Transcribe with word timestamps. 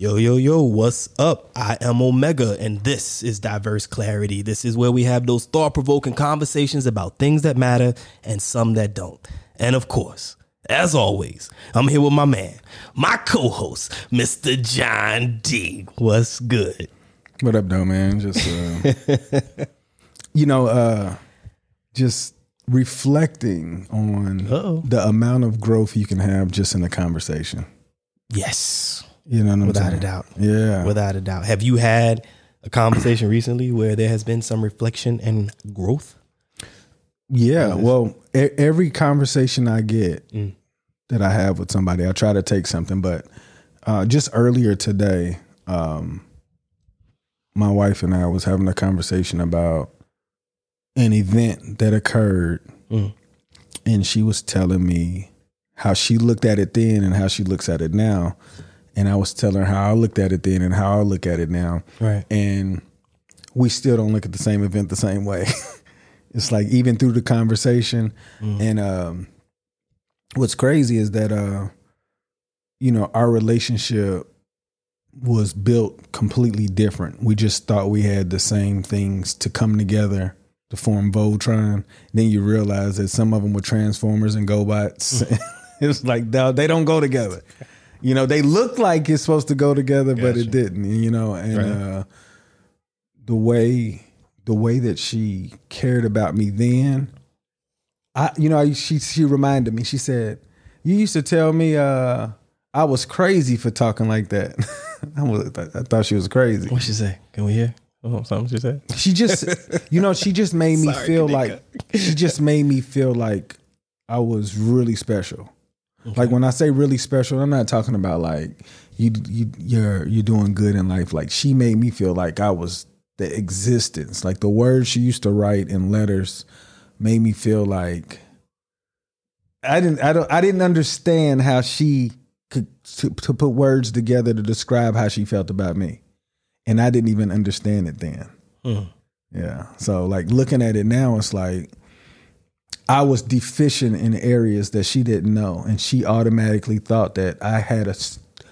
Yo, 0.00 0.16
yo, 0.16 0.38
yo, 0.38 0.62
what's 0.62 1.10
up? 1.18 1.50
I 1.54 1.76
am 1.82 1.96
OMEHGA, 1.96 2.58
and 2.58 2.80
this 2.80 3.22
is 3.22 3.38
Diverse 3.38 3.86
Clarity. 3.86 4.40
This 4.40 4.64
is 4.64 4.74
where 4.74 4.90
we 4.90 5.04
have 5.04 5.26
those 5.26 5.44
thought 5.44 5.74
provoking 5.74 6.14
conversations 6.14 6.86
about 6.86 7.18
things 7.18 7.42
that 7.42 7.58
matter 7.58 7.92
and 8.24 8.40
some 8.40 8.72
that 8.72 8.94
don't. 8.94 9.20
And 9.56 9.76
of 9.76 9.88
course, 9.88 10.36
as 10.70 10.94
always, 10.94 11.50
I'm 11.74 11.86
here 11.86 12.00
with 12.00 12.14
my 12.14 12.24
man, 12.24 12.58
my 12.94 13.18
co 13.26 13.50
host, 13.50 13.92
Mr. 14.10 14.56
John 14.62 15.40
D. 15.42 15.86
What's 15.98 16.40
good? 16.40 16.88
What 17.42 17.54
up, 17.54 17.68
though, 17.68 17.84
man? 17.84 18.20
Just, 18.20 18.48
uh, 18.48 19.66
you 20.32 20.46
know, 20.46 20.66
uh, 20.68 21.14
just 21.92 22.34
reflecting 22.66 23.86
on 23.90 24.46
Uh-oh. 24.50 24.82
the 24.86 25.06
amount 25.06 25.44
of 25.44 25.60
growth 25.60 25.94
you 25.94 26.06
can 26.06 26.20
have 26.20 26.50
just 26.50 26.74
in 26.74 26.82
a 26.82 26.88
conversation. 26.88 27.66
Yes, 28.32 29.04
You 29.32 29.44
know 29.44 29.50
what 29.50 29.60
I'm 29.60 29.66
without 29.68 29.82
saying? 29.90 29.94
a 29.98 30.00
doubt. 30.00 30.26
Yeah. 30.38 30.84
Without 30.84 31.14
a 31.14 31.20
doubt. 31.20 31.44
Have 31.46 31.62
you 31.62 31.76
had 31.76 32.26
a 32.64 32.68
conversation 32.70 33.28
recently 33.28 33.70
where 33.70 33.94
there 33.94 34.08
has 34.08 34.24
been 34.24 34.42
some 34.42 34.62
reflection 34.64 35.20
and 35.20 35.52
growth? 35.72 36.16
Yeah, 37.28 37.74
well, 37.74 38.16
e- 38.34 38.50
every 38.58 38.90
conversation 38.90 39.68
I 39.68 39.82
get 39.82 40.28
Mm. 40.32 40.54
that 41.10 41.22
I 41.22 41.30
have 41.30 41.60
with 41.60 41.70
somebody, 41.70 42.04
I 42.08 42.10
try 42.12 42.32
to 42.32 42.42
take 42.42 42.66
something. 42.66 43.00
But 43.00 43.26
uh, 43.86 44.04
just 44.04 44.30
earlier 44.32 44.74
today, 44.74 45.38
um, 45.68 46.22
my 47.54 47.70
wife 47.70 48.02
and 48.02 48.12
I 48.14 48.26
was 48.26 48.42
having 48.44 48.66
a 48.66 48.74
conversation 48.74 49.40
about 49.40 49.94
an 50.96 51.12
event 51.12 51.78
that 51.78 51.94
occurred, 51.94 52.62
Mm. 52.90 53.14
and 53.86 54.04
she 54.04 54.24
was 54.24 54.42
telling 54.42 54.84
me 54.84 55.30
how 55.76 55.94
she 55.94 56.18
looked 56.18 56.44
at 56.44 56.58
it 56.58 56.74
then 56.74 57.04
and 57.04 57.14
how 57.14 57.28
she 57.28 57.44
looks 57.44 57.68
at 57.68 57.80
it 57.80 57.94
now, 57.94 58.36
and 59.00 59.08
I 59.08 59.16
was 59.16 59.32
telling 59.34 59.56
her 59.56 59.64
how 59.64 59.90
I 59.90 59.94
looked 59.94 60.18
at 60.18 60.30
it 60.32 60.42
then 60.42 60.60
and 60.62 60.74
how 60.74 60.98
I 60.98 61.02
look 61.02 61.26
at 61.26 61.40
it 61.40 61.48
now, 61.50 61.82
Right. 61.98 62.24
and 62.30 62.82
we 63.54 63.68
still 63.68 63.96
don't 63.96 64.12
look 64.12 64.26
at 64.26 64.32
the 64.32 64.38
same 64.38 64.62
event 64.62 64.90
the 64.90 64.96
same 64.96 65.24
way. 65.24 65.46
it's 66.34 66.52
like 66.52 66.66
even 66.68 66.96
through 66.96 67.12
the 67.12 67.22
conversation, 67.22 68.12
and 68.40 68.78
um, 68.78 69.26
what's 70.36 70.54
crazy 70.54 70.98
is 70.98 71.10
that 71.12 71.32
uh, 71.32 71.68
you 72.78 72.92
know 72.92 73.10
our 73.14 73.30
relationship 73.30 74.26
was 75.20 75.52
built 75.52 76.12
completely 76.12 76.66
different. 76.66 77.22
We 77.22 77.34
just 77.34 77.66
thought 77.66 77.90
we 77.90 78.02
had 78.02 78.30
the 78.30 78.38
same 78.38 78.82
things 78.84 79.34
to 79.34 79.50
come 79.50 79.76
together 79.78 80.36
to 80.70 80.76
form 80.76 81.10
Voltron. 81.12 81.84
Then 82.14 82.28
you 82.28 82.42
realize 82.42 82.98
that 82.98 83.08
some 83.08 83.34
of 83.34 83.42
them 83.42 83.52
were 83.52 83.60
Transformers 83.60 84.36
and 84.36 84.46
GoBots. 84.46 85.26
it's 85.80 86.04
like 86.04 86.30
they 86.30 86.66
don't 86.68 86.84
go 86.84 87.00
together. 87.00 87.42
You 88.02 88.14
know, 88.14 88.26
they 88.26 88.42
look 88.42 88.78
like 88.78 89.08
it's 89.08 89.22
supposed 89.22 89.48
to 89.48 89.54
go 89.54 89.74
together, 89.74 90.14
but 90.14 90.36
it 90.36 90.50
didn't. 90.50 90.84
You 90.84 91.10
know, 91.10 91.34
and 91.34 91.56
Right. 91.56 91.66
uh, 91.66 92.04
the 93.26 93.34
way 93.34 94.02
the 94.46 94.54
way 94.54 94.78
that 94.80 94.98
she 94.98 95.52
cared 95.68 96.04
about 96.04 96.34
me 96.34 96.50
then, 96.50 97.10
I 98.14 98.30
you 98.36 98.48
know 98.48 98.72
she 98.72 98.98
she 98.98 99.24
reminded 99.24 99.74
me. 99.74 99.84
She 99.84 99.98
said, 99.98 100.38
"You 100.82 100.96
used 100.96 101.12
to 101.12 101.22
tell 101.22 101.52
me 101.52 101.76
uh, 101.76 102.28
I 102.74 102.84
was 102.84 103.04
crazy 103.04 103.56
for 103.56 103.70
talking 103.70 104.08
like 104.08 104.28
that." 104.30 104.56
I 105.16 105.22
was 105.22 105.50
I 105.56 105.82
thought 105.82 106.06
she 106.06 106.14
was 106.14 106.28
crazy. 106.28 106.68
What 106.68 106.82
she 106.82 106.92
say? 106.92 107.18
Can 107.32 107.44
we 107.44 107.52
hear? 107.52 107.74
Oh, 108.02 108.22
something 108.22 108.48
she 108.48 108.58
said? 108.58 108.80
She 108.96 109.12
just 109.12 109.44
you 109.90 110.00
know 110.00 110.14
she 110.14 110.32
just 110.32 110.54
made 110.54 110.78
me 110.78 110.92
Sorry, 110.92 111.06
feel 111.06 111.28
Kanika. 111.28 111.32
like 111.32 111.62
she 111.94 112.14
just 112.14 112.40
made 112.40 112.64
me 112.64 112.80
feel 112.80 113.14
like 113.14 113.56
I 114.08 114.18
was 114.18 114.56
really 114.56 114.96
special. 114.96 115.52
Like 116.04 116.30
when 116.30 116.44
I 116.44 116.50
say 116.50 116.70
really 116.70 116.96
special, 116.96 117.40
I'm 117.40 117.50
not 117.50 117.68
talking 117.68 117.94
about 117.94 118.20
like 118.20 118.66
you 118.96 119.12
you 119.28 119.50
you're 119.58 120.06
you're 120.06 120.22
doing 120.22 120.54
good 120.54 120.74
in 120.74 120.88
life. 120.88 121.12
Like 121.12 121.30
she 121.30 121.52
made 121.52 121.76
me 121.76 121.90
feel 121.90 122.14
like 122.14 122.40
I 122.40 122.50
was 122.50 122.86
the 123.18 123.34
existence. 123.36 124.24
Like 124.24 124.40
the 124.40 124.48
words 124.48 124.88
she 124.88 125.00
used 125.00 125.22
to 125.24 125.30
write 125.30 125.68
in 125.68 125.90
letters 125.90 126.46
made 126.98 127.20
me 127.20 127.32
feel 127.32 127.66
like 127.66 128.18
I 129.62 129.80
didn't 129.80 130.02
I 130.02 130.12
don't 130.12 130.30
I 130.32 130.40
didn't 130.40 130.62
understand 130.62 131.42
how 131.42 131.60
she 131.60 132.12
could 132.50 132.66
to, 132.96 133.10
to 133.10 133.34
put 133.34 133.50
words 133.50 133.92
together 133.92 134.32
to 134.32 134.42
describe 134.42 134.96
how 134.96 135.08
she 135.08 135.24
felt 135.24 135.50
about 135.50 135.76
me. 135.76 136.00
And 136.66 136.80
I 136.80 136.90
didn't 136.90 137.10
even 137.10 137.30
understand 137.30 137.88
it 137.88 137.98
then. 137.98 138.28
Hmm. 138.64 138.84
Yeah. 139.32 139.66
So 139.76 140.06
like 140.06 140.30
looking 140.30 140.62
at 140.62 140.76
it 140.76 140.86
now, 140.86 141.16
it's 141.16 141.34
like 141.34 141.70
I 142.90 143.02
was 143.02 143.22
deficient 143.22 143.94
in 143.96 144.14
areas 144.16 144.70
that 144.70 144.82
she 144.84 145.04
didn't 145.04 145.32
know, 145.32 145.62
and 145.66 145.80
she 145.80 146.04
automatically 146.04 146.78
thought 146.78 147.14
that 147.14 147.40
I 147.40 147.60
had 147.60 147.86
a 147.86 147.94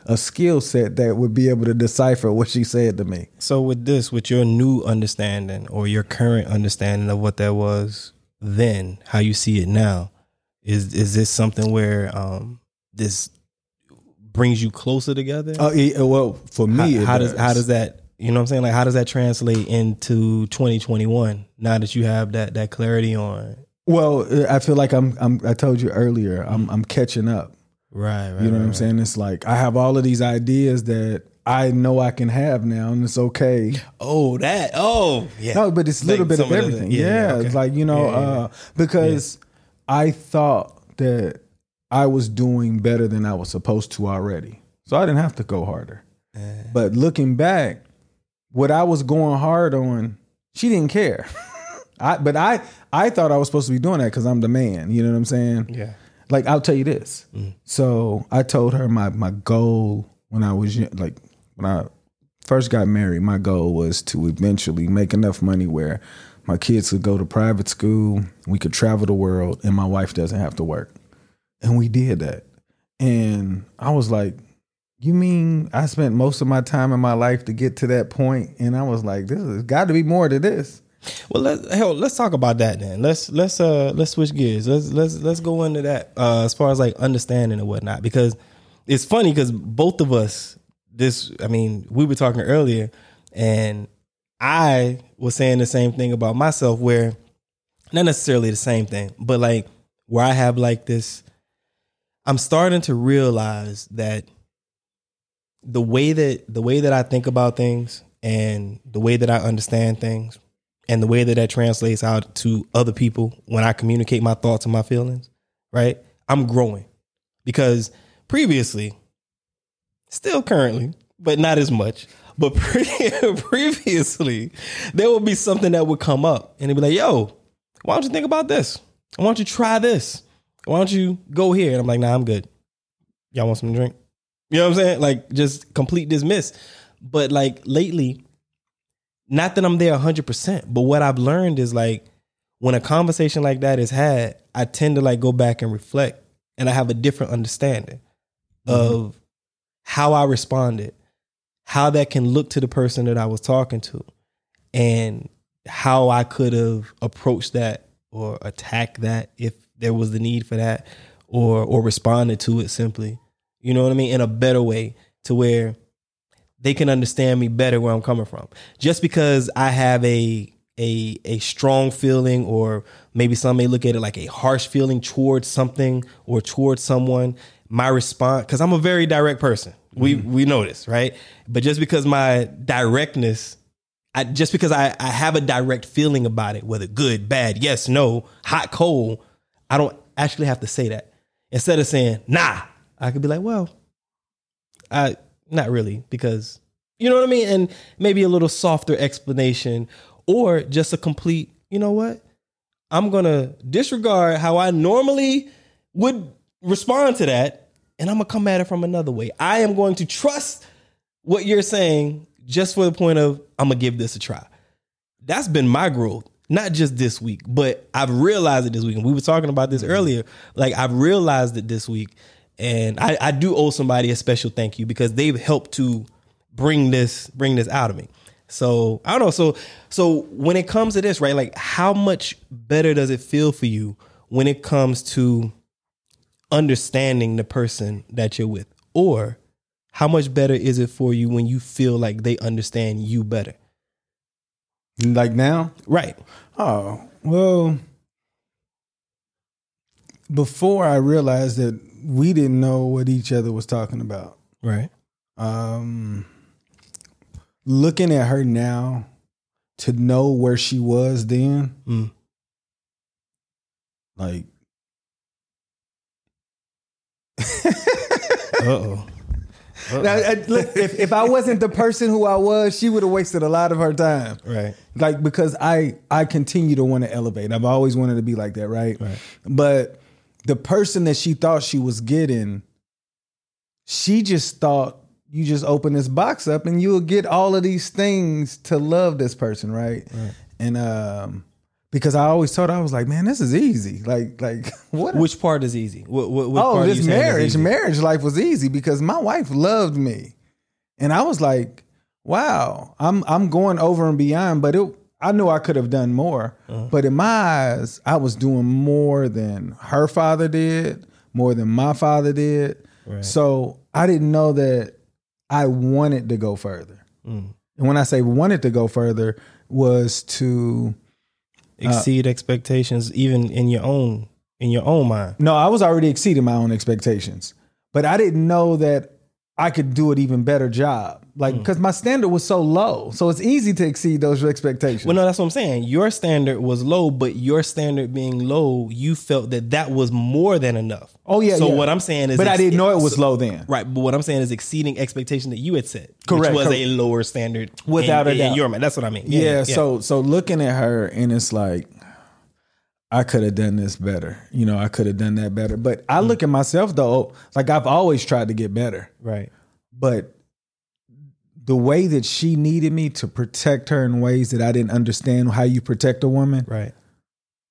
a 0.06 0.16
skill 0.16 0.60
set 0.62 0.96
that 0.96 1.16
would 1.16 1.34
be 1.34 1.50
able 1.50 1.66
to 1.66 1.74
decipher 1.74 2.32
what 2.32 2.48
she 2.48 2.64
said 2.64 2.96
to 2.96 3.04
me. 3.04 3.28
So 3.38 3.60
with 3.60 3.84
this, 3.84 4.10
with 4.10 4.30
your 4.30 4.44
new 4.44 4.82
understanding 4.82 5.68
or 5.68 5.86
your 5.86 6.02
current 6.02 6.48
understanding 6.48 7.10
of 7.10 7.18
what 7.18 7.36
that 7.36 7.54
was 7.54 8.14
then, 8.40 8.98
how 9.06 9.18
you 9.18 9.34
see 9.34 9.60
it 9.60 9.68
now, 9.68 10.12
is 10.62 10.94
is 10.94 11.14
this 11.14 11.28
something 11.28 11.72
where 11.72 12.16
um 12.16 12.60
this 12.94 13.30
brings 14.32 14.62
you 14.62 14.70
closer 14.70 15.14
together? 15.14 15.54
Oh, 15.58 15.72
yeah, 15.72 16.02
well, 16.02 16.34
for 16.52 16.68
me, 16.68 16.94
how, 16.94 17.00
it 17.00 17.06
how 17.06 17.18
does 17.18 17.36
how 17.36 17.54
does 17.54 17.66
that 17.66 18.02
you 18.18 18.28
know 18.28 18.34
what 18.34 18.40
I'm 18.42 18.46
saying? 18.46 18.62
Like 18.62 18.72
how 18.72 18.84
does 18.84 18.94
that 18.94 19.08
translate 19.08 19.66
into 19.66 20.46
2021 20.46 21.44
now 21.58 21.78
that 21.78 21.94
you 21.96 22.04
have 22.04 22.32
that 22.32 22.54
that 22.54 22.70
clarity 22.70 23.16
on 23.16 23.56
Well, 23.88 24.26
I 24.50 24.58
feel 24.58 24.76
like 24.76 24.92
I'm. 24.92 25.16
I'm 25.20 25.40
I 25.44 25.54
told 25.54 25.80
you 25.80 25.88
earlier. 25.90 26.42
I'm. 26.42 26.68
I'm 26.70 26.84
catching 26.84 27.26
up. 27.26 27.54
right, 27.90 28.30
right. 28.32 28.42
You 28.42 28.48
know 28.48 28.58
what 28.58 28.60
right, 28.60 28.66
I'm 28.66 28.74
saying? 28.74 28.98
It's 28.98 29.16
like 29.16 29.46
I 29.46 29.56
have 29.56 29.76
all 29.76 29.96
of 29.96 30.04
these 30.04 30.20
ideas 30.20 30.84
that 30.84 31.22
I 31.46 31.70
know 31.70 31.98
I 31.98 32.10
can 32.10 32.28
have 32.28 32.66
now, 32.66 32.92
and 32.92 33.02
it's 33.02 33.16
okay. 33.16 33.72
Oh, 33.98 34.36
that. 34.38 34.72
Oh, 34.74 35.26
yeah. 35.40 35.54
No, 35.54 35.70
but 35.70 35.88
it's 35.88 36.02
a 36.02 36.06
little 36.06 36.26
Like 36.26 36.36
bit 36.36 36.40
of 36.40 36.48
the- 36.50 36.56
everything. 36.56 36.90
yeah, 36.90 36.98
yeah, 37.00 37.26
yeah, 37.28 37.32
okay. 37.36 37.46
it's 37.46 37.54
like 37.54 37.72
you 37.74 37.86
know, 37.86 38.10
Yeah, 38.10 38.16
uh, 38.18 38.48
because 38.76 39.38
I 39.88 40.10
thought 40.10 40.96
that 40.98 41.40
I 41.90 42.04
was 42.06 42.28
doing 42.28 42.80
better 42.80 43.08
than 43.08 43.24
I 43.24 43.32
was 43.32 43.48
supposed 43.48 43.90
to 43.92 44.06
already, 44.06 44.60
so 44.86 44.98
I 44.98 45.06
didn't 45.06 45.22
have 45.22 45.36
to 45.36 45.44
go 45.44 45.64
harder. 45.64 46.04
But 46.74 46.92
looking 46.92 47.34
back, 47.36 47.84
what 48.52 48.70
I 48.70 48.82
was 48.84 49.02
going 49.02 49.38
hard 49.38 49.72
on, 49.74 50.18
she 50.54 50.68
didn't 50.68 50.90
care. 50.92 51.26
I, 52.00 52.18
but 52.18 52.36
I, 52.36 52.60
I 52.92 53.10
thought 53.10 53.32
I 53.32 53.36
was 53.36 53.48
supposed 53.48 53.66
to 53.66 53.72
be 53.72 53.78
doing 53.78 53.98
that 53.98 54.06
because 54.06 54.26
I'm 54.26 54.40
the 54.40 54.48
man. 54.48 54.90
You 54.90 55.02
know 55.02 55.10
what 55.10 55.16
I'm 55.16 55.24
saying? 55.24 55.66
Yeah. 55.70 55.94
Like 56.30 56.46
I'll 56.46 56.60
tell 56.60 56.74
you 56.74 56.84
this. 56.84 57.26
Mm. 57.34 57.54
So 57.64 58.26
I 58.30 58.42
told 58.42 58.74
her 58.74 58.88
my 58.88 59.08
my 59.08 59.30
goal 59.30 60.08
when 60.28 60.42
I 60.42 60.52
was 60.52 60.78
like 60.94 61.16
when 61.54 61.66
I 61.66 61.86
first 62.46 62.70
got 62.70 62.86
married, 62.88 63.22
my 63.22 63.38
goal 63.38 63.74
was 63.74 64.02
to 64.02 64.26
eventually 64.26 64.88
make 64.88 65.14
enough 65.14 65.42
money 65.42 65.66
where 65.66 66.00
my 66.46 66.56
kids 66.56 66.90
could 66.90 67.02
go 67.02 67.18
to 67.18 67.26
private 67.26 67.68
school, 67.68 68.22
we 68.46 68.58
could 68.58 68.72
travel 68.72 69.04
the 69.04 69.12
world, 69.12 69.60
and 69.64 69.74
my 69.74 69.84
wife 69.84 70.14
doesn't 70.14 70.40
have 70.40 70.56
to 70.56 70.64
work. 70.64 70.94
And 71.60 71.76
we 71.76 71.88
did 71.88 72.20
that. 72.20 72.44
And 72.98 73.66
I 73.78 73.90
was 73.90 74.10
like, 74.10 74.34
you 74.98 75.12
mean 75.12 75.68
I 75.72 75.86
spent 75.86 76.14
most 76.14 76.40
of 76.40 76.48
my 76.48 76.62
time 76.62 76.92
in 76.92 77.00
my 77.00 77.12
life 77.12 77.44
to 77.44 77.52
get 77.52 77.76
to 77.76 77.86
that 77.88 78.10
point? 78.10 78.56
And 78.58 78.76
I 78.76 78.82
was 78.82 79.04
like, 79.04 79.26
this 79.26 79.38
has 79.38 79.62
got 79.62 79.88
to 79.88 79.94
be 79.94 80.02
more 80.02 80.28
to 80.28 80.38
this. 80.38 80.82
Well, 81.30 81.42
let's 81.42 81.74
hell, 81.74 81.94
let's 81.94 82.16
talk 82.16 82.32
about 82.32 82.58
that 82.58 82.80
then. 82.80 83.02
Let's 83.02 83.30
let's 83.30 83.60
uh 83.60 83.92
let's 83.94 84.12
switch 84.12 84.34
gears. 84.34 84.66
Let's 84.66 84.92
let's 84.92 85.18
let's 85.18 85.40
go 85.40 85.64
into 85.64 85.82
that 85.82 86.12
uh 86.16 86.44
as 86.44 86.54
far 86.54 86.70
as 86.70 86.78
like 86.78 86.94
understanding 86.96 87.58
and 87.58 87.68
whatnot 87.68 88.02
because 88.02 88.36
it's 88.86 89.04
funny 89.04 89.30
because 89.30 89.52
both 89.52 90.00
of 90.00 90.12
us 90.12 90.58
this 90.92 91.30
I 91.42 91.48
mean 91.48 91.86
we 91.90 92.04
were 92.04 92.14
talking 92.14 92.40
earlier 92.40 92.90
and 93.32 93.88
I 94.40 95.00
was 95.16 95.34
saying 95.34 95.58
the 95.58 95.66
same 95.66 95.92
thing 95.92 96.12
about 96.12 96.36
myself 96.36 96.80
where 96.80 97.16
not 97.92 98.04
necessarily 98.04 98.50
the 98.50 98.56
same 98.56 98.86
thing 98.86 99.14
but 99.18 99.40
like 99.40 99.66
where 100.06 100.24
I 100.24 100.32
have 100.32 100.58
like 100.58 100.86
this 100.86 101.22
I'm 102.26 102.38
starting 102.38 102.80
to 102.82 102.94
realize 102.94 103.86
that 103.92 104.24
the 105.62 105.80
way 105.80 106.12
that 106.12 106.44
the 106.48 106.62
way 106.62 106.80
that 106.80 106.92
I 106.92 107.02
think 107.02 107.26
about 107.26 107.56
things 107.56 108.02
and 108.22 108.80
the 108.84 109.00
way 109.00 109.16
that 109.16 109.30
I 109.30 109.38
understand 109.38 110.00
things 110.00 110.38
and 110.88 111.02
the 111.02 111.06
way 111.06 111.24
that 111.24 111.34
that 111.34 111.50
translates 111.50 112.02
out 112.02 112.34
to 112.36 112.66
other 112.74 112.92
people 112.92 113.36
when 113.46 113.64
I 113.64 113.72
communicate 113.72 114.22
my 114.22 114.34
thoughts 114.34 114.64
and 114.64 114.72
my 114.72 114.82
feelings, 114.82 115.30
right? 115.72 115.98
I'm 116.28 116.46
growing 116.46 116.86
because 117.44 117.90
previously, 118.26 118.94
still 120.10 120.42
currently, 120.42 120.94
but 121.18 121.38
not 121.38 121.58
as 121.58 121.70
much, 121.70 122.06
but 122.36 122.54
pre- 122.56 123.34
previously, 123.36 124.52
there 124.94 125.10
would 125.10 125.24
be 125.24 125.34
something 125.34 125.72
that 125.72 125.86
would 125.86 126.00
come 126.00 126.24
up 126.24 126.54
and 126.58 126.70
it'd 126.70 126.76
be 126.76 126.88
like, 126.88 126.96
yo, 126.96 127.36
why 127.82 127.94
don't 127.94 128.04
you 128.04 128.10
think 128.10 128.26
about 128.26 128.48
this? 128.48 128.80
Why 129.16 129.24
don't 129.24 129.38
you 129.38 129.44
try 129.44 129.78
this? 129.78 130.22
Why 130.64 130.78
don't 130.78 130.92
you 130.92 131.18
go 131.30 131.52
here? 131.52 131.72
And 131.72 131.80
I'm 131.80 131.86
like, 131.86 132.00
nah, 132.00 132.14
I'm 132.14 132.24
good. 132.24 132.48
Y'all 133.32 133.46
want 133.46 133.58
some 133.58 133.72
drink? 133.72 133.94
You 134.50 134.58
know 134.58 134.68
what 134.68 134.78
I'm 134.78 134.84
saying? 134.84 135.00
Like 135.00 135.32
just 135.32 135.74
complete 135.74 136.08
dismiss. 136.08 136.52
But 137.00 137.32
like 137.32 137.60
lately, 137.64 138.24
not 139.28 139.54
that 139.54 139.64
I'm 139.64 139.78
there 139.78 139.96
100%, 139.96 140.64
but 140.66 140.80
what 140.82 141.02
I've 141.02 141.18
learned 141.18 141.58
is 141.58 141.74
like 141.74 142.04
when 142.58 142.74
a 142.74 142.80
conversation 142.80 143.42
like 143.42 143.60
that 143.60 143.78
is 143.78 143.90
had, 143.90 144.36
I 144.54 144.64
tend 144.64 144.96
to 144.96 145.02
like 145.02 145.20
go 145.20 145.32
back 145.32 145.62
and 145.62 145.72
reflect 145.72 146.22
and 146.56 146.68
I 146.68 146.72
have 146.72 146.90
a 146.90 146.94
different 146.94 147.32
understanding 147.32 148.00
mm-hmm. 148.66 148.94
of 148.94 149.20
how 149.84 150.12
I 150.12 150.24
responded 150.24 150.94
how 151.64 151.90
that 151.90 152.08
can 152.08 152.26
look 152.26 152.48
to 152.48 152.60
the 152.60 152.68
person 152.68 153.04
that 153.04 153.18
I 153.18 153.26
was 153.26 153.42
talking 153.42 153.82
to 153.82 154.02
and 154.72 155.28
how 155.66 156.08
I 156.08 156.24
could 156.24 156.54
have 156.54 156.94
approached 157.02 157.52
that 157.52 157.88
or 158.10 158.38
attacked 158.40 159.02
that 159.02 159.32
if 159.36 159.52
there 159.76 159.92
was 159.92 160.10
the 160.10 160.18
need 160.18 160.46
for 160.46 160.56
that 160.56 160.86
or 161.26 161.62
or 161.62 161.82
responded 161.82 162.40
to 162.40 162.60
it 162.60 162.70
simply. 162.70 163.18
You 163.60 163.74
know 163.74 163.82
what 163.82 163.92
I 163.92 163.94
mean? 163.94 164.14
In 164.14 164.22
a 164.22 164.26
better 164.26 164.62
way 164.62 164.96
to 165.24 165.34
where 165.34 165.76
they 166.60 166.74
can 166.74 166.88
understand 166.88 167.40
me 167.40 167.48
better 167.48 167.80
where 167.80 167.92
I'm 167.92 168.02
coming 168.02 168.24
from. 168.24 168.48
Just 168.78 169.02
because 169.02 169.50
I 169.54 169.70
have 169.70 170.04
a 170.04 170.52
a 170.78 171.18
a 171.24 171.38
strong 171.38 171.90
feeling 171.90 172.44
or 172.44 172.84
maybe 173.14 173.34
some 173.34 173.56
may 173.56 173.66
look 173.66 173.84
at 173.84 173.96
it 173.96 174.00
like 174.00 174.16
a 174.16 174.26
harsh 174.26 174.66
feeling 174.66 175.00
towards 175.00 175.48
something 175.48 176.04
or 176.24 176.40
towards 176.40 176.82
someone, 176.82 177.36
my 177.68 177.88
response 177.88 178.46
cuz 178.46 178.60
I'm 178.60 178.72
a 178.72 178.78
very 178.78 179.06
direct 179.06 179.40
person. 179.40 179.74
We 179.94 180.16
mm-hmm. 180.16 180.32
we 180.32 180.44
know 180.44 180.64
this, 180.64 180.86
right? 180.86 181.14
But 181.48 181.62
just 181.62 181.80
because 181.80 182.06
my 182.06 182.48
directness 182.64 183.56
I, 184.14 184.24
just 184.24 184.52
because 184.52 184.72
I, 184.72 184.96
I 184.98 185.10
have 185.10 185.36
a 185.36 185.40
direct 185.40 185.84
feeling 185.84 186.26
about 186.26 186.56
it, 186.56 186.64
whether 186.64 186.86
good, 186.88 187.28
bad, 187.28 187.62
yes, 187.62 187.88
no, 187.88 188.24
hot, 188.44 188.72
cold, 188.72 189.22
I 189.70 189.78
don't 189.78 189.96
actually 190.16 190.46
have 190.46 190.60
to 190.60 190.66
say 190.66 190.88
that. 190.88 191.12
Instead 191.52 191.78
of 191.78 191.86
saying, 191.86 192.20
nah, 192.26 192.62
I 192.98 193.10
could 193.10 193.22
be 193.22 193.28
like, 193.28 193.42
well, 193.42 193.70
I 194.90 195.16
not 195.50 195.70
really, 195.70 196.02
because 196.10 196.60
you 196.98 197.08
know 197.08 197.16
what 197.16 197.24
I 197.24 197.30
mean? 197.30 197.48
And 197.48 197.70
maybe 197.98 198.22
a 198.22 198.28
little 198.28 198.48
softer 198.48 198.96
explanation 198.96 199.88
or 200.26 200.62
just 200.62 200.92
a 200.92 200.96
complete, 200.96 201.50
you 201.70 201.78
know 201.78 201.92
what? 201.92 202.22
I'm 202.90 203.10
gonna 203.10 203.54
disregard 203.68 204.38
how 204.38 204.56
I 204.56 204.70
normally 204.70 205.48
would 205.94 206.32
respond 206.62 207.16
to 207.16 207.26
that, 207.26 207.68
and 207.98 208.08
I'm 208.08 208.16
gonna 208.16 208.24
come 208.26 208.48
at 208.48 208.60
it 208.60 208.64
from 208.64 208.84
another 208.84 209.12
way. 209.12 209.30
I 209.38 209.60
am 209.60 209.74
going 209.74 209.94
to 209.96 210.06
trust 210.06 210.66
what 211.22 211.44
you're 211.44 211.62
saying 211.62 212.26
just 212.46 212.74
for 212.74 212.84
the 212.84 212.92
point 212.92 213.18
of 213.18 213.40
I'm 213.58 213.68
gonna 213.68 213.80
give 213.80 213.98
this 213.98 214.16
a 214.16 214.18
try. 214.18 214.44
That's 215.24 215.48
been 215.48 215.68
my 215.68 215.90
growth, 215.90 216.26
not 216.48 216.72
just 216.72 216.96
this 216.96 217.20
week, 217.20 217.42
but 217.46 217.88
I've 217.92 218.10
realized 218.10 218.66
it 218.66 218.72
this 218.72 218.84
week. 218.84 218.96
And 218.96 219.04
we 219.04 219.12
were 219.12 219.20
talking 219.20 219.50
about 219.50 219.70
this 219.70 219.82
mm-hmm. 219.82 219.92
earlier. 219.92 220.22
Like 220.54 220.74
I've 220.74 220.94
realized 220.94 221.56
it 221.58 221.68
this 221.68 221.88
week, 221.88 222.16
and 222.58 222.98
I, 222.98 223.16
I 223.20 223.30
do 223.30 223.54
owe 223.54 223.70
somebody 223.70 224.10
a 224.10 224.16
special 224.16 224.50
thank 224.50 224.78
you 224.78 224.86
because 224.86 225.14
they've 225.14 225.38
helped 225.38 225.72
to 225.72 226.04
bring 226.52 226.90
this 226.90 227.28
bring 227.30 227.56
this 227.56 227.68
out 227.68 227.90
of 227.90 227.96
me. 227.96 228.08
So 228.48 229.00
I 229.04 229.12
don't 229.12 229.26
know. 229.26 229.30
So 229.30 229.56
so 229.88 230.22
when 230.30 230.56
it 230.56 230.66
comes 230.66 230.94
to 230.94 231.02
this, 231.02 231.20
right? 231.20 231.34
Like 231.34 231.56
how 231.56 231.92
much 231.92 232.36
better 232.50 232.94
does 232.94 233.10
it 233.10 233.20
feel 233.20 233.52
for 233.52 233.66
you 233.66 233.96
when 234.28 234.46
it 234.46 234.62
comes 234.62 235.02
to 235.14 235.52
understanding 236.50 237.36
the 237.36 237.44
person 237.44 238.04
that 238.10 238.38
you're 238.38 238.48
with, 238.48 238.66
or 238.94 239.38
how 239.92 240.08
much 240.08 240.32
better 240.32 240.54
is 240.54 240.78
it 240.78 240.90
for 240.90 241.14
you 241.14 241.28
when 241.28 241.46
you 241.46 241.60
feel 241.60 241.96
like 241.98 242.22
they 242.22 242.38
understand 242.38 243.00
you 243.00 243.22
better? 243.22 243.54
Like 245.04 245.32
now? 245.32 245.72
Right. 245.86 246.16
Oh, 246.56 247.08
well, 247.22 247.78
before 250.32 250.84
I 250.84 250.96
realized 250.96 251.58
that 251.58 251.80
we 252.04 252.32
didn't 252.32 252.60
know 252.60 252.86
what 252.86 253.08
each 253.08 253.32
other 253.32 253.52
was 253.52 253.66
talking 253.66 254.00
about. 254.00 254.38
Right. 254.62 254.88
Um, 255.36 256.24
looking 257.64 258.12
at 258.12 258.26
her 258.28 258.44
now 258.44 259.06
to 259.78 259.92
know 259.92 260.30
where 260.30 260.56
she 260.56 260.78
was 260.78 261.26
then, 261.26 261.74
Mm. 261.86 262.10
like, 264.16 264.44
oh. 268.62 269.06
Now, 269.92 270.16
look, 270.48 270.76
if, 270.76 270.98
if 270.98 271.12
I 271.12 271.24
wasn't 271.24 271.60
the 271.60 271.68
person 271.68 272.08
who 272.10 272.26
I 272.26 272.34
was, 272.36 272.76
she 272.78 272.88
would 272.90 273.02
have 273.02 273.12
wasted 273.12 273.42
a 273.42 273.48
lot 273.48 273.72
of 273.72 273.78
her 273.78 273.94
time. 273.94 274.36
Right. 274.44 274.74
Like 274.96 275.22
because 275.22 275.56
I 275.60 275.94
I 276.10 276.24
continue 276.24 276.76
to 276.76 276.84
want 276.84 277.04
to 277.04 277.12
elevate. 277.12 277.52
I've 277.52 277.64
always 277.64 277.96
wanted 277.96 278.16
to 278.16 278.22
be 278.22 278.34
like 278.34 278.54
that, 278.54 278.68
right? 278.68 279.00
Right. 279.00 279.18
But 279.46 280.00
the 280.48 280.56
person 280.56 281.04
that 281.04 281.16
she 281.16 281.34
thought 281.34 281.62
she 281.62 281.78
was 281.78 282.00
getting, 282.00 282.62
she 283.86 284.22
just 284.22 284.60
thought 284.60 284.96
you 285.30 285.44
just 285.44 285.62
open 285.62 285.92
this 285.92 286.08
box 286.08 286.48
up 286.48 286.64
and 286.64 286.80
you'll 286.80 287.00
get 287.00 287.26
all 287.26 287.54
of 287.54 287.62
these 287.62 287.90
things 287.90 288.56
to 288.56 288.78
love 288.78 289.18
this 289.18 289.34
person, 289.34 289.70
right? 289.70 290.08
And 290.58 290.76
um 290.78 291.44
because 291.92 292.14
I 292.14 292.24
always 292.24 292.56
her 292.56 292.70
I 292.70 292.80
was 292.80 292.94
like, 292.94 293.06
man, 293.06 293.26
this 293.26 293.42
is 293.42 293.54
easy. 293.54 294.02
Like 294.04 294.40
like 294.40 294.72
what 294.90 295.14
Which 295.14 295.38
part 295.38 295.62
is 295.64 295.76
easy? 295.76 296.04
What, 296.08 296.30
what, 296.30 296.50
what 296.50 296.64
oh, 296.64 296.86
this 296.86 297.06
marriage, 297.06 297.54
marriage 297.58 297.98
life 297.98 298.22
was 298.22 298.40
easy 298.40 298.68
because 298.68 299.02
my 299.02 299.18
wife 299.18 299.50
loved 299.50 299.98
me, 299.98 300.34
and 300.96 301.12
I 301.12 301.22
was 301.22 301.42
like, 301.42 301.84
"Wow, 302.24 302.94
I'm 302.98 303.22
I'm 303.26 303.50
going 303.50 303.78
over 303.78 304.08
and 304.08 304.16
beyond." 304.16 304.62
But 304.62 304.74
it, 304.74 304.94
I 305.20 305.32
knew 305.32 305.48
I 305.48 305.58
could 305.58 305.76
have 305.76 305.90
done 305.90 306.12
more. 306.12 306.56
Uh-huh. 306.68 306.88
But 306.90 307.04
in 307.04 307.14
my 307.14 307.24
eyes, 307.24 308.00
I 308.06 308.16
was 308.16 308.36
doing 308.36 308.66
more 308.66 309.28
than 309.28 309.76
her 309.80 310.06
father 310.06 310.48
did, 310.48 311.06
more 311.32 311.54
than 311.54 311.68
my 311.68 311.92
father 311.92 312.32
did. 312.32 312.86
Right. 313.06 313.24
So 313.24 313.80
I 313.94 314.06
didn't 314.06 314.30
know 314.30 314.52
that 314.52 314.94
I 315.50 315.66
wanted 315.66 316.28
to 316.28 316.36
go 316.36 316.56
further. 316.56 317.04
Mm. 317.26 317.54
And 317.78 317.86
when 317.86 317.96
I 317.96 318.02
say 318.02 318.22
wanted 318.22 318.62
to 318.62 318.70
go 318.70 318.86
further, 318.88 319.36
was 319.68 320.22
to 320.22 320.94
Exceed 321.78 322.26
expectations, 322.26 323.12
even 323.14 323.50
in 323.50 323.68
your 323.68 323.84
own 323.84 324.28
in 324.58 324.70
your 324.70 324.84
own 324.84 325.06
mind. 325.06 325.36
No, 325.38 325.54
I 325.54 325.68
was 325.68 325.82
already 325.82 326.08
exceeding 326.08 326.42
my 326.42 326.54
own 326.54 326.72
expectations, 326.72 327.54
but 327.92 328.04
I 328.04 328.16
didn't 328.16 328.46
know 328.46 328.76
that 328.76 329.17
I 329.60 329.70
could 329.70 329.92
do 329.92 330.12
an 330.12 330.18
even 330.18 330.44
better 330.44 330.68
job. 330.68 331.24
Like, 331.36 331.54
Hmm. 331.54 331.58
because 331.60 331.78
my 331.78 331.90
standard 331.90 332.28
was 332.28 332.44
so 332.44 332.60
low, 332.60 333.10
so 333.12 333.28
it's 333.28 333.40
easy 333.40 333.72
to 333.74 333.86
exceed 333.86 334.20
those 334.20 334.42
expectations. 334.44 335.04
Well, 335.04 335.14
no, 335.16 335.24
that's 335.24 335.38
what 335.38 335.44
I'm 335.46 335.50
saying. 335.50 335.84
Your 335.84 336.10
standard 336.10 336.60
was 336.60 336.82
low, 336.84 337.10
but 337.10 337.36
your 337.36 337.62
standard 337.62 338.12
being 338.14 338.38
low, 338.48 338.88
you 338.90 339.14
felt 339.14 339.50
that 339.50 339.70
that 339.70 339.90
was 339.90 340.10
more 340.12 340.58
than 340.58 340.76
enough. 340.76 341.12
Oh, 341.26 341.40
yeah, 341.40 341.56
So 341.56 341.68
yeah. 341.68 341.74
what 341.74 341.88
I'm 341.88 342.00
saying 342.00 342.30
is, 342.30 342.36
but 342.36 342.48
I 342.48 342.56
didn't 342.56 342.76
know 342.76 342.90
it 342.90 343.00
was 343.02 343.14
so- 343.16 343.20
low 343.22 343.36
then. 343.36 343.64
Right, 343.68 343.84
but 343.92 344.00
what 344.00 344.14
I'm 344.14 344.22
saying 344.22 344.42
is 344.42 344.50
exceeding 344.52 344.98
expectation 344.98 345.50
that 345.50 345.58
you 345.58 345.74
had 345.74 345.86
set, 345.86 346.10
Correct, 346.26 346.52
which 346.54 346.58
was 346.58 346.66
correct. 346.68 346.80
a 346.80 346.86
lower 346.86 347.22
standard, 347.24 347.70
Without 347.86 348.26
in, 348.26 348.34
a 348.34 348.38
doubt. 348.38 348.50
In 348.50 348.54
your 348.54 348.68
mind, 348.68 348.82
that's 348.82 348.96
what 348.96 349.04
I 349.04 349.10
mean. 349.10 349.24
Yeah, 349.26 349.62
So, 349.64 350.00
so 350.00 350.20
looking 350.20 350.60
at 350.60 350.76
her, 350.76 351.06
and 351.06 351.32
it's 351.32 351.52
like, 351.52 351.86
I 353.10 353.24
could 353.24 353.42
have 353.42 353.54
done 353.54 353.76
this 353.76 353.96
better. 353.96 354.36
You 354.50 354.66
know, 354.66 354.78
I 354.78 354.88
could 354.88 355.06
have 355.06 355.16
done 355.16 355.36
that 355.36 355.54
better. 355.54 355.76
But 355.76 356.04
I 356.08 356.20
look 356.20 356.42
at 356.42 356.48
myself 356.48 356.94
though, 356.94 357.32
like 357.54 357.70
I've 357.70 357.86
always 357.86 358.24
tried 358.24 358.48
to 358.48 358.54
get 358.54 358.74
better. 358.74 359.10
right, 359.20 359.50
but 359.92 360.34
the 361.64 361.76
way 361.76 362.06
that 362.06 362.24
she 362.24 362.56
needed 362.56 362.92
me 362.94 363.10
to 363.10 363.28
protect 363.28 363.90
her 363.90 364.02
in 364.04 364.20
ways 364.20 364.52
that 364.52 364.62
I 364.62 364.72
didn't 364.72 364.90
understand 364.90 365.52
how 365.52 365.64
you 365.64 365.82
protect 365.82 366.24
a 366.24 366.28
woman, 366.28 366.64
right. 366.66 366.92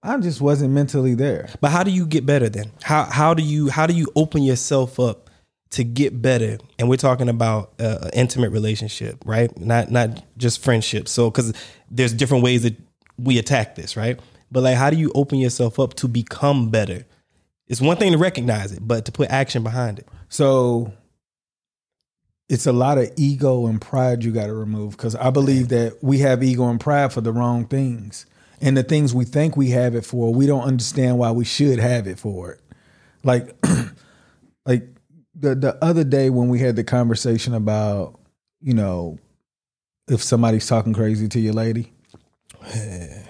I 0.03 0.17
just 0.17 0.39
wasn't 0.39 0.73
mentally 0.73 1.15
there. 1.15 1.49
But 1.59 1.71
how 1.71 1.83
do 1.83 1.89
you 1.89 2.05
get 2.05 2.25
better 2.25 2.47
then? 2.47 2.71
How 2.83 3.05
how 3.05 3.33
do 3.33 3.43
you 3.43 3.69
how 3.69 3.87
do 3.87 3.93
you 3.93 4.07
open 4.15 4.43
yourself 4.43 4.99
up 4.99 5.29
to 5.71 5.83
get 5.83 6.21
better? 6.21 6.59
And 6.77 6.89
we're 6.89 6.97
talking 6.97 7.27
about 7.27 7.73
uh, 7.79 7.99
an 8.03 8.11
intimate 8.13 8.51
relationship, 8.51 9.17
right? 9.25 9.55
Not 9.59 9.91
not 9.91 10.23
just 10.37 10.63
friendship. 10.63 11.07
So 11.07 11.29
because 11.29 11.53
there's 11.89 12.13
different 12.13 12.43
ways 12.43 12.63
that 12.63 12.75
we 13.17 13.39
attack 13.39 13.75
this, 13.75 13.97
right? 13.97 14.19
But 14.51 14.63
like, 14.63 14.77
how 14.77 14.89
do 14.89 14.97
you 14.97 15.11
open 15.13 15.39
yourself 15.39 15.79
up 15.79 15.93
to 15.95 16.07
become 16.07 16.69
better? 16.69 17.05
It's 17.67 17.81
one 17.81 17.97
thing 17.97 18.13
to 18.13 18.17
recognize 18.17 18.71
it, 18.71 18.87
but 18.87 19.05
to 19.05 19.11
put 19.11 19.29
action 19.29 19.63
behind 19.63 19.99
it. 19.99 20.07
So 20.29 20.93
it's 22.49 22.65
a 22.65 22.71
lot 22.71 22.97
of 22.97 23.11
ego 23.17 23.67
and 23.67 23.81
pride 23.81 24.23
you 24.23 24.31
got 24.31 24.47
to 24.47 24.53
remove 24.53 24.91
because 24.91 25.15
I 25.15 25.29
believe 25.31 25.67
that 25.69 26.01
we 26.01 26.19
have 26.19 26.43
ego 26.43 26.69
and 26.69 26.79
pride 26.79 27.11
for 27.11 27.21
the 27.21 27.33
wrong 27.33 27.65
things. 27.65 28.25
And 28.59 28.75
the 28.75 28.83
things 28.83 29.13
we 29.13 29.25
think 29.25 29.55
we 29.55 29.69
have 29.71 29.93
it 29.93 30.03
for, 30.05 30.33
we 30.33 30.47
don't 30.47 30.63
understand 30.63 31.19
why 31.19 31.31
we 31.31 31.45
should 31.45 31.77
have 31.77 32.07
it 32.07 32.17
for 32.17 32.53
it. 32.53 32.61
Like, 33.23 33.55
like 34.65 34.87
the 35.35 35.53
the 35.53 35.77
other 35.83 36.03
day 36.03 36.31
when 36.31 36.49
we 36.49 36.59
had 36.59 36.75
the 36.75 36.83
conversation 36.83 37.53
about, 37.53 38.19
you 38.61 38.73
know, 38.73 39.19
if 40.07 40.23
somebody's 40.23 40.65
talking 40.65 40.93
crazy 40.93 41.27
to 41.27 41.39
your 41.39 41.53
lady, 41.53 41.93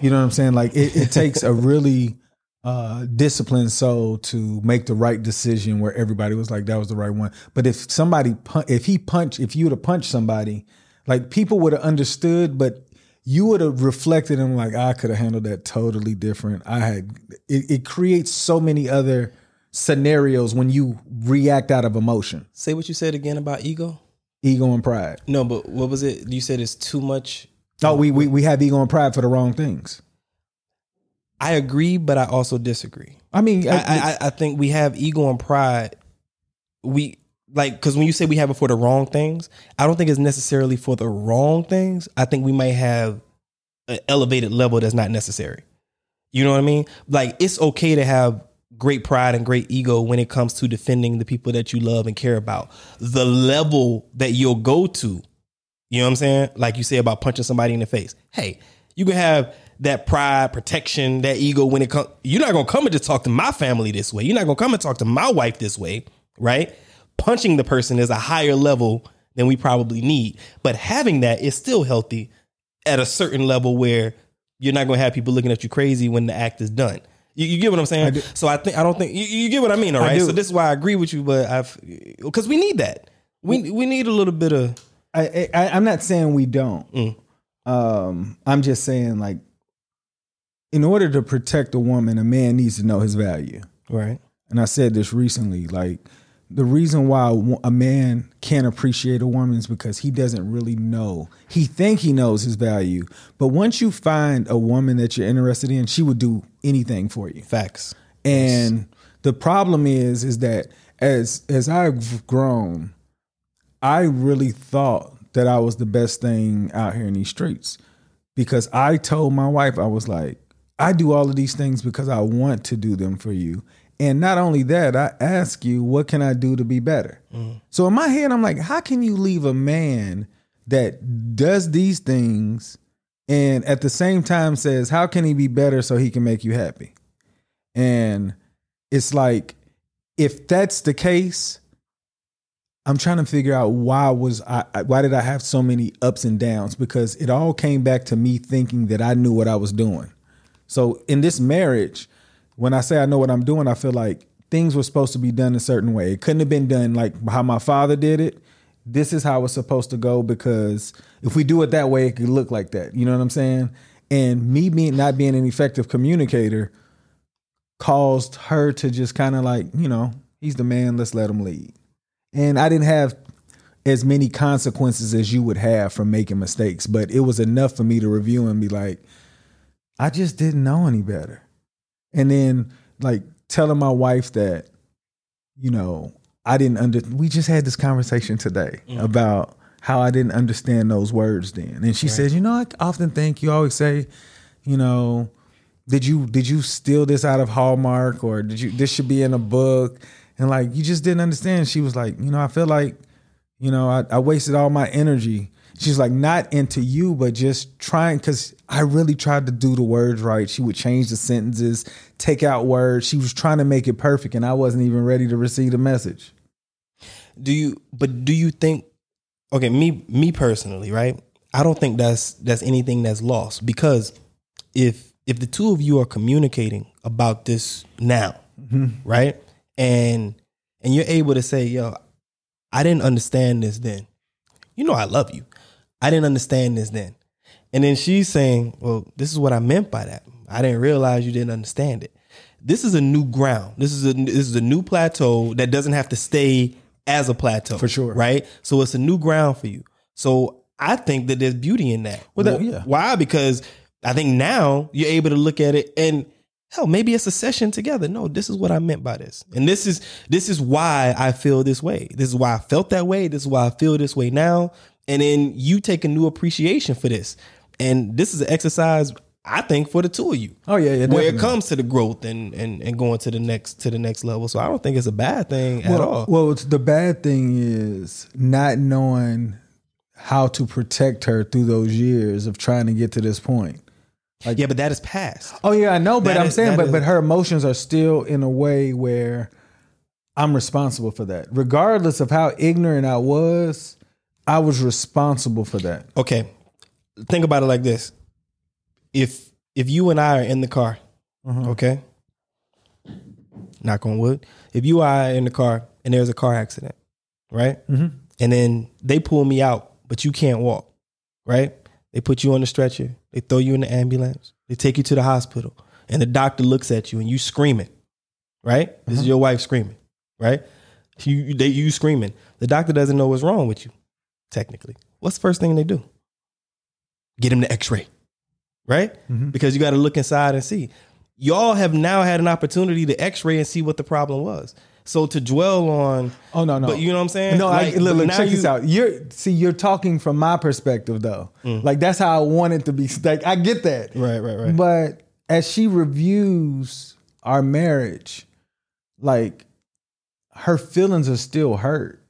you 0.00 0.10
know 0.10 0.16
what 0.18 0.24
I'm 0.24 0.30
saying? 0.30 0.52
Like 0.52 0.74
it, 0.74 0.96
it 0.96 1.12
takes 1.12 1.42
a 1.42 1.52
really 1.52 2.18
uh, 2.64 3.06
disciplined 3.14 3.72
soul 3.72 4.18
to 4.18 4.60
make 4.62 4.86
the 4.86 4.94
right 4.94 5.22
decision 5.22 5.80
where 5.80 5.94
everybody 5.94 6.34
was 6.34 6.50
like, 6.50 6.66
that 6.66 6.76
was 6.76 6.88
the 6.88 6.96
right 6.96 7.10
one. 7.10 7.32
But 7.54 7.66
if 7.66 7.90
somebody, 7.90 8.34
pun- 8.34 8.64
if 8.68 8.86
he 8.86 8.98
punched, 8.98 9.40
if 9.40 9.54
you 9.56 9.64
would 9.66 9.72
have 9.72 9.82
punched 9.82 10.10
somebody, 10.10 10.66
like 11.06 11.30
people 11.30 11.60
would 11.60 11.72
have 11.72 11.82
understood, 11.82 12.58
but 12.58 12.84
you 13.24 13.46
would 13.46 13.60
have 13.60 13.82
reflected 13.82 14.38
and 14.38 14.56
like, 14.56 14.74
I 14.74 14.92
could 14.92 15.10
have 15.10 15.18
handled 15.18 15.44
that 15.44 15.64
totally 15.64 16.14
different. 16.14 16.62
I 16.66 16.78
had, 16.80 17.12
it, 17.48 17.70
it 17.70 17.84
creates 17.84 18.30
so 18.30 18.58
many 18.60 18.88
other 18.88 19.32
scenarios 19.70 20.54
when 20.54 20.70
you 20.70 20.98
react 21.22 21.70
out 21.70 21.84
of 21.84 21.94
emotion, 21.96 22.46
Say 22.52 22.74
what 22.74 22.88
you 22.88 22.94
said 22.94 23.14
again 23.14 23.36
about 23.36 23.64
ego. 23.64 24.00
ego 24.42 24.72
and 24.72 24.82
pride. 24.82 25.20
No, 25.26 25.44
but 25.44 25.68
what 25.68 25.88
was 25.90 26.02
it? 26.02 26.30
You 26.30 26.40
said 26.40 26.58
it's 26.60 26.74
too 26.74 27.00
much. 27.00 27.47
Oh, 27.82 27.94
we, 27.94 28.10
we, 28.10 28.26
we 28.26 28.42
have 28.42 28.60
ego 28.60 28.80
and 28.80 28.90
pride 28.90 29.14
for 29.14 29.20
the 29.20 29.28
wrong 29.28 29.52
things. 29.52 30.02
I 31.40 31.52
agree, 31.52 31.96
but 31.96 32.18
I 32.18 32.24
also 32.24 32.58
disagree. 32.58 33.16
I 33.32 33.40
mean, 33.40 33.68
I, 33.68 33.76
I, 33.76 34.16
I 34.22 34.30
think 34.30 34.58
we 34.58 34.70
have 34.70 34.96
ego 34.96 35.30
and 35.30 35.38
pride. 35.38 35.94
We 36.82 37.18
like 37.52 37.74
because 37.74 37.96
when 37.96 38.06
you 38.06 38.12
say 38.12 38.26
we 38.26 38.36
have 38.36 38.50
it 38.50 38.54
for 38.54 38.68
the 38.68 38.74
wrong 38.74 39.06
things, 39.06 39.48
I 39.78 39.86
don't 39.86 39.96
think 39.96 40.10
it's 40.10 40.18
necessarily 40.18 40.76
for 40.76 40.96
the 40.96 41.08
wrong 41.08 41.64
things. 41.64 42.08
I 42.16 42.24
think 42.24 42.44
we 42.44 42.52
might 42.52 42.72
have 42.72 43.20
an 43.86 43.98
elevated 44.08 44.52
level 44.52 44.80
that's 44.80 44.94
not 44.94 45.10
necessary. 45.10 45.62
You 46.32 46.44
know 46.44 46.50
what 46.50 46.58
I 46.58 46.62
mean? 46.62 46.86
Like 47.08 47.36
it's 47.38 47.60
okay 47.60 47.94
to 47.94 48.04
have 48.04 48.44
great 48.76 49.02
pride 49.04 49.34
and 49.34 49.44
great 49.44 49.70
ego 49.70 50.00
when 50.00 50.18
it 50.18 50.28
comes 50.28 50.54
to 50.54 50.68
defending 50.68 51.18
the 51.18 51.24
people 51.24 51.52
that 51.52 51.72
you 51.72 51.80
love 51.80 52.06
and 52.06 52.14
care 52.14 52.36
about. 52.36 52.70
The 52.98 53.24
level 53.24 54.08
that 54.14 54.32
you'll 54.32 54.56
go 54.56 54.86
to, 54.86 55.22
you 55.90 56.00
know 56.00 56.04
what 56.04 56.10
I'm 56.10 56.16
saying? 56.16 56.50
Like 56.56 56.76
you 56.76 56.84
say 56.84 56.98
about 56.98 57.20
punching 57.20 57.44
somebody 57.44 57.74
in 57.74 57.80
the 57.80 57.86
face. 57.86 58.14
Hey, 58.30 58.60
you 58.94 59.04
can 59.04 59.14
have 59.14 59.54
that 59.80 60.06
pride, 60.06 60.52
protection, 60.52 61.22
that 61.22 61.36
ego 61.36 61.64
when 61.64 61.82
it 61.82 61.90
comes. 61.90 62.08
You're 62.24 62.40
not 62.40 62.52
gonna 62.52 62.66
come 62.66 62.84
and 62.84 62.92
just 62.92 63.04
talk 63.04 63.24
to 63.24 63.30
my 63.30 63.52
family 63.52 63.92
this 63.92 64.12
way. 64.12 64.24
You're 64.24 64.34
not 64.34 64.44
gonna 64.44 64.56
come 64.56 64.72
and 64.72 64.82
talk 64.82 64.98
to 64.98 65.04
my 65.04 65.30
wife 65.30 65.58
this 65.58 65.78
way, 65.78 66.04
right? 66.38 66.74
Punching 67.16 67.56
the 67.56 67.64
person 67.64 67.98
is 67.98 68.10
a 68.10 68.16
higher 68.16 68.54
level 68.54 69.06
than 69.34 69.46
we 69.46 69.56
probably 69.56 70.00
need, 70.00 70.38
but 70.62 70.74
having 70.74 71.20
that 71.20 71.40
is 71.40 71.54
still 71.54 71.84
healthy 71.84 72.30
at 72.86 72.98
a 72.98 73.06
certain 73.06 73.46
level 73.46 73.76
where 73.76 74.14
you're 74.58 74.74
not 74.74 74.88
gonna 74.88 74.98
have 74.98 75.14
people 75.14 75.32
looking 75.32 75.52
at 75.52 75.62
you 75.62 75.68
crazy 75.68 76.08
when 76.08 76.26
the 76.26 76.34
act 76.34 76.60
is 76.60 76.70
done. 76.70 77.00
You, 77.34 77.46
you 77.46 77.60
get 77.60 77.70
what 77.70 77.78
I'm 77.78 77.86
saying? 77.86 78.16
I 78.16 78.20
so 78.34 78.48
I 78.48 78.56
think 78.56 78.76
I 78.76 78.82
don't 78.82 78.98
think 78.98 79.14
you, 79.14 79.24
you 79.24 79.48
get 79.48 79.62
what 79.62 79.70
I 79.70 79.76
mean. 79.76 79.94
all 79.94 80.02
right? 80.02 80.12
I 80.12 80.18
So 80.18 80.32
this 80.32 80.46
is 80.46 80.52
why 80.52 80.70
I 80.70 80.72
agree 80.72 80.96
with 80.96 81.12
you, 81.12 81.22
but 81.22 81.48
I've 81.48 81.78
because 82.18 82.48
we 82.48 82.56
need 82.56 82.78
that. 82.78 83.10
We 83.42 83.70
we 83.70 83.86
need 83.86 84.08
a 84.08 84.12
little 84.12 84.32
bit 84.32 84.52
of 84.52 84.74
I, 85.22 85.48
I 85.54 85.68
I'm 85.70 85.84
not 85.84 86.02
saying 86.02 86.34
we 86.34 86.46
don't. 86.46 86.90
Mm. 86.92 87.16
Um, 87.66 88.38
I'm 88.46 88.62
just 88.62 88.84
saying 88.84 89.18
like, 89.18 89.38
in 90.72 90.84
order 90.84 91.08
to 91.10 91.22
protect 91.22 91.74
a 91.74 91.78
woman, 91.78 92.18
a 92.18 92.24
man 92.24 92.56
needs 92.56 92.76
to 92.76 92.86
know 92.86 93.00
his 93.00 93.14
value. 93.14 93.62
right. 93.88 94.20
And 94.50 94.58
I 94.58 94.64
said 94.64 94.94
this 94.94 95.12
recently. 95.12 95.66
Like, 95.66 96.00
the 96.50 96.64
reason 96.64 97.08
why 97.08 97.30
a 97.62 97.70
man 97.70 98.30
can't 98.40 98.66
appreciate 98.66 99.20
a 99.20 99.26
woman 99.26 99.58
is 99.58 99.66
because 99.66 99.98
he 99.98 100.10
doesn't 100.10 100.50
really 100.50 100.74
know. 100.74 101.28
He 101.48 101.64
think 101.64 102.00
he 102.00 102.12
knows 102.14 102.42
his 102.42 102.54
value, 102.54 103.04
but 103.36 103.48
once 103.48 103.82
you 103.82 103.90
find 103.90 104.48
a 104.50 104.56
woman 104.56 104.96
that 104.96 105.16
you're 105.16 105.28
interested 105.28 105.70
in, 105.70 105.84
she 105.86 106.00
would 106.00 106.18
do 106.18 106.42
anything 106.64 107.10
for 107.10 107.28
you. 107.28 107.42
Facts. 107.42 107.94
And 108.24 108.88
the 109.22 109.34
problem 109.34 109.86
is, 109.86 110.24
is 110.24 110.38
that 110.38 110.68
as 111.00 111.42
as 111.48 111.68
I've 111.68 112.26
grown, 112.26 112.94
I 113.82 114.00
really 114.02 114.50
thought 114.50 115.32
that 115.32 115.46
I 115.46 115.58
was 115.58 115.76
the 115.76 115.86
best 115.86 116.20
thing 116.20 116.70
out 116.72 116.94
here 116.94 117.06
in 117.06 117.14
these 117.14 117.28
streets 117.28 117.78
because 118.34 118.68
I 118.72 118.96
told 118.96 119.34
my 119.34 119.48
wife 119.48 119.78
I 119.78 119.86
was 119.86 120.08
like, 120.08 120.38
I 120.78 120.92
do 120.92 121.12
all 121.12 121.28
of 121.28 121.36
these 121.36 121.54
things 121.54 121.82
because 121.82 122.08
I 122.08 122.20
want 122.20 122.64
to 122.64 122.76
do 122.76 122.96
them 122.96 123.16
for 123.16 123.32
you. 123.32 123.62
And 124.00 124.20
not 124.20 124.38
only 124.38 124.62
that, 124.64 124.94
I 124.94 125.12
ask 125.20 125.64
you, 125.64 125.82
what 125.82 126.06
can 126.06 126.22
I 126.22 126.32
do 126.32 126.54
to 126.54 126.64
be 126.64 126.78
better? 126.78 127.20
Mm. 127.34 127.60
So 127.70 127.86
in 127.88 127.94
my 127.94 128.08
head, 128.08 128.30
I'm 128.30 128.42
like, 128.42 128.58
how 128.58 128.80
can 128.80 129.02
you 129.02 129.16
leave 129.16 129.44
a 129.44 129.54
man 129.54 130.28
that 130.68 131.34
does 131.34 131.72
these 131.72 131.98
things 131.98 132.78
and 133.28 133.64
at 133.66 133.80
the 133.80 133.90
same 133.90 134.22
time 134.22 134.56
says, 134.56 134.88
how 134.88 135.06
can 135.06 135.24
he 135.24 135.34
be 135.34 135.48
better 135.48 135.82
so 135.82 135.96
he 135.96 136.10
can 136.10 136.24
make 136.24 136.44
you 136.44 136.54
happy? 136.54 136.94
And 137.74 138.34
it's 138.90 139.12
like, 139.12 139.54
if 140.16 140.48
that's 140.48 140.80
the 140.80 140.94
case, 140.94 141.60
I'm 142.88 142.96
trying 142.96 143.18
to 143.18 143.26
figure 143.26 143.52
out 143.52 143.72
why 143.72 144.08
was 144.08 144.40
I 144.40 144.64
why 144.86 145.02
did 145.02 145.12
I 145.12 145.20
have 145.20 145.42
so 145.42 145.62
many 145.62 145.92
ups 146.00 146.24
and 146.24 146.40
downs 146.40 146.74
because 146.74 147.16
it 147.16 147.28
all 147.28 147.52
came 147.52 147.82
back 147.82 148.04
to 148.04 148.16
me 148.16 148.38
thinking 148.38 148.86
that 148.86 149.02
I 149.02 149.12
knew 149.12 149.30
what 149.30 149.46
I 149.46 149.56
was 149.56 149.74
doing. 149.74 150.10
So 150.68 151.02
in 151.06 151.20
this 151.20 151.38
marriage, 151.38 152.08
when 152.56 152.72
I 152.72 152.80
say 152.80 153.02
I 153.02 153.04
know 153.04 153.18
what 153.18 153.30
I'm 153.30 153.44
doing, 153.44 153.68
I 153.68 153.74
feel 153.74 153.92
like 153.92 154.26
things 154.50 154.74
were 154.74 154.82
supposed 154.82 155.12
to 155.12 155.18
be 155.18 155.30
done 155.30 155.54
a 155.54 155.60
certain 155.60 155.92
way. 155.92 156.12
It 156.12 156.22
couldn't 156.22 156.40
have 156.40 156.48
been 156.48 156.66
done 156.66 156.94
like 156.94 157.12
how 157.28 157.42
my 157.42 157.58
father 157.58 157.94
did 157.94 158.20
it. 158.20 158.42
This 158.86 159.12
is 159.12 159.22
how 159.22 159.44
it's 159.44 159.52
supposed 159.52 159.90
to 159.90 159.98
go 159.98 160.22
because 160.22 160.94
if 161.20 161.36
we 161.36 161.44
do 161.44 161.60
it 161.60 161.72
that 161.72 161.90
way, 161.90 162.06
it 162.06 162.16
could 162.16 162.30
look 162.30 162.50
like 162.50 162.70
that. 162.70 162.94
You 162.94 163.04
know 163.04 163.12
what 163.12 163.20
I'm 163.20 163.28
saying? 163.28 163.68
And 164.10 164.48
me 164.48 164.70
being 164.70 164.96
not 164.96 165.18
being 165.18 165.34
an 165.34 165.44
effective 165.44 165.88
communicator 165.88 166.72
caused 167.78 168.36
her 168.36 168.72
to 168.72 168.90
just 168.90 169.14
kind 169.14 169.36
of 169.36 169.44
like, 169.44 169.66
you 169.74 169.90
know, 169.90 170.12
he's 170.40 170.54
the 170.54 170.64
man, 170.64 170.96
let's 170.96 171.14
let 171.14 171.28
him 171.28 171.40
lead. 171.44 171.74
And 172.38 172.56
I 172.56 172.68
didn't 172.68 172.84
have 172.84 173.16
as 173.84 174.04
many 174.04 174.28
consequences 174.28 175.12
as 175.12 175.32
you 175.32 175.42
would 175.42 175.56
have 175.56 175.92
from 175.92 176.12
making 176.12 176.38
mistakes, 176.38 176.86
but 176.86 177.10
it 177.10 177.20
was 177.20 177.40
enough 177.40 177.76
for 177.76 177.82
me 177.82 177.98
to 177.98 178.08
review 178.08 178.46
and 178.46 178.60
be 178.60 178.68
like, 178.68 179.02
I 179.98 180.10
just 180.10 180.38
didn't 180.38 180.62
know 180.62 180.86
any 180.86 181.02
better. 181.02 181.42
And 182.12 182.30
then 182.30 182.72
like 183.00 183.22
telling 183.48 183.78
my 183.78 183.90
wife 183.90 184.32
that, 184.34 184.68
you 185.56 185.72
know, 185.72 186.12
I 186.44 186.58
didn't 186.58 186.78
under 186.78 187.00
we 187.10 187.28
just 187.28 187.48
had 187.48 187.64
this 187.64 187.74
conversation 187.74 188.38
today 188.38 188.82
mm-hmm. 188.88 189.00
about 189.00 189.58
how 189.80 190.00
I 190.00 190.12
didn't 190.12 190.32
understand 190.32 190.92
those 190.92 191.12
words 191.12 191.50
then. 191.52 191.80
And 191.82 191.96
she 191.96 192.06
says, 192.06 192.32
you 192.32 192.40
know, 192.40 192.52
I 192.52 192.66
often 192.78 193.10
think 193.10 193.42
you 193.42 193.50
always 193.50 193.74
say, 193.74 194.06
you 194.62 194.76
know, 194.76 195.28
did 195.88 196.06
you 196.06 196.26
did 196.26 196.48
you 196.48 196.62
steal 196.62 197.04
this 197.04 197.24
out 197.24 197.40
of 197.40 197.48
Hallmark 197.48 198.22
or 198.22 198.44
did 198.44 198.60
you 198.60 198.70
this 198.70 198.92
should 198.92 199.08
be 199.08 199.24
in 199.24 199.34
a 199.34 199.38
book? 199.38 199.98
And 200.38 200.48
like 200.48 200.74
you 200.74 200.82
just 200.82 201.04
didn't 201.04 201.20
understand. 201.20 201.68
She 201.68 201.80
was 201.80 201.96
like, 201.96 202.18
you 202.18 202.30
know, 202.30 202.40
I 202.40 202.48
feel 202.48 202.66
like, 202.66 202.96
you 203.58 203.70
know, 203.70 203.88
I, 203.88 204.04
I 204.10 204.18
wasted 204.20 204.54
all 204.54 204.70
my 204.70 204.88
energy. 204.88 205.50
She's 205.78 205.98
like, 205.98 206.10
not 206.10 206.52
into 206.52 206.80
you, 206.80 207.14
but 207.14 207.34
just 207.34 207.78
trying 207.78 208.18
because 208.18 208.54
I 208.68 208.80
really 208.80 209.14
tried 209.14 209.46
to 209.46 209.52
do 209.52 209.76
the 209.76 209.82
words 209.82 210.22
right. 210.22 210.50
She 210.50 210.60
would 210.60 210.74
change 210.74 211.10
the 211.10 211.16
sentences, 211.16 211.84
take 212.18 212.42
out 212.42 212.66
words. 212.66 213.06
She 213.06 213.16
was 213.16 213.32
trying 213.32 213.58
to 213.58 213.64
make 213.64 213.86
it 213.86 213.94
perfect, 213.94 214.34
and 214.34 214.44
I 214.44 214.54
wasn't 214.54 214.84
even 214.84 215.04
ready 215.04 215.28
to 215.28 215.36
receive 215.36 215.70
the 215.70 215.78
message. 215.78 216.32
Do 217.40 217.52
you 217.52 217.80
but 217.92 218.24
do 218.24 218.32
you 218.32 218.50
think 218.50 218.84
okay, 219.52 219.68
me 219.68 220.04
me 220.08 220.32
personally, 220.32 220.90
right? 220.90 221.20
I 221.54 221.62
don't 221.62 221.78
think 221.78 221.98
that's 221.98 222.32
that's 222.34 222.62
anything 222.62 223.02
that's 223.02 223.22
lost 223.22 223.64
because 223.64 224.12
if 224.74 225.12
if 225.26 225.38
the 225.38 225.46
two 225.46 225.72
of 225.72 225.80
you 225.80 226.00
are 226.00 226.06
communicating 226.06 226.86
about 227.04 227.44
this 227.44 227.84
now, 228.00 228.34
mm-hmm. 228.60 229.08
right? 229.08 229.36
And 229.78 230.34
and 230.82 230.94
you're 230.94 231.04
able 231.06 231.34
to 231.34 231.42
say, 231.42 231.64
"Yo, 231.64 231.94
I 232.72 232.82
didn't 232.82 233.02
understand 233.02 233.62
this 233.62 233.78
then." 233.78 234.06
You 234.76 234.84
know 234.84 234.92
I 234.92 235.04
love 235.04 235.34
you. 235.34 235.44
I 236.02 236.10
didn't 236.10 236.26
understand 236.26 236.76
this 236.76 236.90
then. 236.90 237.14
And 237.72 237.82
then 237.84 237.96
she's 237.96 238.28
saying, 238.28 238.76
"Well, 238.80 239.10
this 239.16 239.32
is 239.32 239.38
what 239.38 239.52
I 239.52 239.60
meant 239.60 239.90
by 239.90 240.04
that. 240.04 240.24
I 240.48 240.60
didn't 240.62 240.80
realize 240.80 241.24
you 241.24 241.32
didn't 241.32 241.52
understand 241.52 242.04
it." 242.04 242.14
This 242.60 242.84
is 242.84 242.94
a 242.94 243.00
new 243.00 243.24
ground. 243.24 243.74
This 243.78 243.92
is 243.92 244.04
a 244.04 244.12
this 244.12 244.34
is 244.36 244.56
a 244.56 244.60
new 244.60 244.82
plateau 244.82 245.54
that 245.54 245.70
doesn't 245.70 245.92
have 245.92 246.08
to 246.10 246.16
stay 246.16 246.74
as 247.06 247.28
a 247.28 247.34
plateau. 247.34 247.78
For 247.78 247.88
sure. 247.88 248.12
Right? 248.12 248.46
So 248.62 248.82
it's 248.82 248.94
a 248.94 248.98
new 248.98 249.16
ground 249.18 249.58
for 249.58 249.68
you. 249.68 249.84
So 250.14 250.62
I 250.78 250.96
think 250.96 251.28
that 251.28 251.38
there's 251.38 251.54
beauty 251.54 251.92
in 251.92 252.02
that. 252.02 252.24
Well, 252.34 252.44
that- 252.44 252.62
yeah. 252.62 252.82
Why? 252.84 253.14
Because 253.16 253.62
I 254.02 254.12
think 254.12 254.34
now 254.34 254.90
you're 254.92 255.08
able 255.08 255.30
to 255.30 255.36
look 255.36 255.60
at 255.60 255.74
it 255.74 255.92
and 255.96 256.26
hell, 256.70 256.86
maybe 256.86 257.14
it's 257.14 257.26
a 257.26 257.30
session 257.30 257.70
together. 257.70 258.08
No, 258.08 258.28
this 258.28 258.50
is 258.50 258.56
what 258.56 258.70
I 258.70 258.78
meant 258.78 259.02
by 259.02 259.16
this. 259.16 259.44
And 259.54 259.68
this 259.68 259.86
is 259.86 260.00
this 260.28 260.48
is 260.48 260.60
why 260.60 261.14
I 261.16 261.32
feel 261.32 261.64
this 261.64 261.82
way. 261.82 262.08
This 262.14 262.28
is 262.28 262.34
why 262.34 262.54
I 262.54 262.58
felt 262.58 262.90
that 262.90 263.06
way. 263.06 263.28
This 263.28 263.42
is 263.42 263.48
why 263.48 263.66
I 263.66 263.70
feel 263.70 263.96
this 263.98 264.16
way 264.16 264.30
now. 264.30 264.72
And 265.06 265.22
then 265.22 265.52
you 265.54 265.80
take 265.80 266.04
a 266.04 266.08
new 266.08 266.26
appreciation 266.26 266.94
for 266.94 267.08
this. 267.08 267.36
And 267.80 268.16
this 268.16 268.34
is 268.34 268.40
an 268.42 268.50
exercise 268.50 269.12
I 269.50 269.62
think 269.62 269.88
for 269.90 270.02
the 270.02 270.08
two 270.08 270.30
of 270.30 270.36
you. 270.36 270.54
Oh 270.66 270.76
yeah, 270.76 270.94
yeah. 270.94 271.06
Where 271.06 271.22
it 271.22 271.38
comes 271.38 271.66
to 271.66 271.76
the 271.76 271.82
growth 271.82 272.24
and, 272.24 272.52
and 272.54 272.82
and 272.82 272.98
going 272.98 273.18
to 273.20 273.30
the 273.30 273.40
next 273.40 273.74
to 273.80 273.90
the 273.90 273.98
next 273.98 274.24
level. 274.24 274.46
So 274.48 274.58
I 274.58 274.68
don't 274.68 274.82
think 274.82 274.96
it's 274.96 275.06
a 275.06 275.12
bad 275.12 275.48
thing 275.48 275.84
at 275.84 276.00
all. 276.00 276.26
Well, 276.28 276.50
it's, 276.52 276.64
the 276.64 276.78
bad 276.78 277.22
thing 277.22 277.56
is 277.56 278.28
not 278.34 278.78
knowing 278.78 279.56
how 280.14 280.48
to 280.48 280.66
protect 280.66 281.24
her 281.24 281.44
through 281.44 281.64
those 281.64 281.94
years 281.94 282.46
of 282.46 282.58
trying 282.58 282.86
to 282.86 282.92
get 282.92 283.12
to 283.12 283.20
this 283.20 283.40
point. 283.40 283.80
Yeah, 284.44 284.66
but 284.66 284.76
that 284.76 284.92
is 284.92 285.00
past. 285.00 285.54
Oh 285.64 285.72
yeah, 285.72 285.90
I 285.90 285.98
know, 285.98 286.20
but 286.20 286.34
That 286.34 286.40
I'm 286.40 286.46
is- 286.48 286.54
saying, 286.54 286.76
but 286.76 286.86
is- 286.86 286.92
but 286.92 287.02
her 287.02 287.18
emotions 287.18 287.64
are 287.64 287.74
still 287.74 288.22
in 288.22 288.42
a 288.42 288.48
way 288.50 288.92
where 288.92 289.50
I'm 290.36 290.54
responsible 290.54 291.10
for 291.10 291.24
that. 291.26 291.48
Regardless 291.50 292.20
of 292.20 292.30
how 292.30 292.52
ignorant 292.58 293.04
I 293.06 293.16
was, 293.16 293.96
I 294.46 294.60
was 294.60 294.80
responsible 294.80 295.64
for 295.64 295.78
that. 295.80 296.06
Okay. 296.16 296.48
Think 297.28 297.44
about 297.44 297.62
it 297.62 297.66
like 297.66 297.82
this. 297.82 298.12
If 299.12 299.50
if 299.74 299.90
you 299.90 300.10
and 300.10 300.20
I 300.20 300.38
are 300.38 300.42
in 300.44 300.60
the 300.60 300.68
car, 300.68 300.98
okay? 301.46 302.00
Knock 303.82 304.06
on 304.06 304.18
wood. 304.18 304.44
If 304.72 304.84
you 304.84 305.00
and 305.02 305.10
I 305.10 305.32
are 305.32 305.34
in 305.34 305.44
the 305.44 305.50
car 305.50 305.84
and 306.04 306.12
there's 306.14 306.28
a 306.28 306.34
car 306.34 306.54
accident, 306.54 306.94
right? 307.50 307.86
Mhm. 307.88 308.12
And 308.40 308.52
then 308.52 308.88
they 309.02 309.18
pull 309.18 309.44
me 309.44 309.62
out, 309.62 309.92
but 310.08 310.24
you 310.24 310.32
can't 310.32 310.60
walk, 310.60 310.88
right? 311.46 311.74
They 312.12 312.20
put 312.20 312.44
you 312.44 312.54
on 312.54 312.60
the 312.60 312.66
stretcher. 312.66 313.14
They 313.32 313.40
throw 313.40 313.58
you 313.58 313.74
in 313.74 313.82
the 313.82 313.92
ambulance. 313.92 314.52
They 314.68 314.74
take 314.74 314.96
you 314.96 315.02
to 315.04 315.14
the 315.14 315.22
hospital. 315.22 315.76
And 316.08 316.22
the 316.22 316.26
doctor 316.26 316.64
looks 316.64 316.90
at 316.90 317.12
you 317.12 317.20
and 317.20 317.28
you 317.28 317.38
screaming, 317.38 317.90
right? 318.64 319.04
This 319.04 319.14
is 319.14 319.20
mm-hmm. 319.20 319.28
your 319.28 319.38
wife 319.38 319.60
screaming, 319.60 319.96
right? 320.38 320.62
You 321.20 321.52
they 321.52 321.66
you 321.66 321.90
screaming. 321.90 322.32
The 322.60 322.66
doctor 322.66 322.92
doesn't 322.92 323.16
know 323.16 323.28
what's 323.28 323.42
wrong 323.42 323.66
with 323.66 323.84
you, 323.84 323.90
technically. 324.50 324.96
What's 325.20 325.36
the 325.36 325.42
first 325.42 325.60
thing 325.60 325.74
they 325.74 325.84
do? 325.84 326.02
Get 327.40 327.52
him 327.52 327.60
the 327.60 327.70
x-ray. 327.70 328.06
Right? 328.86 329.12
Mm-hmm. 329.28 329.50
Because 329.50 329.74
you 329.74 329.80
got 329.80 329.90
to 329.90 329.96
look 329.96 330.16
inside 330.16 330.54
and 330.54 330.64
see. 330.64 330.88
Y'all 331.36 331.74
have 331.74 331.92
now 331.92 332.22
had 332.22 332.40
an 332.40 332.48
opportunity 332.48 333.04
to 333.04 333.20
x-ray 333.20 333.58
and 333.58 333.66
see 333.66 333.82
what 333.82 333.98
the 333.98 334.04
problem 334.04 334.42
was. 334.42 334.74
So 335.08 335.24
to 335.26 335.40
dwell 335.40 335.88
on, 335.88 336.32
Oh 336.52 336.66
no, 336.66 336.78
no. 336.78 336.86
but 336.86 336.98
you 336.98 337.08
know 337.08 337.14
what 337.14 337.22
I'm 337.22 337.28
saying? 337.30 337.56
No, 337.56 337.68
Like, 337.68 337.94
I, 337.94 337.98
look, 337.98 338.18
look 338.18 338.28
check 338.30 338.50
you- 338.50 338.56
this 338.56 338.66
out. 338.66 338.86
You're 338.86 339.22
see, 339.30 339.52
you're 339.52 339.72
talking 339.72 340.18
from 340.18 340.36
my 340.36 340.58
perspective 340.58 341.22
though. 341.22 341.50
Mm. 341.64 341.82
Like 341.82 341.98
that's 341.98 342.18
how 342.18 342.36
I 342.38 342.42
want 342.46 342.74
it 342.74 342.84
to 342.84 342.92
be. 342.92 343.08
Like 343.24 343.46
I 343.46 343.56
get 343.56 343.84
that. 343.84 344.14
Right, 344.14 344.38
right, 344.38 344.56
right. 344.56 344.76
But 344.76 345.22
as 345.48 345.66
she 345.66 345.86
reviews 345.86 347.16
our 347.42 347.62
marriage, 347.62 348.46
like 349.18 349.64
her 350.54 350.76
feelings 350.76 351.28
are 351.30 351.38
still 351.38 351.78
hurt. 351.78 352.22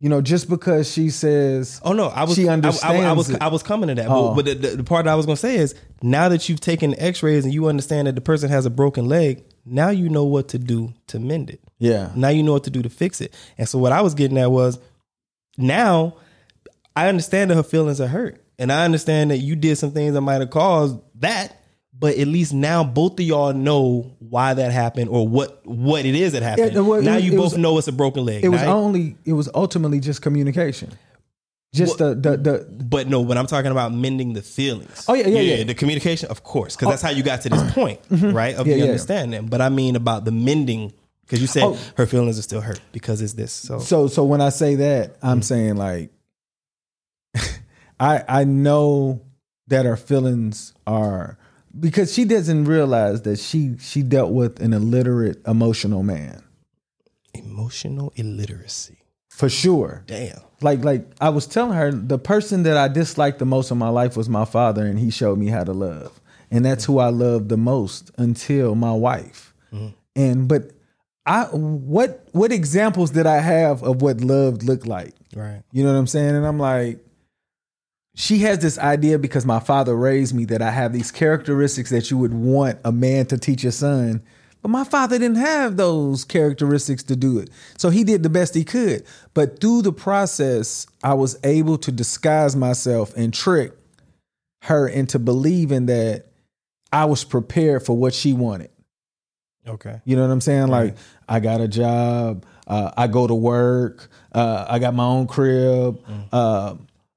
You 0.00 0.08
know, 0.08 0.20
just 0.22 0.48
because 0.48 0.90
she 0.90 1.10
says, 1.10 1.80
Oh 1.84 1.92
no, 1.92 2.06
I 2.08 2.24
was 2.24 2.36
She 2.36 2.48
I- 2.48 2.54
I, 2.54 3.02
I, 3.08 3.12
was 3.12 3.28
it. 3.30 3.42
I 3.42 3.48
was 3.48 3.62
coming 3.62 3.88
to 3.88 3.94
that. 3.96 4.06
Oh. 4.08 4.34
But, 4.34 4.44
but 4.46 4.62
the, 4.62 4.68
the 4.76 4.84
part 4.84 5.06
I 5.06 5.14
was 5.14 5.26
gonna 5.26 5.36
say 5.36 5.56
is 5.56 5.74
now 6.02 6.30
that 6.30 6.48
you've 6.48 6.60
taken 6.60 6.98
X-rays 6.98 7.44
and 7.44 7.52
you 7.52 7.68
understand 7.68 8.06
that 8.06 8.14
the 8.14 8.20
person 8.22 8.48
has 8.48 8.64
a 8.66 8.70
broken 8.70 9.06
leg, 9.08 9.44
now 9.66 9.90
you 9.90 10.08
know 10.08 10.24
what 10.24 10.48
to 10.48 10.58
do 10.58 10.92
to 11.08 11.18
mend 11.18 11.50
it. 11.50 11.60
"Yeah, 11.78 12.10
Now 12.14 12.28
you 12.28 12.42
know 12.42 12.52
what 12.52 12.64
to 12.64 12.70
do 12.70 12.82
to 12.82 12.88
fix 12.90 13.20
it. 13.20 13.34
And 13.58 13.68
so 13.68 13.78
what 13.78 13.92
I 13.92 14.00
was 14.02 14.14
getting 14.14 14.38
at 14.38 14.50
was 14.50 14.78
now 15.56 16.14
I 16.96 17.08
understand 17.08 17.50
that 17.50 17.56
her 17.56 17.62
feelings 17.62 18.00
are 18.00 18.06
hurt. 18.06 18.40
And 18.58 18.70
I 18.70 18.84
understand 18.84 19.30
that 19.32 19.38
you 19.38 19.56
did 19.56 19.76
some 19.78 19.90
things 19.90 20.14
that 20.14 20.20
might 20.20 20.40
have 20.40 20.50
caused 20.50 20.98
that. 21.16 21.60
But 21.96 22.16
at 22.18 22.26
least 22.28 22.52
now 22.52 22.84
both 22.84 23.18
of 23.18 23.26
y'all 23.26 23.52
know 23.52 24.12
why 24.18 24.54
that 24.54 24.72
happened 24.72 25.08
or 25.10 25.26
what 25.26 25.60
what 25.66 26.04
it 26.04 26.14
is 26.14 26.32
that 26.32 26.42
happened. 26.42 26.86
Well, 26.86 27.02
now 27.02 27.16
it- 27.16 27.24
you 27.24 27.32
it 27.32 27.36
both 27.36 27.52
was- 27.52 27.58
know 27.58 27.78
it's 27.78 27.88
a 27.88 27.92
broken 27.92 28.24
leg. 28.24 28.44
it 28.44 28.48
was 28.48 28.62
only 28.62 29.16
it 29.24 29.32
was 29.32 29.48
ultimately 29.54 30.00
just 30.00 30.20
communication, 30.22 30.90
just 31.74 31.98
the 31.98 32.14
the 32.14 32.36
the 32.36 32.84
But 32.84 33.08
no, 33.08 33.20
when 33.20 33.36
I'm 33.36 33.46
talking 33.46 33.70
about 33.70 33.92
mending 33.92 34.32
the 34.32 34.42
feelings. 34.42 35.04
Oh, 35.08 35.14
yeah, 35.14 35.26
yeah, 35.28 35.40
yeah. 35.56 35.64
The 35.64 35.74
communication, 35.74 36.30
of 36.30 36.42
course, 36.42 36.74
because 36.76 36.88
that's 36.88 37.02
how 37.02 37.10
you 37.10 37.22
got 37.22 37.42
to 37.42 37.48
this 37.50 37.62
point, 37.72 38.00
right? 38.10 38.54
Of 38.54 38.60
Mm-hmm. 38.60 38.68
Yeah, 38.70 38.74
the 38.74 38.78
yeah. 38.80 38.84
understanding. 38.84 39.46
But 39.46 39.60
I 39.60 39.68
mean 39.68 39.96
about 39.96 40.24
the 40.24 40.32
mending, 40.32 40.92
because 41.22 41.40
you 41.40 41.46
said 41.46 41.64
Oh. 41.64 41.78
her 41.96 42.06
feelings 42.06 42.38
are 42.38 42.42
still 42.42 42.60
hurt 42.60 42.80
because 42.92 43.20
it's 43.20 43.34
this. 43.34 43.52
So, 43.52 43.78
So 43.80 44.06
so 44.08 44.24
when 44.24 44.40
I 44.40 44.50
say 44.50 44.76
that, 44.76 45.16
I'm 45.22 45.40
Mm. 45.40 45.44
saying 45.44 45.76
like 45.76 46.10
I 48.00 48.22
I 48.28 48.44
know 48.44 49.22
that 49.68 49.84
her 49.86 49.96
feelings 49.96 50.72
are 50.86 51.38
because 51.78 52.12
she 52.14 52.24
doesn't 52.24 52.66
realize 52.66 53.22
that 53.22 53.38
she 53.38 53.76
she 53.80 54.02
dealt 54.02 54.30
with 54.32 54.60
an 54.60 54.72
illiterate 54.72 55.40
emotional 55.46 56.02
man. 56.02 56.42
emotional 57.34 58.12
illiteracy. 58.16 58.98
For 59.34 59.48
sure. 59.48 60.04
Damn. 60.06 60.38
Like 60.60 60.84
like 60.84 61.06
I 61.20 61.28
was 61.30 61.46
telling 61.46 61.76
her 61.76 61.90
the 61.90 62.18
person 62.18 62.62
that 62.62 62.76
I 62.76 62.86
disliked 62.86 63.40
the 63.40 63.44
most 63.44 63.72
in 63.72 63.78
my 63.78 63.88
life 63.88 64.16
was 64.16 64.28
my 64.28 64.44
father 64.44 64.86
and 64.86 64.96
he 64.96 65.10
showed 65.10 65.38
me 65.38 65.48
how 65.48 65.64
to 65.64 65.72
love. 65.72 66.20
And 66.52 66.64
that's 66.64 66.84
who 66.84 67.00
I 67.00 67.08
loved 67.08 67.48
the 67.48 67.56
most 67.56 68.12
until 68.16 68.76
my 68.76 68.92
wife. 68.92 69.52
Mm-hmm. 69.72 69.88
And 70.14 70.48
but 70.48 70.70
I 71.26 71.46
what 71.46 72.28
what 72.30 72.52
examples 72.52 73.10
did 73.10 73.26
I 73.26 73.40
have 73.40 73.82
of 73.82 74.02
what 74.02 74.20
love 74.20 74.62
looked 74.62 74.86
like? 74.86 75.14
Right. 75.34 75.62
You 75.72 75.82
know 75.82 75.92
what 75.92 75.98
I'm 75.98 76.06
saying? 76.06 76.36
And 76.36 76.46
I'm 76.46 76.60
like, 76.60 77.04
she 78.14 78.38
has 78.38 78.60
this 78.60 78.78
idea 78.78 79.18
because 79.18 79.44
my 79.44 79.58
father 79.58 79.96
raised 79.96 80.32
me 80.32 80.44
that 80.44 80.62
I 80.62 80.70
have 80.70 80.92
these 80.92 81.10
characteristics 81.10 81.90
that 81.90 82.08
you 82.08 82.18
would 82.18 82.34
want 82.34 82.78
a 82.84 82.92
man 82.92 83.26
to 83.26 83.38
teach 83.38 83.64
a 83.64 83.72
son. 83.72 84.22
But 84.64 84.70
my 84.70 84.84
father 84.84 85.18
didn't 85.18 85.36
have 85.36 85.76
those 85.76 86.24
characteristics 86.24 87.02
to 87.02 87.16
do 87.16 87.38
it. 87.38 87.50
So 87.76 87.90
he 87.90 88.02
did 88.02 88.22
the 88.22 88.30
best 88.30 88.54
he 88.54 88.64
could. 88.64 89.04
But 89.34 89.60
through 89.60 89.82
the 89.82 89.92
process, 89.92 90.86
I 91.02 91.12
was 91.12 91.38
able 91.44 91.76
to 91.76 91.92
disguise 91.92 92.56
myself 92.56 93.14
and 93.14 93.34
trick 93.34 93.74
her 94.62 94.88
into 94.88 95.18
believing 95.18 95.84
that 95.86 96.28
I 96.90 97.04
was 97.04 97.24
prepared 97.24 97.84
for 97.84 97.94
what 97.94 98.14
she 98.14 98.32
wanted. 98.32 98.70
Okay. 99.68 100.00
You 100.06 100.16
know 100.16 100.22
what 100.22 100.32
I'm 100.32 100.40
saying? 100.40 100.68
Like 100.68 100.96
I 101.28 101.40
got 101.40 101.60
a 101.60 101.68
job, 101.68 102.46
uh, 102.66 102.90
I 102.96 103.06
go 103.06 103.26
to 103.26 103.34
work, 103.34 104.08
uh, 104.32 104.64
I 104.66 104.78
got 104.78 104.94
my 104.94 105.04
own 105.04 105.26
crib. 105.26 106.02
Uh, 106.32 106.76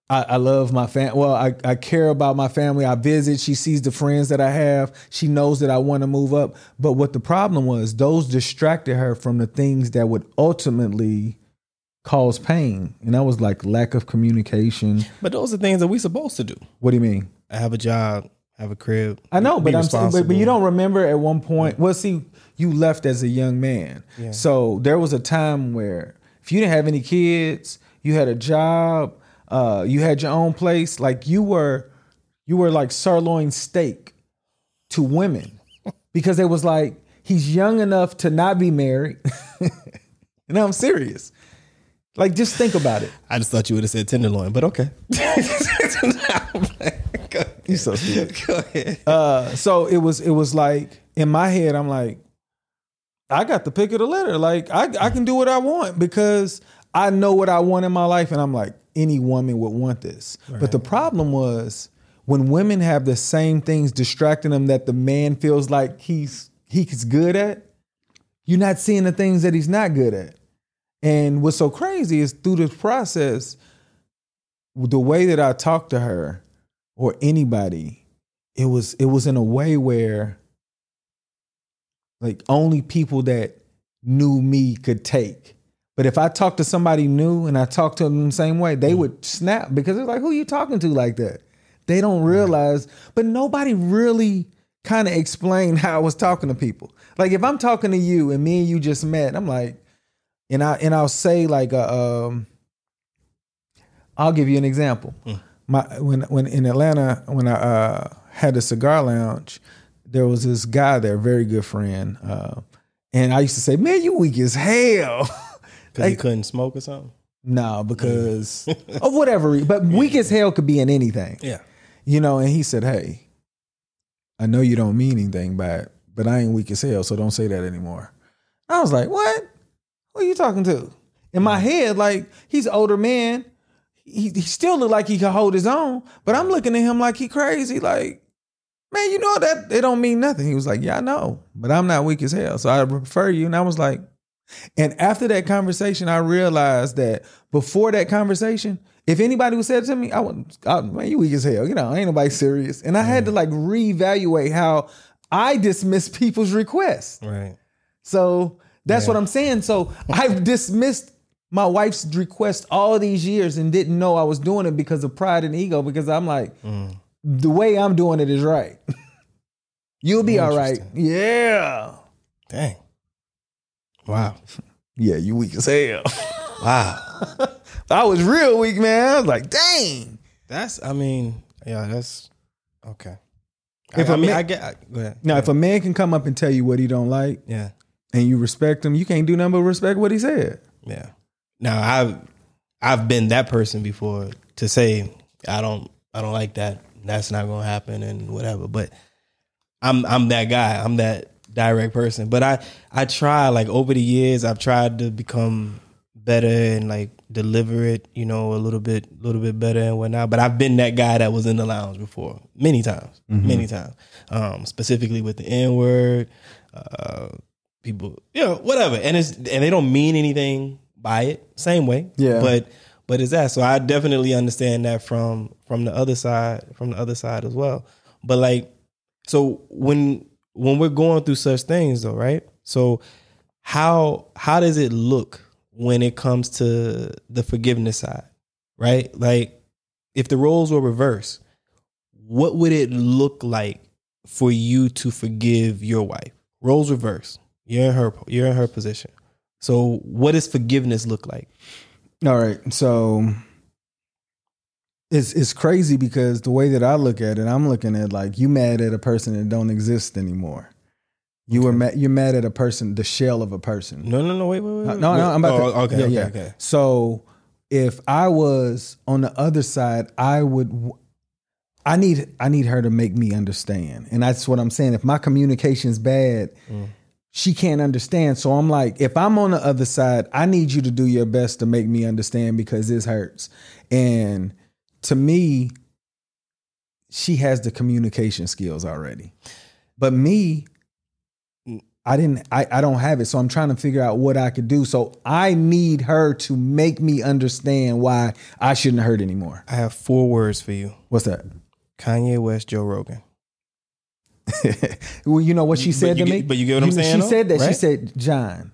I, 0.10 0.24
I 0.24 0.36
love 0.38 0.72
my 0.72 0.88
fam. 0.88 1.16
Well, 1.16 1.34
I, 1.34 1.56
I 1.64 1.76
care 1.76 2.10
about 2.10 2.36
my 2.36 2.48
family. 2.48 2.86
I 2.86 2.96
visit. 2.96 3.40
She 3.40 3.56
sees 3.56 3.82
the 3.82 3.92
friends 3.92 4.30
that 4.30 4.40
I 4.40 4.52
have. 4.52 4.94
She 5.10 5.28
knows 5.28 5.60
that 5.60 5.70
I 5.70 5.78
want 5.80 6.02
to 6.02 6.08
move 6.08 6.34
up. 6.34 6.56
But 6.80 6.94
what 6.94 7.12
the 7.14 7.20
problem 7.20 7.66
was, 7.66 7.96
those 7.96 8.28
distracted 8.28 8.96
her 8.96 9.16
from 9.16 9.38
the 9.38 9.48
things 9.48 9.92
that 9.92 10.08
would 10.08 10.26
ultimately 10.38 11.38
cause 12.04 12.40
pain. 12.40 12.96
And 13.02 13.16
that 13.16 13.24
was 13.24 13.42
like 13.42 13.66
lack 13.66 13.94
of 13.94 14.06
communication. 14.06 15.04
But 15.22 15.34
those 15.34 15.54
are 15.54 15.58
things 15.58 15.82
that 15.82 15.88
we 15.88 16.00
supposed 16.00 16.38
to 16.38 16.46
do. 16.46 16.56
What 16.80 16.92
do 16.92 16.96
you 16.96 17.02
mean? 17.02 17.30
I 17.50 17.58
have 17.58 17.74
a 17.74 17.78
job, 17.78 18.30
have 18.58 18.72
a 18.72 18.78
crib. 18.78 19.20
I 19.30 19.42
know, 19.42 19.60
but 19.60 19.76
I'm 19.76 19.84
saying, 19.84 20.12
but, 20.12 20.26
but 20.26 20.38
you 20.38 20.46
don't 20.46 20.64
remember 20.64 21.06
at 21.06 21.20
one 21.20 21.42
point. 21.42 21.78
Well, 21.78 21.94
see, 21.94 22.24
you 22.56 22.72
left 22.72 23.06
as 23.06 23.24
a 23.24 23.28
young 23.28 23.60
man, 23.60 24.04
so 24.32 24.80
there 24.82 24.98
was 24.98 25.12
a 25.12 25.20
time 25.20 25.74
where 25.74 26.16
if 26.42 26.52
you 26.52 26.60
didn't 26.62 26.74
have 26.74 26.88
any 26.88 27.02
kids, 27.02 27.80
you 28.02 28.14
had 28.14 28.28
a 28.28 28.36
job, 28.36 29.14
uh, 29.48 29.86
you 29.88 30.02
had 30.02 30.22
your 30.22 30.32
own 30.32 30.54
place, 30.54 31.00
like 31.00 31.28
you 31.28 31.42
were, 31.42 31.92
you 32.46 32.58
were 32.58 32.72
like 32.72 32.92
sirloin 32.92 33.52
steak 33.52 34.14
to 34.92 35.02
women 35.02 35.60
because 36.14 36.40
it 36.40 36.46
was 36.46 36.64
like 36.64 37.02
he's 37.24 37.54
young 37.54 37.80
enough 37.80 38.18
to 38.18 38.30
not 38.30 38.60
be 38.60 38.72
married. 38.72 39.18
and 40.50 40.58
I'm 40.58 40.74
serious. 40.74 41.32
Like, 42.16 42.34
just 42.34 42.56
think 42.56 42.74
about 42.74 43.04
it. 43.04 43.12
I 43.30 43.38
just 43.38 43.52
thought 43.52 43.70
you 43.70 43.76
would 43.76 43.84
have 43.84 43.92
said 43.92 44.08
tenderloin, 44.08 44.52
but 44.52 44.64
okay. 44.64 44.90
You 47.68 47.76
so 47.76 47.96
stupid. 47.96 48.36
Go 48.48 48.58
ahead. 48.60 49.00
Uh, 49.06 49.50
so 49.56 49.88
it 49.88 49.98
was 49.98 50.22
it 50.22 50.30
was 50.30 50.56
like 50.56 51.02
in 51.16 51.30
my 51.30 51.50
head, 51.50 51.76
I'm 51.76 51.90
like, 51.90 52.20
I 53.30 53.44
got 53.44 53.66
the 53.66 53.72
pick 53.72 53.92
of 53.92 54.00
the 54.00 54.08
litter. 54.08 54.38
Like 54.38 54.70
I 54.72 54.90
I 55.00 55.10
can 55.10 55.26
do 55.26 55.36
what 55.36 55.50
I 55.50 55.58
want 55.58 56.00
because 56.00 56.62
I 56.94 57.10
know 57.10 57.34
what 57.34 57.50
I 57.50 57.60
want 57.60 57.86
in 57.86 57.92
my 57.92 58.06
life, 58.06 58.32
and 58.32 58.40
I'm 58.40 58.54
like, 58.54 58.74
any 58.98 59.20
woman 59.20 59.60
would 59.60 59.70
want 59.70 60.02
this. 60.02 60.38
But 60.60 60.72
the 60.72 60.80
problem 60.80 61.32
was 61.32 61.90
when 62.26 62.50
women 62.50 62.82
have 62.82 63.06
the 63.06 63.16
same 63.16 63.62
things 63.62 63.94
distracting 63.94 64.52
them 64.52 64.68
that 64.68 64.86
the 64.86 64.94
man 64.94 65.38
feels 65.38 65.70
like 65.70 66.02
he's 66.02 66.50
he's 66.66 67.06
good 67.06 67.38
at, 67.38 67.64
you're 68.46 68.60
not 68.60 68.80
seeing 68.80 69.04
the 69.04 69.14
things 69.14 69.44
that 69.44 69.54
he's 69.54 69.70
not 69.70 69.94
good 69.94 70.14
at. 70.14 70.36
And 71.02 71.42
what's 71.42 71.58
so 71.58 71.70
crazy 71.70 72.20
is 72.20 72.34
through 72.34 72.58
this 72.58 72.76
process, 72.76 73.56
the 74.76 75.00
way 75.00 75.28
that 75.28 75.40
I 75.40 75.54
talked 75.54 75.92
to 75.92 76.00
her 76.00 76.44
or 76.96 77.16
anybody, 77.22 78.06
it 78.56 78.66
was 78.66 78.94
it 78.96 79.06
was 79.06 79.28
in 79.28 79.38
a 79.38 79.44
way 79.44 79.78
where 79.78 80.38
like 82.20 82.44
only 82.50 82.82
people 82.82 83.22
that 83.24 83.58
knew 84.04 84.42
me 84.42 84.76
could 84.76 85.06
take. 85.06 85.56
But 85.98 86.06
if 86.06 86.18
I 86.20 86.30
talked 86.30 86.58
to 86.58 86.64
somebody 86.64 87.08
new 87.08 87.48
and 87.48 87.58
I 87.58 87.66
talked 87.66 87.98
to 87.98 88.04
them 88.04 88.28
the 88.28 88.32
same 88.32 88.60
way, 88.60 88.76
they 88.76 88.94
would 88.94 89.26
snap 89.26 89.74
because 89.74 89.98
it's 89.98 90.08
like, 90.08 90.22
who 90.22 90.30
are 90.30 90.34
you 90.34 90.46
talking 90.46 90.78
to 90.80 90.88
like 90.90 91.16
that? 91.16 91.42
They 91.88 92.02
don't 92.02 92.24
realize, 92.24 92.88
but 93.16 93.26
nobody 93.26 93.74
really 93.74 94.46
kind 94.84 95.08
of 95.08 95.16
explained 95.16 95.80
how 95.80 95.96
I 95.96 95.98
was 95.98 96.14
talking 96.14 96.50
to 96.50 96.56
people. 96.56 96.96
Like 97.18 97.32
if 97.32 97.44
I'm 97.44 97.58
talking 97.58 97.90
to 97.92 97.98
you 97.98 98.32
and 98.32 98.44
me 98.44 98.60
and 98.60 98.70
you 98.70 98.80
just 98.80 99.04
met, 99.04 99.36
I'm 99.36 99.48
like, 99.48 99.84
and 100.52 100.64
I 100.64 100.76
and 100.76 100.94
I'll 100.94 101.10
say 101.10 101.48
like 101.48 101.74
a, 101.74 101.92
um, 101.92 102.46
I'll 104.16 104.32
give 104.32 104.48
you 104.48 104.58
an 104.58 104.66
example. 104.66 105.16
My 105.66 105.82
when 106.00 106.22
when 106.22 106.46
in 106.46 106.66
Atlanta 106.68 107.24
when 107.26 107.48
I 107.48 107.54
uh, 107.54 108.14
had 108.30 108.56
a 108.56 108.62
cigar 108.62 109.02
lounge, 109.02 109.60
there 110.06 110.28
was 110.28 110.46
this 110.46 110.66
guy 110.66 111.00
there, 111.00 111.18
very 111.18 111.44
good 111.44 111.66
friend, 111.66 112.18
uh, 112.24 112.62
and 113.12 113.34
I 113.34 113.42
used 113.42 113.56
to 113.56 113.62
say, 113.62 113.76
"Man, 113.76 114.04
you 114.04 114.18
weak 114.18 114.38
as 114.38 114.56
hell." 114.56 115.28
Because 115.98 116.12
you 116.12 116.18
couldn't 116.18 116.44
smoke 116.44 116.76
or 116.76 116.82
something? 116.82 117.12
no, 117.44 117.84
because 117.84 118.68
of 119.02 119.14
whatever, 119.14 119.64
but 119.64 119.86
weak 119.86 120.16
as 120.16 120.30
hell 120.30 120.52
could 120.52 120.66
be 120.68 120.80
in 120.80 120.90
anything, 120.90 121.40
Yeah. 121.42 121.60
you 122.06 122.20
know. 122.20 122.40
And 122.40 122.50
he 122.50 122.62
said, 122.64 122.84
"Hey, 122.84 123.28
I 124.40 124.46
know 124.48 124.62
you 124.62 124.76
don't 124.76 124.98
mean 124.98 125.14
anything 125.14 125.56
by 125.56 125.76
it, 125.78 125.92
but 126.14 126.28
I 126.28 126.40
ain't 126.40 126.52
weak 126.52 126.70
as 126.72 126.82
hell, 126.82 127.04
so 127.04 127.16
don't 127.16 127.32
say 127.32 127.48
that 127.48 127.64
anymore." 127.64 128.12
I 128.70 128.82
was 128.82 128.92
like, 128.92 129.10
"What? 129.10 129.48
Who 130.14 130.22
are 130.22 130.26
you 130.26 130.36
talking 130.36 130.64
to?" 130.66 130.92
In 131.34 131.44
my 131.44 131.58
mm. 131.58 131.62
head, 131.62 131.98
like 131.98 132.30
he's 132.48 132.66
an 132.66 132.74
older 132.74 132.98
man. 132.98 133.46
He, 134.04 134.30
he 134.30 134.42
still 134.42 134.78
look 134.80 134.90
like 134.92 135.08
he 135.08 135.18
could 135.18 135.32
hold 135.32 135.54
his 135.54 135.68
own, 135.68 136.04
but 136.26 136.36
I'm 136.36 136.50
looking 136.50 136.76
at 136.76 136.82
him 136.82 137.00
like 137.00 137.18
he 137.18 137.28
crazy. 137.28 137.80
Like, 137.80 138.22
man, 138.94 139.12
you 139.12 139.20
know 139.20 139.40
that 139.40 139.72
it 139.72 139.82
don't 139.82 140.02
mean 140.02 140.20
nothing. 140.20 140.48
He 140.48 140.56
was 140.56 140.68
like, 140.68 140.82
"Yeah, 140.82 140.98
I 140.98 141.02
know, 141.02 141.44
but 141.56 141.72
I'm 141.72 141.88
not 141.88 142.04
weak 142.04 142.22
as 142.22 142.34
hell, 142.34 142.58
so 142.58 142.70
I 142.70 142.84
prefer 142.84 143.30
you." 143.30 143.46
And 143.46 143.56
I 143.56 143.62
was 143.62 143.80
like, 143.80 144.02
and 144.78 145.00
after 145.00 145.28
that 145.28 145.46
conversation, 145.46 146.10
I 146.10 146.18
realized 146.18 146.96
that 146.98 147.24
before 147.52 147.92
that 147.92 148.10
conversation, 148.10 148.80
if 149.06 149.20
anybody 149.20 149.56
would 149.56 149.66
said 149.66 149.86
to 149.86 149.96
me, 149.96 150.12
I 150.12 150.20
would, 150.20 150.58
I, 150.66 150.82
man, 150.82 151.08
you 151.08 151.20
weak 151.20 151.34
as 151.34 151.44
hell. 151.44 151.68
You 151.68 151.76
know, 151.76 151.94
ain't 151.94 152.08
nobody 152.08 152.30
serious. 152.30 152.82
And 152.82 152.98
I 152.98 153.04
had 153.04 153.26
to 153.26 153.32
like 153.32 153.50
reevaluate 153.50 154.52
how 154.52 154.90
I 155.32 155.58
dismiss 155.58 156.10
people's 156.10 156.52
requests. 156.52 157.24
Right. 157.24 157.58
So 158.04 158.60
that's 158.86 159.08
what 159.08 159.18
I'm 159.18 159.28
saying. 159.28 159.62
So 159.64 159.94
I've 160.10 160.44
dismissed 160.44 161.12
my 161.52 161.66
wife's 161.66 162.06
request 162.16 162.66
all 162.72 163.00
these 163.00 163.26
years 163.26 163.58
and 163.58 163.72
didn't 163.72 163.98
know 163.98 164.16
I 164.16 164.24
was 164.24 164.40
doing 164.40 164.66
it 164.66 164.76
because 164.76 165.04
of 165.04 165.16
pride 165.16 165.44
and 165.44 165.56
ego. 165.56 165.82
Because 165.82 166.10
I'm 166.10 166.26
like, 166.26 166.62
mm. 166.62 166.96
the 167.24 167.50
way 167.50 167.78
I'm 167.78 167.96
doing 167.96 168.20
it 168.20 168.30
is 168.30 168.42
right. 168.42 168.78
You'll 170.02 170.24
be 170.24 170.40
all 170.40 170.56
right. 170.56 170.80
Yeah. 170.94 171.96
Dang. 172.50 172.76
Wow. 174.08 174.36
Yeah, 174.96 175.18
you 175.18 175.36
weak 175.36 175.56
as 175.56 175.66
hell. 175.66 176.04
Wow. 176.64 176.98
I 177.92 178.04
was 178.06 178.24
real 178.24 178.58
weak, 178.58 178.78
man. 178.78 179.08
I 179.14 179.18
was 179.20 179.28
like, 179.28 179.48
dang. 179.48 180.18
That's 180.48 180.82
I 180.84 180.94
mean, 180.94 181.44
yeah, 181.68 181.86
that's 181.88 182.32
okay. 182.84 183.18
If 183.96 184.10
I, 184.10 184.14
I 184.14 184.16
a 184.16 184.18
mean, 184.18 184.30
man- 184.32 184.38
I 184.38 184.42
get. 184.42 184.64
I, 184.64 184.74
go 184.92 185.00
ahead. 185.02 185.18
Now, 185.24 185.38
if 185.38 185.48
a 185.50 185.54
man 185.54 185.82
can 185.82 185.94
come 185.94 186.16
up 186.16 186.26
and 186.26 186.36
tell 186.36 186.50
you 186.50 186.66
what 186.66 186.80
he 186.80 186.88
don't 186.88 187.10
like 187.12 187.42
yeah, 187.46 187.70
and 188.12 188.28
you 188.28 188.38
respect 188.40 188.84
him, 188.84 188.96
you 188.96 189.06
can't 189.06 189.28
do 189.28 189.38
nothing 189.38 189.52
but 189.52 189.62
respect 189.62 190.00
what 190.00 190.10
he 190.12 190.18
said. 190.18 190.60
yeah. 190.88 191.10
Now 191.60 191.80
I've 191.80 192.18
I've 192.82 193.08
been 193.08 193.28
that 193.28 193.50
person 193.50 193.84
before 193.84 194.32
to 194.56 194.68
say 194.68 195.12
I 195.48 195.62
don't 195.62 195.92
I 196.14 196.22
don't 196.24 196.34
like 196.34 196.56
that. 196.56 196.82
That's 197.06 197.32
not 197.32 197.46
gonna 197.46 197.64
happen 197.66 198.02
and 198.02 198.32
whatever. 198.32 198.68
But 198.68 198.90
I'm 199.84 200.08
I'm 200.08 200.30
that 200.30 200.46
guy. 200.46 200.84
I'm 200.84 200.96
that 200.98 201.32
direct 201.58 201.94
person. 201.94 202.30
But 202.30 202.44
I 202.44 202.66
I 202.92 203.06
try 203.06 203.50
like 203.50 203.68
over 203.68 203.94
the 203.94 204.02
years 204.02 204.46
I've 204.46 204.60
tried 204.60 205.00
to 205.00 205.12
become 205.12 205.82
better 206.16 206.48
and 206.48 206.88
like 206.88 207.10
deliver 207.32 207.84
it, 207.84 208.08
you 208.14 208.26
know, 208.26 208.54
a 208.54 208.62
little 208.66 208.80
bit 208.80 209.08
a 209.08 209.26
little 209.26 209.42
bit 209.42 209.60
better 209.60 209.80
and 209.82 209.98
whatnot. 209.98 210.30
But 210.30 210.40
I've 210.40 210.58
been 210.58 210.78
that 210.78 210.96
guy 210.96 211.18
that 211.18 211.34
was 211.34 211.46
in 211.46 211.58
the 211.58 211.66
lounge 211.66 211.98
before 211.98 212.40
many 212.56 212.82
times, 212.84 213.22
many 213.28 213.66
times. 213.68 213.94
Um, 214.30 214.66
specifically 214.66 215.22
with 215.22 215.38
the 215.38 215.46
N 215.46 215.76
word, 215.76 216.30
uh, 216.74 217.30
people, 217.82 218.22
you 218.34 218.44
know, 218.44 218.56
whatever. 218.56 218.96
And 218.96 219.18
it's 219.18 219.32
and 219.36 219.64
they 219.64 219.70
don't 219.70 219.92
mean 219.92 220.16
anything 220.16 220.80
by 220.96 221.24
it. 221.24 221.48
Same 221.56 221.88
way, 221.88 222.12
Yeah. 222.18 222.40
But 222.42 222.68
but 223.08 223.22
it's 223.22 223.32
that. 223.32 223.52
So 223.52 223.62
I 223.62 223.80
definitely 223.80 224.34
understand 224.34 224.86
that 224.86 225.02
from 225.02 225.56
from 225.66 225.86
the 225.86 225.96
other 225.96 226.16
side, 226.16 226.66
from 226.76 226.92
the 226.92 226.98
other 226.98 227.16
side 227.16 227.46
as 227.46 227.54
well. 227.56 227.86
But 228.24 228.38
like, 228.38 228.70
so 229.28 229.62
when 229.70 230.26
when 230.58 230.80
we're 230.80 230.90
going 230.90 231.24
through 231.24 231.36
such 231.36 231.64
things, 231.64 232.04
though, 232.04 232.16
right? 232.16 232.44
So 232.64 233.02
how 233.62 234.28
how 234.36 234.60
does 234.60 234.78
it 234.78 234.92
look 234.94 235.42
when 235.72 236.02
it 236.02 236.16
comes 236.16 236.50
to 236.50 237.12
the 237.30 237.44
forgiveness 237.44 237.98
side, 237.98 238.24
right? 238.78 239.14
Like, 239.18 239.62
if 240.16 240.28
the 240.28 240.38
roles 240.38 240.72
were 240.72 240.82
reversed, 240.82 241.42
what 242.26 242.56
would 242.56 242.72
it 242.72 242.90
look 242.92 243.44
like 243.44 243.82
for 244.26 244.52
you 244.52 244.90
to 244.90 245.12
forgive 245.12 245.84
your 245.84 246.04
wife? 246.04 246.32
Roles 246.62 246.90
reversed. 246.90 247.40
You're 247.66 247.86
in 247.86 247.94
her 247.94 248.14
you're 248.28 248.48
in 248.48 248.56
her 248.56 248.68
position. 248.68 249.12
So 249.60 249.98
what 250.04 250.34
does 250.34 250.48
forgiveness 250.48 251.06
look 251.06 251.28
like? 251.28 251.50
All 252.26 252.38
right. 252.38 252.74
So 252.74 253.34
it's 255.12 255.34
it's 255.34 255.54
crazy 255.54 255.98
because 255.98 256.42
the 256.42 256.52
way 256.52 256.70
that 256.70 256.84
I 256.84 256.96
look 256.96 257.22
at 257.22 257.40
it, 257.40 257.48
I'm 257.48 257.70
looking 257.70 257.96
at 257.96 258.12
like 258.12 258.38
you 258.38 258.50
mad 258.50 258.82
at 258.82 258.94
a 258.94 259.00
person 259.00 259.34
that 259.38 259.50
don't 259.50 259.70
exist 259.70 260.18
anymore. 260.18 260.70
You 261.50 261.62
were 261.62 261.72
mad, 261.72 261.94
you're 261.98 262.10
mad 262.10 262.36
at 262.36 262.44
a 262.44 262.50
person, 262.52 262.96
the 262.96 263.06
shell 263.06 263.42
of 263.42 263.54
a 263.54 263.60
person. 263.60 264.04
No, 264.10 264.22
no, 264.22 264.38
no, 264.38 264.48
wait, 264.48 264.60
wait, 264.60 264.72
wait. 264.86 265.00
No, 265.00 265.12
wait. 265.14 265.18
no, 265.18 265.30
I'm 265.32 265.44
about 265.46 265.62
Oh, 265.62 265.72
to. 265.72 265.78
okay, 265.96 265.98
yeah, 266.00 266.04
okay, 266.06 266.14
yeah. 266.14 266.26
okay. 266.26 266.54
So 266.58 267.24
if 267.70 268.02
I 268.08 268.28
was 268.28 268.98
on 269.08 269.22
the 269.22 269.32
other 269.40 269.64
side, 269.64 270.08
I 270.18 270.44
would. 270.44 270.92
I 271.86 271.96
need 271.96 272.28
I 272.38 272.50
need 272.50 272.66
her 272.66 272.82
to 272.82 272.90
make 272.90 273.16
me 273.16 273.34
understand, 273.34 274.08
and 274.12 274.22
that's 274.22 274.46
what 274.46 274.60
I'm 274.60 274.70
saying. 274.70 274.94
If 274.94 275.06
my 275.06 275.18
communication's 275.18 276.00
bad, 276.00 276.50
Mm. 276.70 276.88
she 277.32 277.54
can't 277.54 277.80
understand. 277.80 278.38
So 278.38 278.52
I'm 278.52 278.70
like, 278.70 279.00
if 279.00 279.16
I'm 279.16 279.38
on 279.40 279.52
the 279.52 279.66
other 279.66 279.86
side, 279.86 280.28
I 280.34 280.46
need 280.48 280.74
you 280.74 280.82
to 280.82 280.92
do 280.92 281.06
your 281.06 281.26
best 281.26 281.60
to 281.60 281.66
make 281.66 281.88
me 281.88 282.04
understand 282.04 282.58
because 282.58 282.90
this 282.90 283.06
hurts. 283.06 283.50
And 283.90 284.54
to 285.08 285.16
me, 285.16 285.72
she 287.10 287.38
has 287.38 287.62
the 287.62 287.72
communication 287.72 288.46
skills 288.48 288.84
already, 288.86 289.34
but 289.98 290.14
me. 290.14 290.68
I 292.06 292.16
didn't 292.16 292.48
I, 292.50 292.66
I 292.72 292.80
don't 292.80 293.00
have 293.00 293.20
it. 293.20 293.26
So 293.26 293.38
I'm 293.38 293.50
trying 293.50 293.68
to 293.68 293.76
figure 293.76 294.02
out 294.02 294.18
what 294.18 294.38
I 294.38 294.50
could 294.50 294.70
do. 294.70 294.86
So 294.86 295.20
I 295.26 295.56
need 295.56 296.02
her 296.04 296.34
to 296.36 296.56
make 296.56 297.02
me 297.02 297.22
understand 297.22 298.00
why 298.00 298.34
I 298.62 298.76
shouldn't 298.76 299.04
hurt 299.04 299.20
anymore. 299.20 299.66
I 299.68 299.76
have 299.76 299.94
four 299.94 300.30
words 300.30 300.62
for 300.62 300.72
you. 300.72 300.94
What's 301.10 301.26
that? 301.26 301.44
Kanye 301.98 302.40
West, 302.40 302.70
Joe 302.70 302.84
Rogan. 302.84 303.24
well, 305.26 305.42
you 305.42 305.54
know 305.54 305.66
what 305.66 305.80
she 305.80 305.92
said 305.92 306.18
you 306.18 306.26
to 306.26 306.32
me. 306.32 306.42
but 306.44 306.56
you 306.56 306.66
get 306.66 306.76
what 306.76 306.84
I'm 306.84 306.92
saying, 306.94 307.16
She 307.16 307.22
though, 307.22 307.30
said 307.30 307.50
that. 307.50 307.68
She 307.68 307.74
said, 307.74 308.14
"John, 308.16 308.72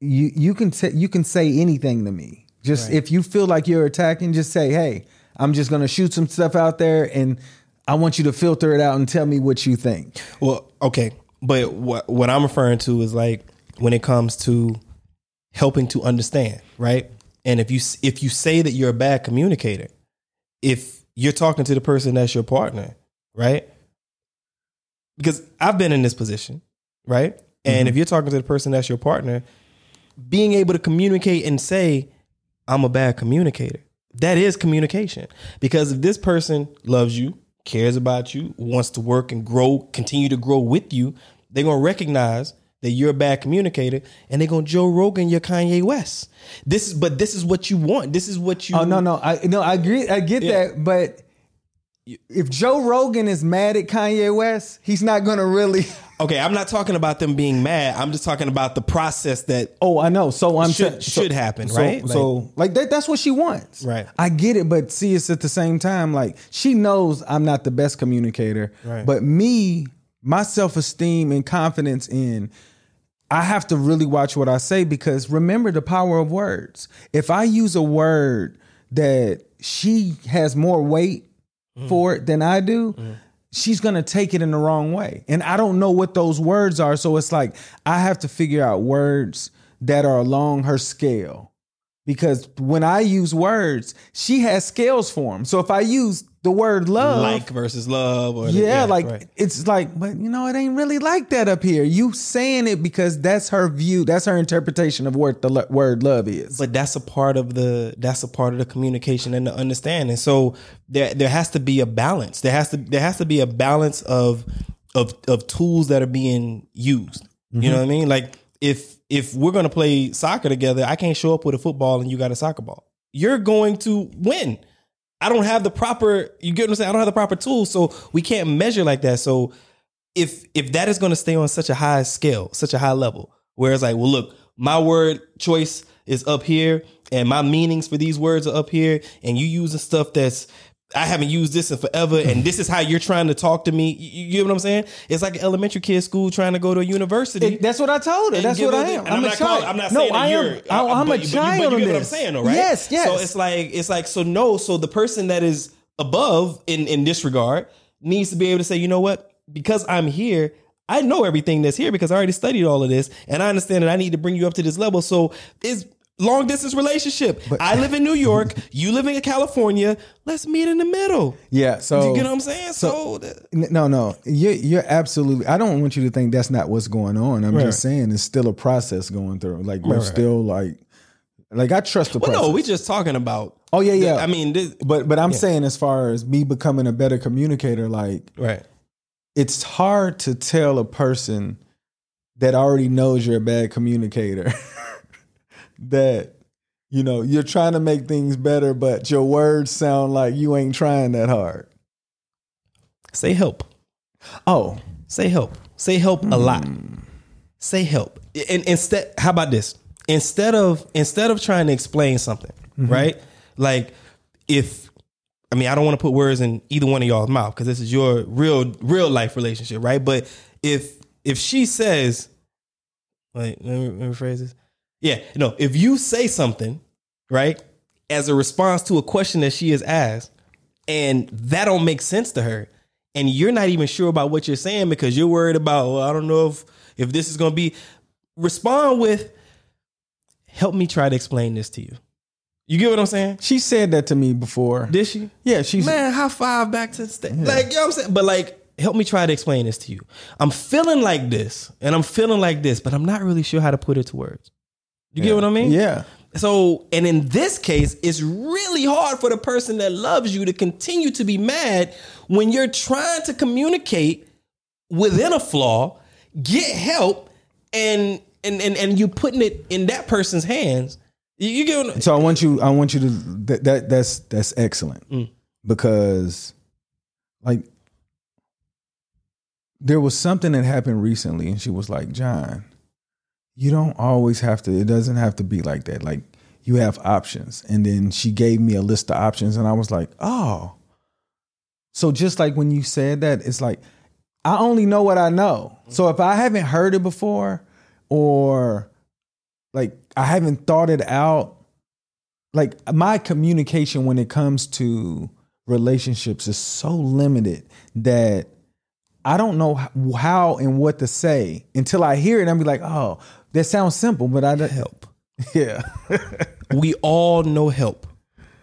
you 0.00 0.30
you 0.36 0.54
can 0.54 0.70
say 0.70 0.92
you 0.92 1.08
can 1.08 1.24
say 1.24 1.58
anything 1.58 2.04
to 2.04 2.12
me. 2.12 2.46
Just 2.62 2.88
Right. 2.88 2.96
if 2.96 3.10
you 3.10 3.22
feel 3.22 3.46
like 3.46 3.68
you're 3.68 3.86
attacking, 3.86 4.32
just 4.32 4.52
say, 4.52 4.70
hey, 4.70 5.04
I'm 5.36 5.52
just 5.52 5.70
gonna 5.70 5.88
shoot 5.88 6.12
some 6.12 6.28
stuff 6.28 6.56
out 6.56 6.78
there, 6.78 7.10
and 7.16 7.38
I 7.86 7.94
want 7.94 8.18
you 8.18 8.24
to 8.24 8.32
filter 8.32 8.74
it 8.74 8.80
out 8.80 8.96
and 8.96 9.08
tell 9.08 9.26
me 9.26 9.38
what 9.38 9.64
you 9.64 9.76
think." 9.76 10.20
Well, 10.40 10.70
okay, 10.82 11.12
but 11.40 11.72
what 11.72 12.08
what 12.08 12.30
I'm 12.30 12.42
referring 12.42 12.78
to 12.80 13.00
is 13.02 13.14
like 13.14 13.44
when 13.78 13.92
it 13.92 14.02
comes 14.02 14.36
to 14.38 14.74
helping 15.52 15.88
to 15.88 16.02
understand, 16.02 16.60
right? 16.76 17.10
And 17.44 17.60
if 17.60 17.70
you 17.70 17.80
if 18.02 18.22
you 18.22 18.28
say 18.28 18.62
that 18.62 18.72
you're 18.72 18.90
a 18.90 18.94
bad 18.94 19.24
communicator, 19.24 19.88
if 20.62 21.04
you're 21.14 21.32
talking 21.32 21.64
to 21.64 21.74
the 21.74 21.80
person 21.80 22.14
that's 22.14 22.34
your 22.34 22.44
partner, 22.44 22.94
right? 23.34 23.68
Because 25.16 25.42
I've 25.60 25.78
been 25.78 25.92
in 25.92 26.02
this 26.02 26.14
position, 26.14 26.62
right? 27.06 27.38
And 27.64 27.80
mm-hmm. 27.80 27.88
if 27.88 27.96
you're 27.96 28.06
talking 28.06 28.30
to 28.30 28.36
the 28.36 28.42
person 28.42 28.72
that's 28.72 28.88
your 28.88 28.98
partner, 28.98 29.42
being 30.28 30.52
able 30.52 30.74
to 30.74 30.78
communicate 30.78 31.44
and 31.44 31.60
say, 31.60 32.08
I'm 32.68 32.84
a 32.84 32.88
bad 32.88 33.16
communicator. 33.16 33.80
That 34.14 34.38
is 34.38 34.56
communication. 34.56 35.26
Because 35.60 35.92
if 35.92 36.00
this 36.02 36.18
person 36.18 36.68
loves 36.84 37.18
you, 37.18 37.38
cares 37.64 37.96
about 37.96 38.34
you, 38.34 38.54
wants 38.56 38.90
to 38.90 39.00
work 39.00 39.32
and 39.32 39.44
grow, 39.44 39.88
continue 39.92 40.28
to 40.28 40.36
grow 40.36 40.58
with 40.58 40.92
you, 40.92 41.14
they're 41.50 41.64
gonna 41.64 41.78
recognize 41.80 42.54
that 42.82 42.90
you're 42.90 43.10
a 43.10 43.14
bad 43.14 43.40
communicator 43.40 44.00
and 44.30 44.40
they're 44.40 44.48
gonna 44.48 44.66
Joe 44.66 44.86
Rogan 44.88 45.28
your 45.28 45.40
Kanye 45.40 45.82
West. 45.82 46.30
This 46.64 46.88
is 46.88 46.94
but 46.94 47.18
this 47.18 47.34
is 47.34 47.44
what 47.44 47.70
you 47.70 47.76
want. 47.76 48.12
This 48.12 48.28
is 48.28 48.38
what 48.38 48.68
you 48.68 48.76
Oh 48.76 48.84
no, 48.84 49.00
no, 49.00 49.18
I 49.22 49.40
no, 49.44 49.60
I 49.62 49.74
agree, 49.74 50.08
I 50.08 50.20
get 50.20 50.42
Yeah. 50.42 50.68
that, 50.68 50.84
but 50.84 51.22
if 52.06 52.48
Joe 52.48 52.84
Rogan 52.88 53.28
is 53.28 53.44
mad 53.44 53.76
at 53.76 53.86
Kanye 53.88 54.34
West, 54.34 54.80
he's 54.82 55.02
not 55.02 55.24
gonna 55.24 55.46
really. 55.46 55.86
Okay, 56.20 56.38
I'm 56.38 56.52
not 56.52 56.68
talking 56.68 56.96
about 56.96 57.20
them 57.20 57.36
being 57.36 57.62
mad. 57.62 57.94
I'm 57.96 58.10
just 58.10 58.24
talking 58.24 58.48
about 58.48 58.74
the 58.74 58.82
process 58.82 59.42
that 59.42 59.76
Oh, 59.80 59.98
I 59.98 60.08
know. 60.08 60.30
So 60.30 60.58
I'm 60.58 60.70
Should- 60.70 61.02
should 61.02 61.32
happen, 61.32 61.68
so, 61.68 61.80
right? 61.80 62.06
So 62.08 62.50
like 62.56 62.74
that, 62.74 62.90
that's 62.90 63.08
what 63.08 63.18
she 63.18 63.30
wants. 63.30 63.84
Right. 63.84 64.06
I 64.18 64.28
get 64.28 64.56
it, 64.56 64.68
but 64.68 64.90
see, 64.90 65.14
it's 65.14 65.30
at 65.30 65.40
the 65.40 65.48
same 65.48 65.78
time 65.78 66.12
like 66.12 66.36
she 66.50 66.74
knows 66.74 67.22
I'm 67.28 67.44
not 67.44 67.64
the 67.64 67.70
best 67.70 67.98
communicator. 67.98 68.72
Right. 68.84 69.06
But 69.06 69.22
me, 69.22 69.86
my 70.22 70.42
self 70.42 70.76
esteem 70.76 71.32
and 71.32 71.44
confidence 71.44 72.08
in. 72.08 72.50
I 73.30 73.42
have 73.42 73.66
to 73.66 73.76
really 73.76 74.06
watch 74.06 74.38
what 74.38 74.48
I 74.48 74.56
say 74.56 74.84
because 74.84 75.28
remember 75.28 75.70
the 75.70 75.82
power 75.82 76.18
of 76.18 76.30
words. 76.32 76.88
If 77.12 77.30
I 77.30 77.44
use 77.44 77.76
a 77.76 77.82
word 77.82 78.58
that 78.92 79.42
she 79.60 80.14
has 80.28 80.56
more 80.56 80.82
weight 80.82 81.30
mm. 81.76 81.88
for 81.90 82.14
it 82.14 82.24
than 82.24 82.40
I 82.40 82.60
do, 82.60 82.94
mm. 82.94 83.16
She's 83.52 83.80
gonna 83.80 84.02
take 84.02 84.34
it 84.34 84.42
in 84.42 84.50
the 84.50 84.58
wrong 84.58 84.92
way. 84.92 85.24
And 85.28 85.42
I 85.42 85.56
don't 85.56 85.78
know 85.78 85.90
what 85.90 86.14
those 86.14 86.40
words 86.40 86.80
are. 86.80 86.96
So 86.96 87.16
it's 87.16 87.32
like 87.32 87.54
I 87.86 88.00
have 88.00 88.18
to 88.20 88.28
figure 88.28 88.64
out 88.64 88.82
words 88.82 89.50
that 89.80 90.04
are 90.04 90.18
along 90.18 90.64
her 90.64 90.78
scale. 90.78 91.52
Because 92.08 92.48
when 92.58 92.82
I 92.82 93.00
use 93.00 93.34
words, 93.34 93.94
she 94.14 94.40
has 94.40 94.64
scales 94.64 95.10
for 95.10 95.34
them. 95.34 95.44
So 95.44 95.60
if 95.60 95.70
I 95.70 95.80
use 95.80 96.24
the 96.42 96.50
word 96.50 96.88
love, 96.88 97.20
like 97.20 97.50
versus 97.50 97.86
love 97.86 98.34
or 98.34 98.46
the- 98.46 98.52
yeah, 98.52 98.84
like 98.84 99.04
right. 99.04 99.28
it's 99.36 99.66
like, 99.66 99.98
but 99.98 100.16
you 100.16 100.30
know, 100.30 100.46
it 100.46 100.56
ain't 100.56 100.74
really 100.74 100.98
like 100.98 101.28
that 101.28 101.48
up 101.48 101.62
here. 101.62 101.84
You 101.84 102.14
saying 102.14 102.66
it 102.66 102.82
because 102.82 103.20
that's 103.20 103.50
her 103.50 103.68
view, 103.68 104.06
that's 104.06 104.24
her 104.24 104.38
interpretation 104.38 105.06
of 105.06 105.16
what 105.16 105.42
the 105.42 105.50
lo- 105.50 105.66
word 105.68 106.02
love 106.02 106.28
is. 106.28 106.56
but 106.56 106.72
that's 106.72 106.96
a 106.96 107.00
part 107.00 107.36
of 107.36 107.52
the 107.52 107.94
that's 107.98 108.22
a 108.22 108.28
part 108.28 108.54
of 108.54 108.58
the 108.58 108.64
communication 108.64 109.34
and 109.34 109.46
the 109.46 109.54
understanding 109.54 110.16
so 110.16 110.54
there 110.88 111.12
there 111.12 111.28
has 111.28 111.50
to 111.50 111.60
be 111.60 111.80
a 111.80 111.86
balance 111.86 112.40
there 112.40 112.52
has 112.52 112.70
to 112.70 112.78
there 112.78 113.02
has 113.02 113.18
to 113.18 113.26
be 113.26 113.40
a 113.40 113.46
balance 113.46 114.00
of 114.02 114.46
of 114.94 115.12
of 115.28 115.46
tools 115.46 115.88
that 115.88 116.00
are 116.00 116.06
being 116.06 116.66
used 116.72 117.28
you 117.50 117.68
know 117.70 117.76
mm-hmm. 117.76 117.76
what 117.76 117.82
i 117.82 117.86
mean 117.86 118.08
like 118.08 118.38
if 118.60 118.97
if 119.10 119.34
we're 119.34 119.52
going 119.52 119.64
to 119.64 119.70
play 119.70 120.12
soccer 120.12 120.48
together 120.48 120.84
i 120.86 120.96
can't 120.96 121.16
show 121.16 121.34
up 121.34 121.44
with 121.44 121.54
a 121.54 121.58
football 121.58 122.00
and 122.00 122.10
you 122.10 122.16
got 122.16 122.30
a 122.30 122.36
soccer 122.36 122.62
ball. 122.62 122.84
You're 123.12 123.38
going 123.38 123.78
to 123.78 124.10
win. 124.16 124.58
I 125.20 125.28
don't 125.30 125.44
have 125.44 125.64
the 125.64 125.70
proper 125.70 126.30
you 126.40 126.52
get 126.52 126.64
what 126.64 126.70
i'm 126.70 126.74
saying? 126.76 126.90
I 126.90 126.92
don't 126.92 127.00
have 127.00 127.06
the 127.06 127.12
proper 127.12 127.36
tools 127.36 127.70
so 127.70 127.94
we 128.12 128.22
can't 128.22 128.50
measure 128.50 128.84
like 128.84 129.02
that. 129.02 129.18
So 129.18 129.52
if 130.14 130.44
if 130.54 130.72
that 130.72 130.88
is 130.88 130.98
going 130.98 131.10
to 131.10 131.16
stay 131.16 131.36
on 131.36 131.48
such 131.48 131.70
a 131.70 131.74
high 131.74 132.02
scale, 132.02 132.52
such 132.52 132.74
a 132.74 132.78
high 132.78 132.92
level, 132.92 133.32
where 133.54 133.72
it's 133.72 133.82
like, 133.82 133.96
well, 133.96 134.10
look, 134.10 134.34
my 134.56 134.78
word 134.78 135.20
choice 135.38 135.84
is 136.06 136.26
up 136.26 136.42
here, 136.42 136.82
and 137.12 137.28
my 137.28 137.42
meanings 137.42 137.86
for 137.86 137.96
these 137.96 138.18
words 138.18 138.46
are 138.46 138.56
up 138.56 138.70
here, 138.70 139.00
and 139.22 139.38
you 139.38 139.46
using 139.46 139.78
stuff 139.78 140.12
that's 140.12 140.48
I 140.94 141.04
haven't 141.04 141.28
used 141.28 141.52
this 141.52 141.70
in 141.70 141.76
forever, 141.76 142.18
and 142.18 142.42
this 142.44 142.58
is 142.58 142.66
how 142.66 142.80
you're 142.80 142.98
trying 142.98 143.26
to 143.26 143.34
talk 143.34 143.66
to 143.66 143.72
me. 143.72 143.90
You, 143.92 144.24
you 144.24 144.32
get 144.32 144.46
what 144.46 144.52
I'm 144.52 144.58
saying? 144.58 144.84
It's 145.10 145.22
like 145.22 145.34
an 145.36 145.42
elementary 145.42 145.82
kid 145.82 146.00
school 146.00 146.30
trying 146.30 146.54
to 146.54 146.58
go 146.58 146.72
to 146.72 146.80
a 146.80 146.82
university. 146.82 147.46
It- 147.56 147.62
that's 147.62 147.78
what 147.78 147.90
I 147.90 147.98
told 147.98 148.34
her. 148.34 148.40
That's 148.40 148.58
what 148.58 148.74
I 148.74 148.88
am. 148.92 149.00
and 149.00 149.08
I'm, 149.08 149.14
I'm, 149.18 149.24
a 149.24 149.28
not 149.28 149.36
child. 149.36 149.50
calling- 149.50 149.64
I'm 149.68 149.76
not 149.76 149.92
no, 149.92 150.00
saying 150.00 150.12
that 150.12 150.18
I 150.18 150.26
am. 150.28 150.44
you're. 150.44 150.54
I, 150.70 150.78
uh, 150.78 150.94
I'm 150.94 151.06
but 151.06 151.18
a 151.18 151.22
but 151.22 151.28
child 151.28 151.62
you, 151.62 151.68
but 151.70 151.72
you 151.72 151.84
get 151.84 151.86
what 151.92 151.96
I'm 151.96 152.04
saying, 152.04 152.32
though, 152.32 152.42
right? 152.42 152.54
Yes, 152.54 152.88
yes. 152.90 153.06
So 153.06 153.18
it's 153.18 153.36
like 153.36 153.70
it's 153.74 153.90
like 153.90 154.06
so 154.06 154.22
no. 154.22 154.56
So 154.56 154.78
the 154.78 154.88
person 154.88 155.26
that 155.26 155.42
is 155.42 155.74
above 155.98 156.62
in 156.66 156.86
in 156.86 157.04
this 157.04 157.22
regard 157.24 157.66
needs 158.00 158.30
to 158.30 158.36
be 158.36 158.46
able 158.48 158.58
to 158.58 158.64
say, 158.64 158.76
you 158.76 158.88
know 158.88 159.00
what? 159.00 159.30
Because 159.52 159.84
I'm 159.88 160.06
here, 160.06 160.54
I 160.88 161.02
know 161.02 161.24
everything 161.24 161.60
that's 161.62 161.76
here 161.76 161.92
because 161.92 162.10
I 162.10 162.16
already 162.16 162.32
studied 162.32 162.64
all 162.64 162.82
of 162.82 162.88
this, 162.88 163.10
and 163.26 163.42
I 163.42 163.50
understand 163.50 163.84
that 163.84 163.90
I 163.90 163.96
need 163.96 164.12
to 164.12 164.18
bring 164.18 164.36
you 164.36 164.46
up 164.46 164.54
to 164.54 164.62
this 164.62 164.78
level. 164.78 165.02
So 165.02 165.32
it's 165.62 165.84
long 166.18 166.46
distance 166.46 166.74
relationship. 166.74 167.42
I 167.60 167.76
live 167.76 167.94
in 167.94 168.02
New 168.04 168.14
York, 168.14 168.52
you 168.72 168.92
live 168.92 169.06
in 169.06 169.20
California. 169.20 169.96
Let's 170.24 170.46
meet 170.46 170.68
in 170.68 170.78
the 170.78 170.84
middle. 170.84 171.36
Yeah. 171.50 171.78
So 171.78 172.10
You 172.10 172.14
get 172.16 172.24
what 172.24 172.32
I'm 172.32 172.40
saying? 172.40 172.72
So, 172.72 173.20
N- 173.52 173.66
No, 173.70 173.88
no, 173.88 174.16
you're, 174.24 174.52
you're 174.52 174.84
absolutely. 174.86 175.46
I 175.46 175.58
don't 175.58 175.80
want 175.80 175.96
you 175.96 176.04
to 176.04 176.10
think 176.10 176.32
that's 176.32 176.50
not 176.50 176.68
what's 176.68 176.88
going 176.88 177.16
on. 177.16 177.44
I'm 177.44 177.54
Right. 177.54 177.66
just 177.66 177.80
saying 177.80 178.10
it's 178.12 178.22
still 178.22 178.48
a 178.48 178.52
process 178.52 179.10
going 179.10 179.38
through. 179.40 179.62
Like 179.62 179.82
we're 179.82 179.96
Right, 179.98 180.02
still 180.04 180.42
like, 180.44 180.78
like 181.50 181.72
I 181.72 181.80
trust 181.80 182.12
the 182.12 182.18
well, 182.18 182.30
process. 182.30 182.46
no, 182.48 182.52
we 182.52 182.62
just 182.62 182.86
talking 182.86 183.16
about. 183.16 183.56
oh 183.72 183.80
yeah, 183.80 183.94
yeah. 183.94 184.16
I 184.16 184.26
mean, 184.26 184.52
this, 184.52 184.74
but 184.84 185.08
but 185.08 185.18
I'm 185.18 185.32
saying 185.32 185.64
as 185.64 185.76
far 185.76 186.10
as 186.10 186.26
me 186.26 186.44
becoming 186.44 186.86
a 186.86 186.92
better 186.92 187.16
communicator, 187.18 187.88
like 187.88 188.22
right. 188.36 188.62
it's 189.34 189.62
hard 189.62 190.18
to 190.20 190.34
tell 190.34 190.78
a 190.78 190.84
person 190.84 191.58
that 192.36 192.54
already 192.54 192.88
knows 192.88 193.26
you're 193.26 193.36
a 193.38 193.40
bad 193.40 193.70
communicator 193.70 194.52
that 195.78 196.34
you 196.90 197.02
know 197.02 197.22
you're 197.22 197.42
trying 197.42 197.72
to 197.72 197.80
make 197.80 198.06
things 198.06 198.36
better, 198.36 198.74
but 198.74 199.10
your 199.10 199.22
words 199.24 199.70
sound 199.70 200.12
like 200.12 200.34
you 200.34 200.56
ain't 200.56 200.74
trying 200.74 201.12
that 201.12 201.28
hard. 201.28 201.68
Say 203.12 203.32
help. 203.32 203.64
Oh, 204.46 204.78
Say 205.10 205.28
help. 205.28 205.56
Say 205.76 205.96
help 205.96 206.22
a 206.24 206.36
lot. 206.36 206.66
Hmm. 206.66 206.96
Say 207.58 207.82
help. 207.84 208.20
And 208.50 208.62
instead, 208.68 209.14
how 209.16 209.30
about 209.30 209.50
this? 209.50 209.74
Instead 210.06 210.54
of 210.54 210.86
instead 210.94 211.30
of 211.30 211.40
trying 211.40 211.66
to 211.68 211.72
explain 211.72 212.18
something, 212.18 212.52
Mm-hmm. 212.78 212.92
right? 212.92 213.22
Like 213.56 213.94
if 214.48 214.90
I 215.50 215.56
mean, 215.56 215.68
I 215.68 215.74
don't 215.74 215.84
want 215.86 215.98
to 215.98 216.02
put 216.02 216.12
words 216.12 216.40
in 216.42 216.60
either 216.68 216.86
one 216.86 217.00
of 217.02 217.08
y'all's 217.08 217.30
mouth 217.30 217.54
because 217.54 217.66
this 217.66 217.80
is 217.80 217.90
your 217.92 218.22
real 218.24 218.72
real 218.82 219.08
life 219.10 219.34
relationship, 219.34 219.82
right? 219.82 220.04
But 220.04 220.30
if 220.62 220.96
if 221.24 221.38
she 221.38 221.64
says, 221.66 222.28
like, 223.34 223.56
let 223.60 223.74
me, 223.78 223.88
let 223.88 224.08
me 224.08 224.14
phrase 224.14 224.40
this. 224.40 224.54
Yeah, 225.00 225.20
no. 225.36 225.54
If 225.58 225.76
you 225.76 225.96
say 225.98 226.26
something, 226.26 226.80
right, 227.30 227.62
as 228.10 228.28
a 228.28 228.34
response 228.34 228.82
to 228.84 228.98
a 228.98 229.02
question 229.02 229.42
that 229.42 229.52
she 229.52 229.70
has 229.70 229.82
asked, 229.82 230.32
and 230.86 231.28
that 231.28 231.66
don't 231.66 231.84
make 231.84 232.00
sense 232.00 232.32
to 232.32 232.42
her, 232.42 232.68
and 233.14 233.28
you're 233.28 233.52
not 233.52 233.68
even 233.68 233.86
sure 233.86 234.08
about 234.08 234.30
what 234.30 234.48
you're 234.48 234.56
saying 234.56 234.88
because 234.88 235.16
you're 235.16 235.26
worried 235.26 235.56
about, 235.56 235.86
well, 235.86 236.02
I 236.02 236.12
don't 236.12 236.26
know 236.26 236.48
if 236.48 236.64
if 236.96 237.12
this 237.12 237.30
is 237.30 237.36
gonna 237.36 237.54
be. 237.54 237.74
Respond 238.36 239.00
with, 239.00 239.32
"Help 240.46 240.74
me 240.74 240.86
try 240.86 241.08
to 241.08 241.16
explain 241.16 241.54
this 241.54 241.70
to 241.70 241.82
you." 241.82 241.96
You 242.68 242.76
get 242.76 242.90
what 242.90 242.98
I'm 242.98 243.06
saying? 243.06 243.38
she 243.40 243.58
said 243.58 243.92
that 243.92 244.08
to 244.08 244.14
me 244.14 244.34
before. 244.34 244.86
Did 244.90 245.06
she? 245.06 245.30
Yeah, 245.42 245.62
she's 245.62 245.86
Man, 245.86 246.12
high 246.12 246.28
five 246.28 246.70
back 246.70 246.92
to 246.92 247.06
the 247.06 247.08
stage. 247.08 247.32
Like, 247.32 247.68
you 247.68 247.74
know 247.74 247.80
what 247.80 247.86
I'm 247.86 247.92
saying? 247.92 248.14
But 248.14 248.24
like, 248.24 248.62
help 248.78 248.94
me 248.94 249.04
try 249.04 249.24
to 249.26 249.32
explain 249.32 249.66
this 249.66 249.78
to 249.78 249.92
you. 249.92 250.00
I'm 250.38 250.50
feeling 250.50 251.00
like 251.00 251.30
this, 251.30 251.72
and 251.80 251.94
I'm 251.94 252.02
feeling 252.02 252.40
like 252.40 252.62
this, 252.62 252.78
but 252.80 252.92
I'm 252.92 253.04
not 253.04 253.22
really 253.22 253.42
sure 253.42 253.60
how 253.60 253.70
to 253.70 253.78
put 253.78 253.96
it 253.96 254.08
to 254.08 254.16
words. 254.16 254.50
You 255.12 255.22
get 255.22 255.34
what 255.34 255.44
I 255.44 255.50
mean? 255.50 255.70
yeah. 255.72 256.04
So, 256.36 256.86
and 256.92 257.06
in 257.06 257.26
this 257.28 257.58
case, 257.58 257.96
it's 258.02 258.20
really 258.20 258.84
hard 258.84 259.18
for 259.18 259.30
the 259.30 259.38
person 259.38 259.78
that 259.78 259.90
loves 259.92 260.34
you 260.34 260.44
to 260.44 260.52
continue 260.52 261.10
to 261.12 261.24
be 261.24 261.38
mad 261.38 261.94
when 262.28 262.52
you're 262.52 262.68
trying 262.68 263.22
to 263.22 263.34
communicate 263.34 264.28
within 264.90 265.32
a 265.32 265.40
flaw, 265.40 265.98
get 266.40 266.70
help, 266.76 267.30
and 267.72 268.20
and 268.44 268.60
and, 268.60 268.76
and 268.76 268.98
you 268.98 269.08
putting 269.08 269.40
it 269.42 269.64
in 269.70 269.86
that 269.86 270.06
person's 270.06 270.44
hands. 270.44 270.98
You, 271.38 271.48
you 271.48 271.64
get 271.64 271.86
what, 271.86 272.02
So 272.02 272.14
I 272.14 272.18
want 272.18 272.42
you. 272.42 272.60
I 272.60 272.70
want 272.70 272.92
you 272.94 273.00
to. 273.00 273.08
That, 273.08 273.64
that 273.64 273.88
that's 273.88 274.18
that's 274.20 274.52
excellent 274.56 275.08
Mm. 275.08 275.30
because, 275.66 276.52
like, 277.42 277.64
there 279.80 280.00
was 280.00 280.16
something 280.16 280.52
that 280.52 280.64
happened 280.64 281.02
recently, 281.02 281.48
and 281.48 281.60
she 281.60 281.70
was 281.70 281.88
like, 281.88 282.12
"John, 282.12 282.64
you 283.58 283.70
don't 283.70 283.98
always 283.98 284.40
have 284.40 284.62
to. 284.62 284.70
It 284.70 284.86
doesn't 284.86 285.16
have 285.16 285.34
to 285.36 285.44
be 285.44 285.60
like 285.62 285.84
that. 285.84 286.02
Like, 286.02 286.20
you 286.62 286.76
have 286.76 286.98
options." 287.04 287.64
And 287.68 287.84
then 287.84 288.10
she 288.10 288.30
gave 288.30 288.60
me 288.60 288.74
a 288.74 288.82
list 288.82 289.10
of 289.10 289.16
options, 289.16 289.56
and 289.56 289.66
I 289.66 289.72
was 289.72 289.90
like, 289.90 290.10
"Oh." 290.20 290.74
So 291.92 292.12
just 292.12 292.38
like 292.38 292.54
when 292.54 292.70
you 292.70 292.82
said 292.82 293.20
that, 293.22 293.44
it's 293.44 293.60
like 293.60 293.80
I 294.44 294.58
only 294.58 294.86
know 294.86 295.02
what 295.02 295.18
I 295.18 295.28
know. 295.28 295.78
So 295.88 296.08
if 296.08 296.20
I 296.20 296.36
haven't 296.36 296.66
heard 296.66 296.94
it 296.94 297.02
before, 297.02 297.62
or 298.08 298.90
like 299.74 299.98
I 300.16 300.24
haven't 300.24 300.66
thought 300.66 300.90
it 300.90 301.02
out. 301.02 301.56
Like 302.54 302.74
my 302.92 303.18
communication 303.18 304.06
when 304.06 304.18
it 304.18 304.30
comes 304.30 304.66
to 304.68 305.28
relationships 305.66 306.48
is 306.48 306.56
so 306.56 306.90
limited 306.90 307.68
that 307.94 308.48
I 309.28 309.36
don't 309.36 309.58
know 309.58 309.74
how 310.16 310.56
and 310.56 310.78
what 310.78 310.98
to 311.00 311.06
say 311.06 311.66
until 311.74 312.02
I 312.02 312.16
hear 312.16 312.40
it. 312.40 312.48
I'm 312.48 312.58
be 312.58 312.64
like, 312.64 312.80
oh, 312.82 313.18
that 313.52 313.64
sounds 313.64 313.94
simple, 313.94 314.26
but 314.28 314.42
I 314.44 314.54
don't 314.54 314.70
help. 314.72 315.06
Yeah, 315.54 315.82
We 316.74 316.94
all 317.02 317.42
know 317.44 317.68
help. 317.68 318.06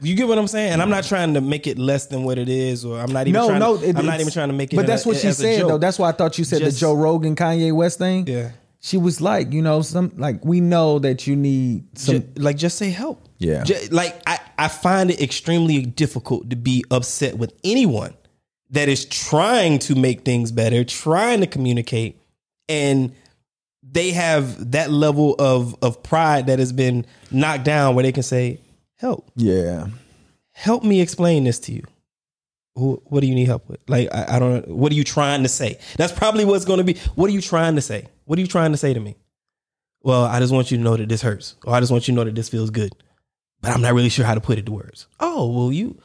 You 0.02 0.14
get 0.16 0.28
what 0.28 0.38
I'm 0.38 0.48
saying? 0.48 0.74
And 0.74 0.82
I'm 0.82 0.90
not 0.90 1.04
trying 1.06 1.34
to 1.36 1.42
make 1.42 1.68
it 1.68 1.78
less 1.80 2.08
than 2.08 2.24
what 2.24 2.38
it 2.38 2.50
is, 2.50 2.84
or 2.84 3.00
I'm 3.00 3.12
not 3.14 3.28
even 3.28 3.34
no, 3.42 3.48
trying. 3.48 3.60
no, 3.60 3.78
to, 3.78 3.88
it- 3.90 3.96
I'm 3.98 4.06
not 4.06 4.20
even 4.20 4.32
trying 4.34 4.50
to 4.50 4.54
make 4.54 4.74
it. 4.74 4.76
But 4.76 4.86
that's 4.88 5.06
a- 5.06 5.08
what 5.10 5.18
she 5.18 5.32
said 5.32 5.62
though. 5.68 5.78
That's 5.78 5.98
why 6.00 6.10
I 6.10 6.12
thought 6.12 6.38
you 6.38 6.44
said 6.44 6.60
Just- 6.60 6.78
the 6.78 6.82
Joe 6.82 6.94
Rogan 6.94 7.36
Kanye 7.36 7.72
West 7.74 7.98
thing. 8.00 8.28
Yeah. 8.28 8.52
she 8.82 8.98
was 8.98 9.22
like, 9.22 9.54
you 9.54 9.62
know, 9.62 9.82
some 9.82 10.12
like 10.18 10.44
we 10.44 10.60
know 10.62 11.00
that 11.00 11.26
you 11.28 11.36
need 11.36 11.98
some. 11.98 12.16
Ju- 12.22 12.28
like 12.38 12.58
just 12.58 12.78
say 12.78 12.90
help. 12.90 13.22
Yeah. 13.40 13.64
Ju- 13.64 13.88
like 13.92 14.14
I, 14.28 14.40
I 14.60 14.68
find 14.68 15.10
it 15.12 15.22
extremely 15.22 15.82
difficult 15.86 16.50
to 16.50 16.56
be 16.56 16.84
upset 16.92 17.38
with 17.38 17.54
anyone 17.64 18.14
that 18.76 18.90
is 18.90 19.06
trying 19.06 19.80
to 19.80 19.96
make 19.96 20.24
things 20.24 20.52
better, 20.52 20.84
trying 20.84 21.40
to 21.40 21.48
communicate, 21.48 22.20
and 22.70 23.14
they 23.82 24.12
have 24.12 24.72
that 24.72 24.92
level 24.92 25.36
of 25.40 25.76
of 25.82 26.04
pride 26.04 26.48
that 26.48 26.60
has 26.60 26.72
been 26.72 27.06
knocked 27.32 27.64
down 27.64 27.96
where 27.96 28.04
they 28.04 28.12
can 28.12 28.24
say, 28.24 28.60
"Help, 28.98 29.32
yeah, 29.36 29.88
help 30.52 30.84
me 30.84 31.02
explain 31.02 31.46
this 31.46 31.60
to 31.60 31.74
you." 31.74 31.84
What 32.76 33.22
do 33.22 33.28
you 33.28 33.36
need 33.36 33.48
help 33.48 33.70
with? 33.70 33.80
Like 33.88 34.14
I, 34.14 34.36
I 34.36 34.40
don't. 34.40 34.68
What 34.68 34.92
are 34.92 34.96
you 34.96 35.06
trying 35.06 35.44
to 35.44 35.50
say? 35.50 35.80
That's 35.98 36.12
probably 36.12 36.44
what's 36.44 36.66
going 36.66 36.80
to 36.80 36.84
be. 36.84 36.96
What 37.16 37.30
are 37.30 37.34
you 37.34 37.42
trying 37.42 37.76
to 37.76 37.82
say? 37.82 38.08
What 38.26 38.38
are 38.38 38.42
you 38.42 38.48
trying 38.48 38.74
to 38.74 38.78
say 38.78 38.94
to 38.94 39.00
me? 39.00 39.16
Well, 40.04 40.26
I 40.26 40.40
just 40.40 40.54
want 40.54 40.70
you 40.72 40.78
to 40.78 40.84
know 40.84 40.98
that 40.98 41.08
this 41.08 41.22
hurts, 41.22 41.56
or 41.66 41.74
I 41.74 41.80
just 41.80 41.92
want 41.92 42.08
you 42.08 42.14
to 42.14 42.16
know 42.18 42.26
that 42.26 42.36
this 42.36 42.50
feels 42.50 42.70
good, 42.70 42.92
but 43.62 43.72
I'm 43.72 43.82
not 43.82 43.94
really 43.94 44.10
sure 44.10 44.26
how 44.26 44.36
to 44.36 44.42
put 44.42 44.60
it 44.60 44.66
to 44.66 44.72
words. 44.74 45.08
Oh, 45.22 45.50
well, 45.50 45.72
you, 45.72 45.98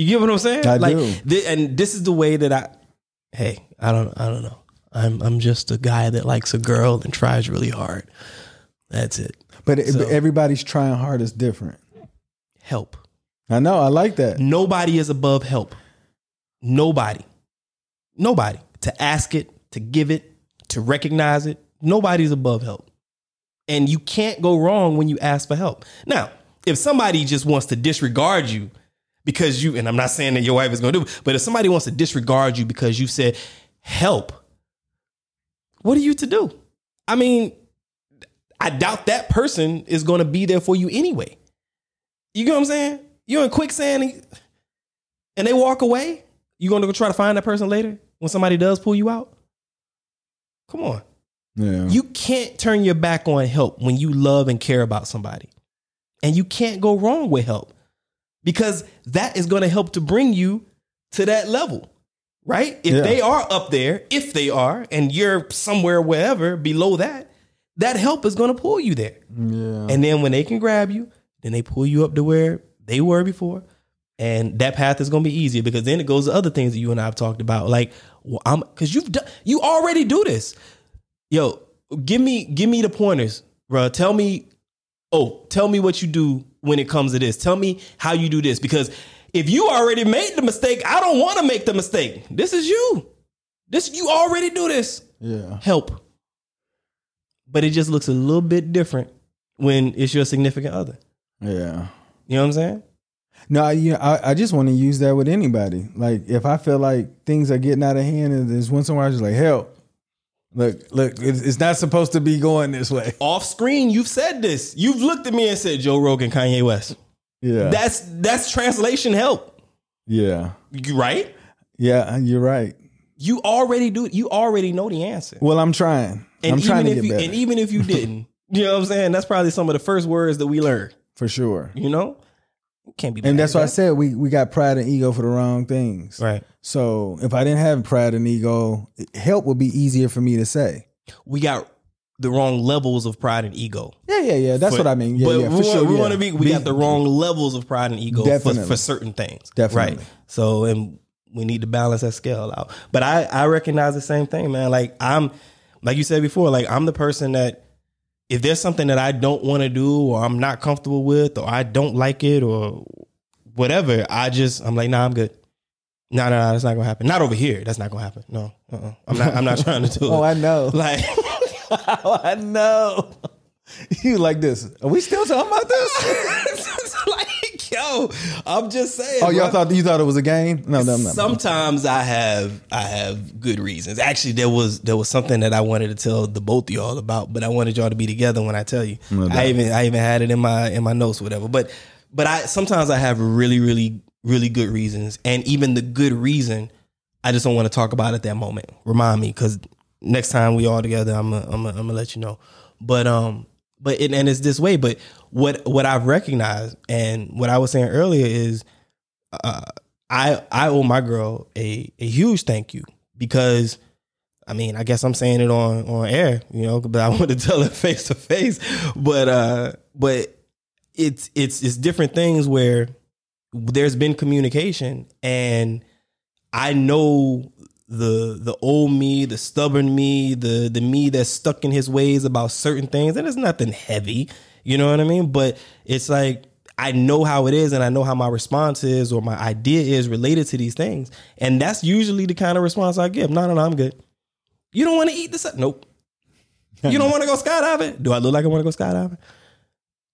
you 0.00 0.06
get 0.06 0.20
what 0.20 0.30
I'm 0.30 0.38
saying? 0.38 0.66
I 0.66 0.76
like, 0.78 0.96
do. 0.96 1.10
thi- 1.12 1.46
and 1.46 1.76
this 1.76 1.94
is 1.94 2.02
the 2.04 2.12
way 2.12 2.36
that 2.36 2.52
I. 2.52 2.68
Hey, 3.32 3.66
I 3.78 3.92
don't, 3.92 4.12
I 4.20 4.28
don't 4.28 4.42
know. 4.42 4.58
I'm, 4.92 5.22
I'm 5.22 5.38
just 5.40 5.70
a 5.70 5.78
guy 5.78 6.10
that 6.10 6.24
likes 6.24 6.52
a 6.54 6.58
girl 6.58 7.00
and 7.04 7.12
tries 7.12 7.48
really 7.48 7.70
hard. 7.70 8.08
That's 8.88 9.18
it. 9.18 9.36
but 9.64 9.78
it- 9.78 9.92
So- 9.92 10.08
everybody's 10.08 10.64
trying 10.64 10.94
hard 10.94 11.20
is 11.20 11.32
different. 11.32 11.78
Help. 12.62 12.96
I 13.48 13.58
know. 13.60 13.78
I 13.80 13.88
like 13.88 14.16
that. 14.16 14.38
Nobody 14.38 14.98
is 14.98 15.10
above 15.10 15.42
help. 15.42 15.74
Nobody. 16.62 17.24
Nobody. 18.16 18.58
To 18.82 19.02
ask 19.02 19.34
it, 19.34 19.50
to 19.72 19.80
give 19.80 20.10
it, 20.10 20.32
to 20.68 20.80
recognize 20.80 21.46
it. 21.46 21.58
Nobody's 21.82 22.30
above 22.32 22.62
help. 22.62 22.90
And 23.68 23.88
you 23.88 23.98
can't 23.98 24.40
go 24.42 24.58
wrong 24.58 24.96
when 24.96 25.08
you 25.08 25.18
ask 25.20 25.48
for 25.48 25.56
help. 25.56 25.84
Now, 26.06 26.30
if 26.66 26.76
somebody 26.78 27.24
just 27.24 27.46
wants 27.46 27.66
to 27.66 27.76
disregard 27.76 28.48
you 28.48 28.70
because 29.24 29.62
you, 29.62 29.76
and 29.76 29.86
I'm 29.86 29.96
not 29.96 30.10
saying 30.10 30.34
that 30.34 30.42
your 30.42 30.54
wife 30.54 30.72
is 30.72 30.80
going 30.80 30.94
to 30.94 31.00
do, 31.00 31.10
but 31.24 31.34
if 31.34 31.40
somebody 31.40 31.68
wants 31.68 31.84
to 31.84 31.90
disregard 31.90 32.56
you 32.58 32.64
because 32.64 32.98
you 32.98 33.06
said 33.06 33.36
help, 33.80 34.32
what 35.82 35.96
are 35.96 36.00
you 36.00 36.14
to 36.14 36.26
do? 36.26 36.50
I 37.06 37.16
mean, 37.16 37.52
I 38.58 38.70
doubt 38.70 39.06
that 39.06 39.30
person 39.30 39.84
is 39.86 40.02
going 40.02 40.18
to 40.18 40.24
be 40.24 40.46
there 40.46 40.60
for 40.60 40.76
you 40.76 40.88
anyway. 40.90 41.36
You 42.34 42.44
get 42.44 42.52
what 42.52 42.58
I'm 42.58 42.64
saying? 42.66 43.00
You're 43.26 43.44
in 43.44 43.50
quicksand 43.50 44.02
and, 44.02 44.26
and 45.36 45.46
they 45.46 45.52
walk 45.52 45.82
away. 45.82 46.24
You 46.58 46.68
going 46.68 46.82
to 46.82 46.86
go 46.86 46.92
try 46.92 47.08
to 47.08 47.14
find 47.14 47.36
that 47.36 47.44
person 47.44 47.68
later 47.68 47.98
when 48.18 48.28
somebody 48.28 48.56
does 48.56 48.78
pull 48.78 48.94
you 48.94 49.08
out? 49.08 49.32
Come 50.68 50.82
on. 50.82 51.02
Yeah. 51.56 51.88
You 51.88 52.04
can't 52.04 52.56
turn 52.58 52.84
your 52.84 52.94
back 52.94 53.26
on 53.26 53.44
help 53.46 53.80
when 53.80 53.96
you 53.96 54.12
love 54.12 54.48
and 54.48 54.60
care 54.60 54.82
about 54.82 55.08
somebody. 55.08 55.48
And 56.22 56.36
you 56.36 56.44
can't 56.44 56.80
go 56.80 56.98
wrong 56.98 57.30
with 57.30 57.46
help 57.46 57.72
because 58.44 58.84
that 59.06 59.36
is 59.36 59.46
going 59.46 59.62
to 59.62 59.68
help 59.68 59.92
to 59.92 60.00
bring 60.00 60.32
you 60.32 60.64
to 61.12 61.26
that 61.26 61.48
level, 61.48 61.90
right? 62.44 62.78
If 62.84 62.94
Yeah. 62.94 63.00
they 63.02 63.20
are 63.20 63.46
up 63.50 63.70
there, 63.70 64.04
if 64.10 64.32
they 64.32 64.50
are, 64.50 64.86
and 64.90 65.12
you're 65.12 65.46
somewhere, 65.50 66.00
wherever 66.00 66.56
below 66.56 66.96
that, 66.96 67.30
that 67.76 67.96
help 67.96 68.24
is 68.24 68.34
going 68.34 68.54
to 68.54 68.60
pull 68.60 68.78
you 68.80 68.94
there. 68.94 69.16
yeah. 69.36 69.86
And 69.88 70.02
then 70.04 70.22
when 70.22 70.32
they 70.32 70.44
can 70.44 70.58
grab 70.58 70.90
you, 70.90 71.10
then 71.42 71.52
they 71.52 71.62
pull 71.62 71.86
you 71.86 72.04
up 72.04 72.14
to 72.14 72.22
where 72.24 72.62
they 72.84 73.00
were 73.00 73.24
before. 73.24 73.62
And 74.18 74.58
that 74.58 74.74
path 74.76 75.00
is 75.00 75.08
going 75.08 75.24
to 75.24 75.30
be 75.30 75.34
easier 75.34 75.62
because 75.62 75.84
then 75.84 75.98
it 75.98 76.06
goes 76.06 76.26
to 76.26 76.32
other 76.34 76.50
things 76.50 76.72
that 76.74 76.78
you 76.78 76.90
and 76.90 77.00
I 77.00 77.06
have 77.06 77.14
talked 77.14 77.40
about. 77.40 77.70
Like, 77.70 77.92
well, 78.22 78.42
I'm 78.44 78.60
because 78.60 78.94
you've 78.94 79.10
done, 79.10 79.24
you 79.44 79.60
already 79.62 80.04
do 80.04 80.22
this. 80.24 80.54
Yo, 81.30 81.60
give 82.04 82.20
me 82.20 82.44
give 82.44 82.68
me 82.68 82.82
the 82.82 82.90
pointers, 82.90 83.42
bro. 83.70 83.88
Tell 83.88 84.12
me, 84.12 84.48
oh, 85.10 85.46
tell 85.48 85.68
me 85.68 85.80
what 85.80 86.02
you 86.02 86.08
do 86.08 86.44
when 86.60 86.78
it 86.78 86.88
comes 86.88 87.12
to 87.12 87.18
this. 87.18 87.36
Tell 87.36 87.56
me 87.56 87.80
how 87.98 88.12
you 88.12 88.28
do 88.28 88.42
this 88.42 88.58
because 88.58 88.90
if 89.32 89.48
you 89.48 89.68
already 89.68 90.04
made 90.04 90.34
the 90.36 90.42
mistake, 90.42 90.82
I 90.86 91.00
don't 91.00 91.18
want 91.18 91.38
to 91.38 91.46
make 91.46 91.64
the 91.64 91.74
mistake. 91.74 92.24
This 92.30 92.52
is 92.52 92.68
you. 92.68 93.06
This 93.68 93.92
you 93.92 94.08
already 94.08 94.50
do 94.50 94.68
this. 94.68 95.02
Yeah. 95.20 95.58
help. 95.62 96.02
But 97.46 97.64
it 97.64 97.70
just 97.70 97.90
looks 97.90 98.08
a 98.08 98.12
little 98.12 98.40
bit 98.40 98.72
different 98.72 99.12
when 99.56 99.94
it's 99.96 100.14
your 100.14 100.24
significant 100.24 100.74
other. 100.74 100.98
Yeah. 101.40 101.88
You 102.26 102.36
know 102.36 102.42
what 102.42 102.46
I'm 102.46 102.52
saying? 102.52 102.82
No, 103.48 103.64
I, 103.64 103.72
you 103.72 103.92
know, 103.92 103.98
I, 103.98 104.30
I 104.30 104.34
just 104.34 104.52
want 104.52 104.68
to 104.68 104.74
use 104.74 104.98
that 105.00 105.14
with 105.14 105.28
anybody. 105.28 105.88
Like 105.94 106.28
if 106.28 106.44
I 106.46 106.56
feel 106.56 106.78
like 106.78 107.24
things 107.24 107.50
are 107.50 107.58
getting 107.58 107.82
out 107.82 107.96
of 107.96 108.04
hand 108.04 108.32
and 108.32 108.48
there's 108.48 108.70
one 108.70 108.84
somewhere 108.84 109.06
I 109.06 109.10
just 109.10 109.22
like 109.22 109.34
help. 109.34 109.76
Look, 110.52 110.80
look, 110.90 111.12
it's, 111.20 111.40
it's 111.42 111.60
not 111.60 111.76
supposed 111.76 112.12
to 112.12 112.20
be 112.20 112.40
going 112.40 112.72
this 112.72 112.90
way. 112.90 113.12
Off 113.20 113.44
screen, 113.44 113.88
you've 113.90 114.08
said 114.08 114.42
this. 114.42 114.74
You've 114.76 115.00
looked 115.00 115.26
at 115.26 115.32
me 115.32 115.48
and 115.48 115.56
said 115.56 115.78
Joe 115.80 115.98
Rogan, 115.98 116.30
Kanye 116.30 116.62
West. 116.62 116.96
Yeah. 117.40 117.68
That's 117.70 118.00
that's 118.20 118.50
translation 118.50 119.12
help. 119.12 119.60
yeah. 120.06 120.52
You 120.72 120.96
right? 120.96 121.34
Yeah, 121.78 122.16
you're 122.18 122.40
right. 122.40 122.74
You 123.16 123.40
already 123.42 123.90
do 123.90 124.08
you 124.12 124.28
already 124.28 124.72
know 124.72 124.88
the 124.88 125.04
answer. 125.04 125.38
Well, 125.40 125.58
I'm 125.58 125.72
trying. 125.72 126.26
And 126.42 126.54
I'm 126.54 126.60
trying 126.60 126.86
even 126.86 126.92
to 126.92 126.98
if 126.98 127.02
get 127.02 127.04
you 127.04 127.12
better 127.12 127.24
and 127.24 127.34
even 127.34 127.58
if 127.58 127.72
you 127.72 127.82
didn't, 127.82 128.26
you 128.50 128.64
know 128.64 128.72
what 128.74 128.78
I'm 128.80 128.84
saying? 128.86 129.12
That's 129.12 129.26
probably 129.26 129.50
some 129.50 129.68
of 129.68 129.72
the 129.74 129.78
first 129.78 130.06
words 130.06 130.38
that 130.38 130.46
we 130.48 130.60
learned. 130.60 130.94
for 131.16 131.28
sure. 131.28 131.70
You 131.74 131.90
know? 131.90 132.16
Can't 132.96 133.14
be 133.14 133.22
And 133.24 133.38
that's 133.38 133.54
at 133.54 133.58
why 133.58 133.62
I 133.62 133.66
that. 133.66 133.72
said 133.72 133.90
we 133.92 134.14
we 134.14 134.30
got 134.30 134.50
pride 134.52 134.78
and 134.78 134.88
ego 134.88 135.12
for 135.12 135.22
the 135.22 135.28
wrong 135.28 135.64
things. 135.66 136.18
Right. 136.20 136.42
So 136.62 137.18
if 137.22 137.32
I 137.32 137.44
didn't 137.44 137.58
have 137.60 137.82
pride 137.84 138.14
and 138.14 138.26
ego, 138.28 138.90
help 139.14 139.44
would 139.46 139.58
be 139.58 139.66
easier 139.66 140.08
for 140.08 140.20
me 140.20 140.36
to 140.36 140.46
say. 140.46 140.86
We 141.24 141.40
got 141.40 141.70
the 142.18 142.30
wrong 142.30 142.60
levels 142.60 143.06
of 143.06 143.18
pride 143.18 143.46
and 143.46 143.54
ego. 143.54 143.92
Yeah, 144.06 144.20
yeah, 144.20 144.34
yeah. 144.34 144.56
That's 144.58 144.76
But- 144.76 144.84
what 144.84 144.90
I 144.90 144.94
mean. 144.94 145.16
Yeah, 145.16 145.26
but 145.26 145.40
yeah, 145.40 145.48
for 145.48 145.54
want, 145.54 145.64
sure. 145.66 145.84
we 145.84 145.94
yeah. 145.94 146.00
want 146.00 146.12
to 146.12 146.18
be. 146.18 146.32
We 146.32 146.46
Be- 146.46 146.52
got 146.52 146.64
the 146.64 146.74
wrong 146.74 147.04
levels 147.06 147.54
of 147.54 147.66
pride 147.66 147.92
and 147.92 148.00
ego 148.00 148.24
for, 148.40 148.54
for 148.54 148.76
certain 148.76 149.14
things. 149.14 149.50
Definitely. 149.54 149.96
Right. 149.96 150.06
So 150.26 150.64
and 150.64 150.98
we 151.34 151.44
need 151.44 151.62
to 151.62 151.66
balance 151.66 152.02
that 152.02 152.12
scale 152.12 152.52
out. 152.56 152.70
But 152.92 153.02
I 153.02 153.24
I 153.24 153.46
recognize 153.46 153.94
the 153.94 154.00
same 154.02 154.26
thing, 154.26 154.52
man. 154.52 154.70
Like 154.70 154.94
I'm 155.00 155.30
like 155.82 155.96
you 155.96 156.04
said 156.04 156.20
before. 156.20 156.50
Like 156.50 156.70
I'm 156.70 156.84
the 156.84 156.92
person 156.92 157.32
that 157.32 157.64
if 158.28 158.42
there's 158.42 158.60
something 158.60 158.88
that 158.88 158.98
I 158.98 159.12
don't 159.12 159.42
want 159.42 159.62
to 159.62 159.68
do 159.68 160.00
or 160.08 160.22
I'm 160.22 160.38
not 160.38 160.60
comfortable 160.60 161.04
with 161.04 161.38
or 161.38 161.48
I 161.48 161.62
don't 161.62 161.94
like 161.96 162.22
it 162.22 162.42
or 162.42 162.84
whatever, 163.54 164.06
I 164.10 164.30
just 164.30 164.62
I'm 164.62 164.76
like, 164.76 164.90
nah, 164.90 165.04
I'm 165.04 165.14
good. 165.14 165.30
No, 166.12 166.24
no, 166.28 166.30
no, 166.40 166.52
that's 166.52 166.64
not 166.64 166.74
gonna 166.74 166.84
happen. 166.86 167.06
Not 167.06 167.22
over 167.22 167.34
here. 167.34 167.62
That's 167.64 167.78
not 167.78 167.90
gonna 167.90 168.02
happen. 168.02 168.24
No, 168.28 168.52
uh-uh. 168.72 168.92
I'm 169.06 169.18
not. 169.18 169.34
I'm 169.34 169.44
not 169.44 169.58
trying 169.64 169.84
to 169.84 169.98
do 169.98 170.06
it. 170.06 170.08
Oh, 170.10 170.22
I 170.22 170.34
know. 170.34 170.70
like, 170.74 171.00
oh, 171.70 172.20
I 172.24 172.34
know. 172.34 173.10
You 174.02 174.18
like 174.18 174.40
this? 174.40 174.68
Are 174.82 174.88
we 174.88 175.00
still 175.00 175.24
talking 175.24 175.46
about 175.48 175.68
this? 175.68 177.06
like, 177.06 177.70
yo, 177.70 178.10
I'm 178.44 178.68
just 178.70 178.96
saying. 178.96 179.20
Oh, 179.24 179.30
y'all 179.30 179.50
bro. 179.50 179.64
thought 179.64 179.70
you 179.72 179.82
thought 179.84 180.00
it 180.00 180.04
was 180.04 180.16
a 180.16 180.22
game? 180.22 180.64
No, 180.66 180.82
no, 180.82 180.96
no. 180.96 181.10
Sometimes 181.10 181.86
I 181.86 182.02
have 182.02 182.60
I 182.72 182.82
have 182.82 183.38
good 183.38 183.60
reasons. 183.60 184.00
Actually, 184.00 184.32
there 184.32 184.48
was 184.48 184.80
there 184.80 184.96
was 184.96 185.08
something 185.08 185.38
that 185.40 185.52
I 185.52 185.60
wanted 185.60 185.88
to 185.88 185.94
tell 185.94 186.26
the 186.26 186.40
both 186.40 186.64
of 186.68 186.70
y'all 186.74 186.98
about, 186.98 187.32
but 187.32 187.44
I 187.44 187.48
wanted 187.48 187.76
y'all 187.76 187.88
to 187.90 187.94
be 187.94 188.06
together 188.08 188.42
when 188.42 188.56
I 188.56 188.64
tell 188.64 188.84
you. 188.84 188.96
doubt. 189.10 189.30
I 189.30 189.46
even 189.46 189.70
I 189.70 189.86
even 189.86 190.00
had 190.00 190.22
it 190.22 190.32
in 190.32 190.40
my 190.40 190.70
in 190.70 190.82
my 190.82 190.92
notes, 190.92 191.20
or 191.20 191.24
whatever. 191.24 191.46
But 191.48 191.70
but 192.12 192.26
I 192.26 192.40
sometimes 192.40 192.90
I 192.90 192.98
have 192.98 193.20
really 193.20 193.60
really 193.60 194.00
really 194.24 194.48
good 194.48 194.68
reasons, 194.68 195.18
and 195.24 195.46
even 195.46 195.74
the 195.74 195.82
good 195.82 196.12
reason, 196.12 196.70
I 197.24 197.32
just 197.32 197.44
don't 197.44 197.54
want 197.54 197.66
to 197.66 197.74
talk 197.74 197.92
about 197.92 198.14
at 198.14 198.22
that 198.24 198.36
moment. 198.36 198.70
Remind 198.84 199.20
me 199.20 199.28
because 199.28 199.58
next 200.00 200.30
time 200.30 200.54
we 200.54 200.66
all 200.66 200.82
together, 200.82 201.12
I'm 201.12 201.30
gonna 201.30 201.46
I'm 201.50 201.62
gonna 201.62 201.92
let 201.92 202.14
you 202.14 202.20
know. 202.20 202.38
But 202.80 203.06
um, 203.06 203.46
but 203.80 204.00
it, 204.00 204.12
and 204.12 204.28
it's 204.28 204.40
this 204.40 204.60
way. 204.60 204.76
But 204.76 204.98
what 205.30 205.66
what 205.66 205.86
I've 205.86 206.06
recognized 206.06 206.76
and 206.88 207.30
what 207.32 207.50
I 207.50 207.58
was 207.58 207.70
saying 207.70 207.88
earlier 207.88 208.26
is 208.26 208.64
uh, 209.44 209.62
I 210.08 210.42
I 210.50 210.68
owe 210.68 210.82
my 210.82 211.00
girl 211.00 211.48
a 211.56 211.90
a 211.98 212.06
huge 212.06 212.44
thank 212.44 212.74
you 212.74 212.84
because 213.16 213.78
I 214.46 214.52
mean 214.52 214.76
I 214.76 214.82
guess 214.82 215.04
I'm 215.04 215.14
saying 215.14 215.40
it 215.40 215.50
on 215.50 215.88
on 215.88 216.08
air, 216.08 216.42
you 216.50 216.66
know, 216.66 216.80
but 216.80 217.00
I 217.00 217.08
want 217.10 217.28
to 217.28 217.36
tell 217.36 217.62
it 217.62 217.72
face 217.72 218.04
to 218.04 218.14
face. 218.14 218.60
But 218.94 219.28
uh, 219.28 219.72
but 219.94 220.36
it's 220.94 221.30
it's 221.34 221.62
it's 221.62 221.76
different 221.76 222.14
things 222.14 222.48
where 222.48 222.88
there's 223.52 223.96
been 223.96 224.14
communication 224.14 225.06
and 225.22 225.84
I 226.52 226.72
know 226.72 227.52
the 227.90 228.38
the 228.40 228.56
old 228.62 228.92
me, 228.92 229.24
the 229.24 229.36
stubborn 229.36 229.94
me, 229.94 230.34
the 230.34 230.68
the 230.72 230.80
me 230.80 231.10
that's 231.10 231.28
stuck 231.28 231.64
in 231.64 231.72
his 231.72 231.90
ways 231.90 232.24
about 232.24 232.52
certain 232.52 232.86
things, 232.86 233.16
and 233.16 233.26
it's 233.26 233.36
nothing 233.36 233.72
heavy, 233.72 234.28
you 234.62 234.78
know 234.78 234.90
what 234.90 235.00
I 235.00 235.04
mean? 235.04 235.32
But 235.32 235.58
it's 235.84 236.08
like 236.08 236.44
I 236.78 236.92
know 236.92 237.24
how 237.24 237.46
it 237.48 237.54
is, 237.54 237.72
and 237.72 237.82
I 237.82 237.88
know 237.88 238.04
how 238.04 238.14
my 238.14 238.28
response 238.28 238.84
is 238.84 239.12
or 239.12 239.20
my 239.20 239.36
idea 239.36 239.82
is 239.82 240.08
related 240.08 240.46
to 240.48 240.56
these 240.56 240.74
things, 240.74 241.10
and 241.38 241.60
that's 241.60 241.82
usually 241.82 242.26
the 242.26 242.34
kind 242.34 242.56
of 242.56 242.62
response 242.62 242.96
I 242.96 243.08
give. 243.08 243.28
No, 243.28 243.46
no, 243.48 243.54
no, 243.54 243.60
I'm 243.60 243.74
good. 243.74 244.00
You 244.72 244.84
don't 244.84 244.96
want 244.96 245.10
to 245.10 245.16
eat 245.16 245.32
this? 245.32 245.46
Nope. 245.56 245.84
You 246.82 246.98
don't 246.98 247.10
want 247.10 247.22
to 247.22 247.26
go 247.26 247.36
skydiving? 247.36 248.02
Do 248.02 248.12
I 248.12 248.18
look 248.18 248.32
like 248.32 248.44
I 248.44 248.48
want 248.48 248.64
to 248.64 248.64
go 248.64 248.84
skydiving? 248.84 249.18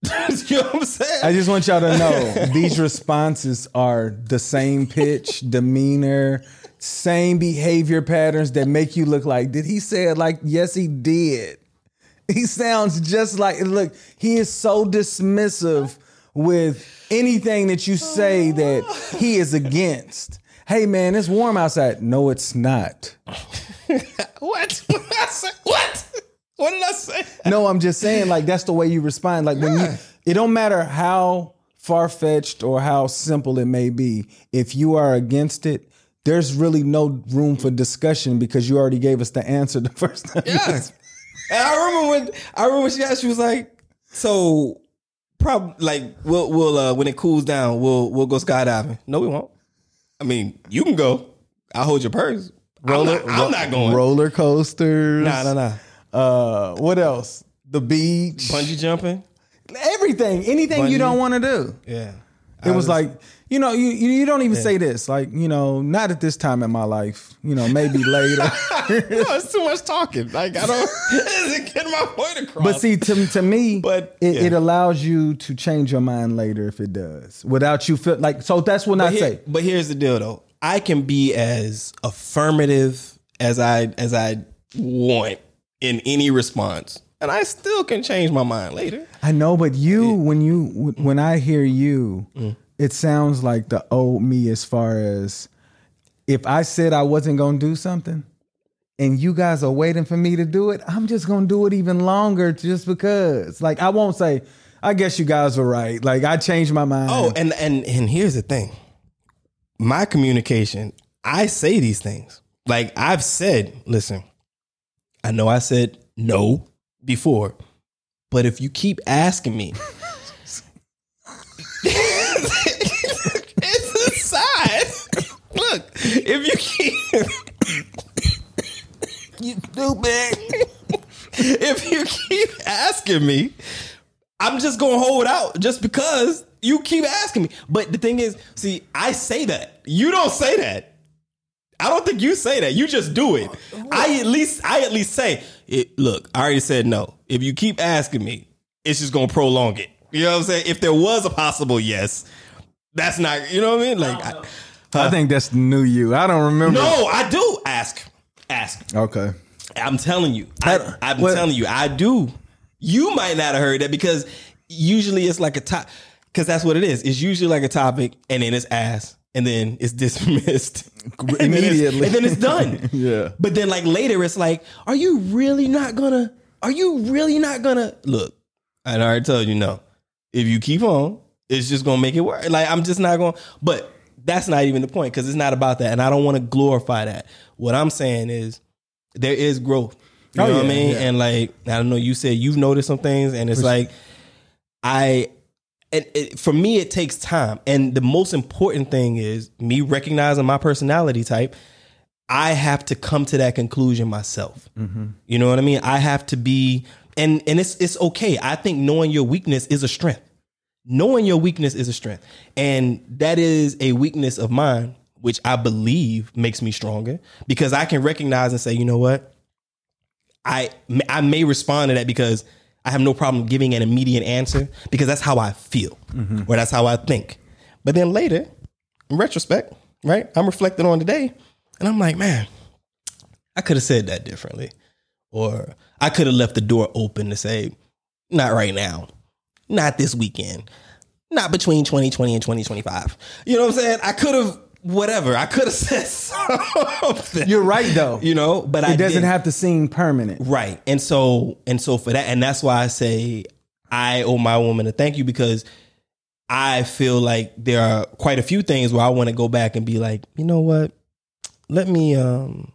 you 0.47 0.57
know 0.57 0.63
what 0.65 0.75
I'm 0.75 0.85
saying? 0.85 1.25
I 1.25 1.33
just 1.33 1.49
want 1.49 1.67
y'all 1.67 1.81
to 1.81 1.99
know 1.99 2.47
these 2.53 2.79
responses 2.79 3.67
are 3.75 4.11
the 4.11 4.39
same 4.39 4.87
pitch, 4.87 5.41
demeanor, 5.41 6.45
same 6.79 7.39
behavior 7.39 8.03
patterns 8.03 8.53
that 8.53 8.69
make 8.69 8.97
you 8.97 9.07
look 9.07 9.25
like, 9.25 9.53
did 9.53 9.65
he 9.65 9.81
say 9.81 10.05
it 10.05 10.19
like, 10.19 10.39
yes, 10.43 10.75
he 10.75 10.89
did? 10.89 11.59
He 12.29 12.47
sounds 12.47 13.01
just 13.01 13.39
like, 13.39 13.61
look, 13.61 13.95
he 14.19 14.37
is 14.37 14.53
so 14.53 14.85
dismissive 14.85 15.97
with 16.35 17.07
anything 17.11 17.69
that 17.69 17.87
you 17.87 17.97
say 17.97 18.51
that 18.51 19.17
he 19.19 19.37
is 19.37 19.55
against. 19.55 20.41
Hey, 20.67 20.85
man, 20.85 21.15
it's 21.15 21.29
warm 21.29 21.57
outside. 21.57 22.03
No, 22.03 22.31
it's 22.31 22.55
not. 22.55 23.17
what? 23.27 24.03
What 24.41 24.83
did 24.89 25.03
I 25.13 25.27
say? 25.27 25.49
What? 26.57 26.71
Did 26.71 26.83
I 26.83 26.93
say? 26.93 27.27
No, 27.51 27.67
I'm 27.67 27.81
just 27.81 28.01
saying, 28.01 28.29
like 28.29 28.47
that's 28.47 28.65
the 28.65 28.73
way 28.73 28.87
you 28.89 29.01
respond. 29.01 29.47
Like 29.47 29.59
when 29.59 29.79
you, 29.79 29.87
it 30.25 30.35
don't 30.35 30.53
matter 30.53 30.83
how 30.83 31.55
far 31.77 32.09
fetched 32.09 32.63
or 32.65 32.81
how 32.81 33.07
simple 33.07 33.59
it 33.59 33.67
may 33.67 33.91
be. 33.91 34.27
If 34.53 34.75
you 34.75 34.97
are 34.97 35.15
against 35.15 35.65
it, 35.67 35.89
there's 36.25 36.55
really 36.55 36.83
no 36.83 37.23
room 37.29 37.57
for 37.57 37.71
discussion 37.71 38.41
because 38.41 38.69
you 38.69 38.79
already 38.79 38.99
gave 38.99 39.21
us 39.21 39.31
the 39.31 39.47
answer 39.49 39.79
the 39.79 39.91
first 39.95 40.27
time. 40.27 40.43
Yeah. 40.45 40.81
And 41.51 41.63
I 41.63 41.87
remember 41.87 42.09
when 42.11 42.31
I 42.55 42.63
remember 42.65 42.83
when 42.83 42.91
she 42.91 43.03
asked, 43.05 43.21
she 43.21 43.29
was 43.29 43.39
like, 43.39 43.71
"So, 44.07 44.81
probably 45.39 45.75
like 45.79 46.03
we'll 46.25 46.51
we'll 46.51 46.77
uh, 46.79 46.95
when 46.95 47.07
it 47.07 47.17
cools 47.17 47.45
down, 47.45 47.79
we'll 47.81 48.11
we'll 48.11 48.27
go 48.27 48.37
skydiving." 48.37 48.99
No, 49.07 49.21
we 49.21 49.29
won't. 49.29 49.51
I 50.21 50.25
mean, 50.25 50.59
you 50.69 50.83
can 50.83 50.97
go. 50.97 51.27
I'll 51.75 51.85
hold 51.85 52.03
your 52.03 52.11
purse. 52.11 52.51
Roller, 52.83 53.21
I'm 53.21 53.27
not, 53.27 53.41
I'm 53.45 53.51
not 53.53 53.71
going. 53.71 53.95
Roller 53.95 54.31
coasters. 54.31 55.25
Nah, 55.25 55.45
nah, 55.45 55.55
nah. 55.55 55.73
Uh, 56.17 56.75
what 56.77 56.99
else? 56.99 57.45
The 57.71 57.81
beach. 57.81 58.49
Bungee 58.51 58.79
jumping. 58.79 59.23
Everything. 59.95 60.45
Anything 60.45 60.87
you 60.89 60.97
Bungee. 60.97 60.99
don't 60.99 61.19
want 61.19 61.35
to 61.35 61.41
do. 61.41 61.77
Yeah. 61.87 62.13
It 62.65 62.75
was 62.75 62.89
like, 62.89 63.11
you 63.49 63.59
know, 63.61 63.73
you 63.73 63.87
you 63.89 64.11
you 64.11 64.27
don't 64.27 64.43
even 64.43 64.57
say 64.57 64.77
this. 64.77 65.09
Like, 65.09 65.29
you 65.31 65.47
know, 65.47 65.83
not 65.83 66.11
at 66.11 66.21
this 66.21 66.37
time 66.37 66.63
in 66.65 66.71
my 66.71 66.83
life. 66.83 67.35
You 67.45 67.55
know, 67.55 67.69
maybe 67.69 68.03
later. 68.03 68.43
no, 68.43 68.51
it's 69.37 69.53
too 69.53 69.63
much 69.63 69.85
talking. 69.85 70.33
Like 70.33 70.57
I 70.57 70.67
don't 70.67 70.89
isn't 71.13 71.75
getting 71.75 71.93
my 71.93 72.07
point 72.17 72.49
across. 72.49 72.65
But 72.65 72.81
see, 72.81 72.97
to, 72.97 73.27
to 73.29 73.43
me, 73.43 73.79
But, 73.81 74.17
it, 74.21 74.35
yeah. 74.35 74.41
it 74.43 74.53
allows 74.53 75.05
you 75.05 75.35
to 75.35 75.55
change 75.55 75.93
your 75.93 76.01
mind 76.01 76.37
later 76.37 76.67
if 76.67 76.81
it 76.81 76.93
does, 76.93 77.45
without 77.45 77.89
you 77.89 77.97
feel 77.97 78.17
like. 78.17 78.43
So 78.43 78.63
that's 78.63 78.85
what 78.87 79.01
I 79.01 79.05
but, 79.05 79.13
here- 79.13 79.21
say. 79.21 79.41
but 79.47 79.63
here's 79.63 79.89
the 79.89 79.95
deal, 79.95 80.19
though. 80.19 80.43
I 80.61 80.81
can 80.81 81.03
be 81.03 81.35
as 81.35 81.93
affirmative 82.03 83.17
as 83.39 83.59
I 83.61 83.93
as 83.99 84.13
I 84.15 84.39
want 84.75 85.39
in 85.81 86.01
any 86.07 86.31
response, 86.31 87.01
and 87.21 87.31
I 87.31 87.43
still 87.45 87.85
can 87.85 88.03
change 88.03 88.31
my 88.31 88.43
mind 88.43 88.75
later. 88.75 89.07
I 89.23 89.33
know, 89.33 89.57
but 89.57 89.75
you, 89.75 90.13
when 90.15 90.41
you, 90.41 90.95
when 90.99 91.19
I 91.19 91.39
hear 91.39 91.65
you, 91.65 92.27
Mm. 92.37 92.57
it 92.79 92.93
sounds 92.93 93.43
like 93.43 93.69
the 93.69 93.85
old 93.91 94.23
me 94.23 94.49
as 94.51 94.65
far 94.65 94.99
as 94.99 95.49
if 96.27 96.47
I 96.47 96.63
said 96.63 96.93
I 96.93 97.03
wasn't 97.03 97.39
going 97.39 97.59
to 97.59 97.67
do 97.67 97.77
something. 97.77 98.25
And 98.99 99.21
you 99.21 99.35
guys 99.35 99.63
are 99.63 99.71
waiting 99.71 100.07
for 100.07 100.17
me 100.17 100.37
to 100.37 100.47
do 100.47 100.71
it. 100.71 100.81
I'm 100.89 101.07
just 101.07 101.27
gonna 101.27 101.47
do 101.47 101.67
it 101.67 101.75
even 101.75 102.01
longer, 102.01 102.51
just 102.51 102.87
because. 102.87 103.61
Like 103.61 103.83
I 103.83 103.91
won't 103.91 104.17
say. 104.17 104.41
I 104.83 104.95
guess 104.95 105.19
you 105.19 105.27
guys 105.27 105.59
were 105.59 105.69
right. 105.69 106.03
Like 106.03 106.25
I 106.25 106.39
changed 106.39 106.73
my 106.73 106.87
mind. 106.87 107.11
Oh, 107.13 107.31
and 107.37 107.53
and 107.55 107.85
and 107.85 108.09
here's 108.09 108.33
the 108.35 108.41
thing. 108.41 108.73
My 109.79 110.07
communication, 110.07 110.95
I 111.23 111.45
say 111.47 111.79
these 111.79 112.01
things. 112.01 112.41
Like 112.67 112.99
I've 112.99 113.23
said, 113.23 113.75
listen, 113.85 114.25
I 115.27 115.33
know 115.33 115.49
I 115.49 115.59
said 115.59 115.99
no 116.17 116.69
before, 117.05 117.57
but 118.31 118.47
if 118.47 118.61
you 118.61 118.71
keep 118.71 119.01
asking 119.09 119.57
me, 119.57 119.73
it's 121.83 123.43
a 124.07 124.11
sign. 124.21 124.85
Look, 125.53 125.91
if 126.05 126.47
you 126.47 126.53
keep 126.57 126.95
you 129.41 129.57
stupid. 129.73 130.39
if 131.39 131.91
you 131.91 132.05
keep 132.05 132.51
asking 132.65 133.27
me, 133.27 133.53
I'm 134.39 134.61
just 134.61 134.79
gonna 134.79 135.01
hold 135.01 135.27
out 135.27 135.59
just 135.59 135.83
because 135.83 136.45
you 136.63 136.83
keep 136.83 137.05
asking 137.05 137.43
me. 137.43 137.49
But 137.69 137.91
the 137.91 137.99
thing 137.99 138.21
is, 138.21 138.37
see, 138.55 138.83
I 138.95 139.11
say 139.11 139.45
that. 139.47 139.81
You 139.87 140.13
don't 140.13 140.31
say 140.31 140.57
that. 140.59 140.96
I 141.79 141.89
don't 141.89 142.05
think 142.07 142.21
you 142.23 142.35
say 142.35 142.61
that. 142.61 142.75
You 142.75 142.87
just 142.89 143.13
do 143.15 143.37
it. 143.37 143.51
I 143.93 144.19
at 144.21 144.27
least 144.27 144.65
I 144.65 144.83
at 144.83 144.93
least 144.93 145.13
say, 145.13 145.43
it, 145.67 145.99
look, 145.99 146.29
I 146.35 146.41
already 146.43 146.61
said 146.61 146.87
no. 146.87 147.15
If 147.29 147.43
you 147.43 147.53
keep 147.53 147.81
asking 147.81 148.25
me, 148.25 148.49
it's 148.85 149.01
just 149.01 149.13
gonna 149.13 149.29
prolong 149.29 149.77
it. 149.79 149.91
You 150.13 150.23
know 150.25 150.31
what 150.33 150.37
I'm 150.39 150.43
saying? 150.45 150.65
If 150.67 150.81
there 150.81 150.95
was 150.95 151.27
a 151.27 151.31
possible 151.31 151.79
yes, 151.81 152.25
that's 152.95 153.19
not. 153.19 153.53
You 153.53 153.61
know 153.61 153.77
what 153.77 153.85
I 153.87 153.89
mean? 153.89 153.99
Like, 153.99 154.25
I, 154.25 154.43
I 154.95 155.11
think 155.11 155.29
that's 155.29 155.49
the 155.49 155.59
new 155.59 155.83
you. 155.83 156.15
I 156.15 156.27
don't 156.27 156.45
remember. 156.45 156.79
no, 156.79 157.07
I 157.07 157.29
do 157.29 157.59
ask. 157.67 158.03
Ask. 158.49 158.95
Okay. 158.95 159.33
I'm 159.75 159.99
telling 159.99 160.35
you. 160.35 160.47
I, 160.63 160.79
That- 160.79 160.99
I'm 161.03 161.21
what- 161.21 161.35
telling 161.35 161.55
you. 161.55 161.67
I 161.67 161.89
do. 161.89 162.33
You 162.79 163.15
might 163.15 163.37
not 163.37 163.55
have 163.55 163.63
heard 163.63 163.81
that 163.81 163.91
because 163.91 164.27
usually 164.69 165.25
it's 165.27 165.41
like 165.41 165.57
a 165.57 165.61
top. 165.61 165.89
Because 166.27 166.47
that's 166.47 166.65
what 166.65 166.77
it 166.77 166.85
is. 166.85 167.03
It's 167.03 167.21
usually 167.21 167.49
like 167.49 167.63
a 167.63 167.69
topic, 167.69 168.13
and 168.31 168.43
then 168.43 168.53
it's 168.55 168.67
asked, 168.71 169.17
and 169.37 169.47
then 169.47 169.77
it's 169.79 169.93
dismissed 169.93 170.89
And 171.21 171.29
then 171.29 171.53
it's- 171.53 171.63
Immediately. 171.81 172.07
and 172.07 172.15
then 172.15 172.25
it's 172.25 172.37
done. 172.37 172.91
Yeah. 172.93 173.31
But 173.39 173.55
then 173.55 173.69
like 173.69 173.85
later, 173.85 174.25
it's 174.25 174.37
like, 174.37 174.65
are 174.89 174.97
you 174.97 175.19
really 175.21 175.69
not 175.69 175.95
gonna? 175.95 176.33
Are 176.63 176.71
you 176.73 176.99
really 177.01 177.39
not 177.39 177.63
gonna 177.63 177.95
look? 178.05 178.35
I 178.85 178.97
already 179.01 179.25
told 179.25 179.47
you 179.47 179.55
no. 179.55 179.81
If 180.33 180.47
you 180.49 180.59
keep 180.59 180.83
on, 180.83 181.21
it's 181.49 181.69
just 181.69 181.85
gonna 181.85 182.01
make 182.03 182.15
it 182.17 182.21
work. 182.23 182.49
Like 182.51 182.69
I'm 182.69 182.83
just 182.83 182.99
not 182.99 183.19
gonna. 183.19 183.37
But 183.63 183.93
that's 184.25 184.49
not 184.49 184.65
even 184.65 184.83
the 184.83 184.89
point 184.89 185.13
because 185.15 185.29
it's 185.29 185.37
not 185.37 185.53
about 185.53 185.79
that, 185.79 185.93
and 185.93 186.03
I 186.03 186.11
don't 186.11 186.25
want 186.25 186.37
to 186.37 186.43
glorify 186.43 187.05
that. 187.05 187.27
What 187.57 187.75
I'm 187.77 187.91
saying 187.91 188.31
is 188.31 188.61
there 189.15 189.33
is 189.35 189.61
growth. 189.61 189.97
You 190.35 190.43
Oh, 190.43 190.47
know 190.49 190.55
what 190.57 190.65
I 190.65 190.69
mean? 190.69 190.91
yeah. 190.91 190.99
And 191.03 191.19
like 191.19 191.51
I 191.67 191.77
don't 191.77 191.89
know, 191.89 191.97
you 191.97 192.15
said 192.15 192.37
you've 192.37 192.57
noticed 192.57 192.89
some 192.89 192.99
things, 192.99 193.33
and 193.35 193.49
it's 193.51 193.63
like 193.63 193.91
I. 194.83 195.31
And 195.93 196.05
it, 196.15 196.39
for 196.39 196.53
me, 196.53 196.79
it 196.79 196.91
takes 196.91 197.17
time. 197.17 197.61
And 197.67 197.95
the 197.95 198.01
most 198.01 198.35
important 198.35 198.91
thing 198.91 199.17
is 199.17 199.51
me 199.61 199.81
recognizing 199.81 200.45
my 200.45 200.59
personality 200.59 201.25
type. 201.25 201.55
I 202.29 202.53
have 202.53 202.85
to 202.87 202.97
come 202.97 203.25
to 203.27 203.39
that 203.39 203.55
conclusion 203.55 204.09
myself. 204.09 204.69
Mm-hmm. 204.77 205.07
You 205.27 205.39
know 205.39 205.49
what 205.49 205.59
I 205.59 205.63
mean? 205.63 205.81
I 205.83 205.99
have 205.99 206.27
to 206.27 206.37
be, 206.37 206.85
and 207.17 207.41
and 207.47 207.61
it's 207.61 207.77
it's 207.77 207.99
okay. 208.01 208.37
I 208.43 208.57
think 208.57 208.79
knowing 208.79 209.13
your 209.13 209.23
weakness 209.23 209.67
is 209.69 209.85
a 209.85 209.89
strength. 209.89 210.23
Knowing 210.85 211.25
your 211.25 211.37
weakness 211.37 211.75
is 211.75 211.89
a 211.89 211.93
strength, 211.93 212.25
and 212.57 213.05
that 213.09 213.39
is 213.39 213.77
a 213.81 213.93
weakness 213.93 214.39
of 214.39 214.51
mine, 214.51 214.95
which 215.21 215.41
I 215.45 215.57
believe 215.57 216.37
makes 216.37 216.63
me 216.63 216.73
stronger 216.73 217.21
because 217.47 217.73
I 217.73 217.85
can 217.85 218.03
recognize 218.03 218.53
and 218.53 218.61
say, 218.61 218.73
you 218.73 218.85
know 218.85 218.99
what, 218.99 219.35
I 220.45 220.71
I 221.09 221.21
may 221.21 221.45
respond 221.45 221.91
to 221.91 221.95
that 221.95 222.07
because 222.07 222.45
I 222.87 222.91
have 222.91 223.01
no 223.01 223.13
problem 223.13 223.47
giving 223.47 223.75
an 223.75 223.83
immediate 223.83 224.23
answer 224.23 224.69
because 224.91 225.09
that's 225.09 225.21
how 225.21 225.39
I 225.39 225.53
feel 225.53 225.99
mm-hmm. 226.13 226.45
or 226.47 226.57
that's 226.57 226.71
how 226.71 226.87
I 226.87 226.97
think. 226.97 227.39
But 227.85 227.97
then 227.97 228.13
later, 228.13 228.47
in 229.11 229.17
retrospect, 229.17 229.75
right, 230.05 230.29
I'm 230.37 230.47
reflecting 230.47 230.87
on 230.87 231.01
the 231.01 231.05
day, 231.05 231.35
and 231.81 231.89
I'm 231.89 231.99
like, 231.99 232.17
man, 232.17 232.47
I 233.57 233.61
could 233.61 233.77
have 233.77 233.83
said 233.83 234.07
that 234.07 234.25
differently, 234.25 234.71
or 235.33 235.75
I 236.01 236.11
could 236.11 236.27
have 236.27 236.37
left 236.37 236.55
the 236.55 236.61
door 236.61 236.89
open 236.95 237.31
to 237.31 237.37
say, 237.37 237.73
not 238.31 238.53
right 238.53 238.75
now, 238.75 239.09
not 239.69 239.99
this 239.99 240.15
weekend, 240.15 240.71
not 241.31 241.51
between 241.51 241.85
2020 241.85 242.35
and 242.35 242.43
2025. 242.43 243.17
You 243.47 243.57
know 243.57 243.63
what 243.63 243.75
I'm 243.75 243.81
saying? 243.81 243.99
I 244.03 244.13
could 244.13 244.35
have 244.35 244.61
whatever. 244.87 245.37
I 245.37 245.47
could 245.47 245.65
have 245.65 245.73
said 245.73 246.07
something. 246.07 247.49
You're 247.49 247.63
right 247.63 247.93
though. 247.95 248.21
You 248.23 248.35
know, 248.35 248.63
but 248.63 248.85
I 248.85 248.93
it 248.95 248.97
doesn't 248.97 249.23
didn't. 249.23 249.31
have 249.31 249.43
to 249.45 249.53
seem 249.53 249.89
permanent. 249.89 250.43
Right. 250.45 250.81
And 250.87 251.01
so 251.01 251.59
and 251.67 251.81
so 251.81 251.99
for 251.99 252.13
that 252.13 252.27
and 252.29 252.43
that's 252.43 252.63
why 252.63 252.83
I 252.83 252.87
say 252.87 253.45
I 253.91 254.23
owe 254.23 254.39
my 254.39 254.59
woman 254.59 254.87
a 254.87 254.93
thank 254.93 255.17
you 255.17 255.25
because 255.25 255.65
I 256.49 256.85
feel 256.85 257.21
like 257.21 257.53
there 257.57 257.81
are 257.83 258.07
quite 258.07 258.39
a 258.39 258.43
few 258.43 258.63
things 258.63 258.93
where 258.93 259.05
I 259.05 259.09
want 259.09 259.29
to 259.29 259.35
go 259.35 259.49
back 259.49 259.75
and 259.77 259.85
be 259.85 259.99
like, 259.99 260.23
you 260.37 260.45
know 260.45 260.61
what? 260.61 260.93
Let 261.69 261.89
me 261.89 262.15
um 262.15 262.73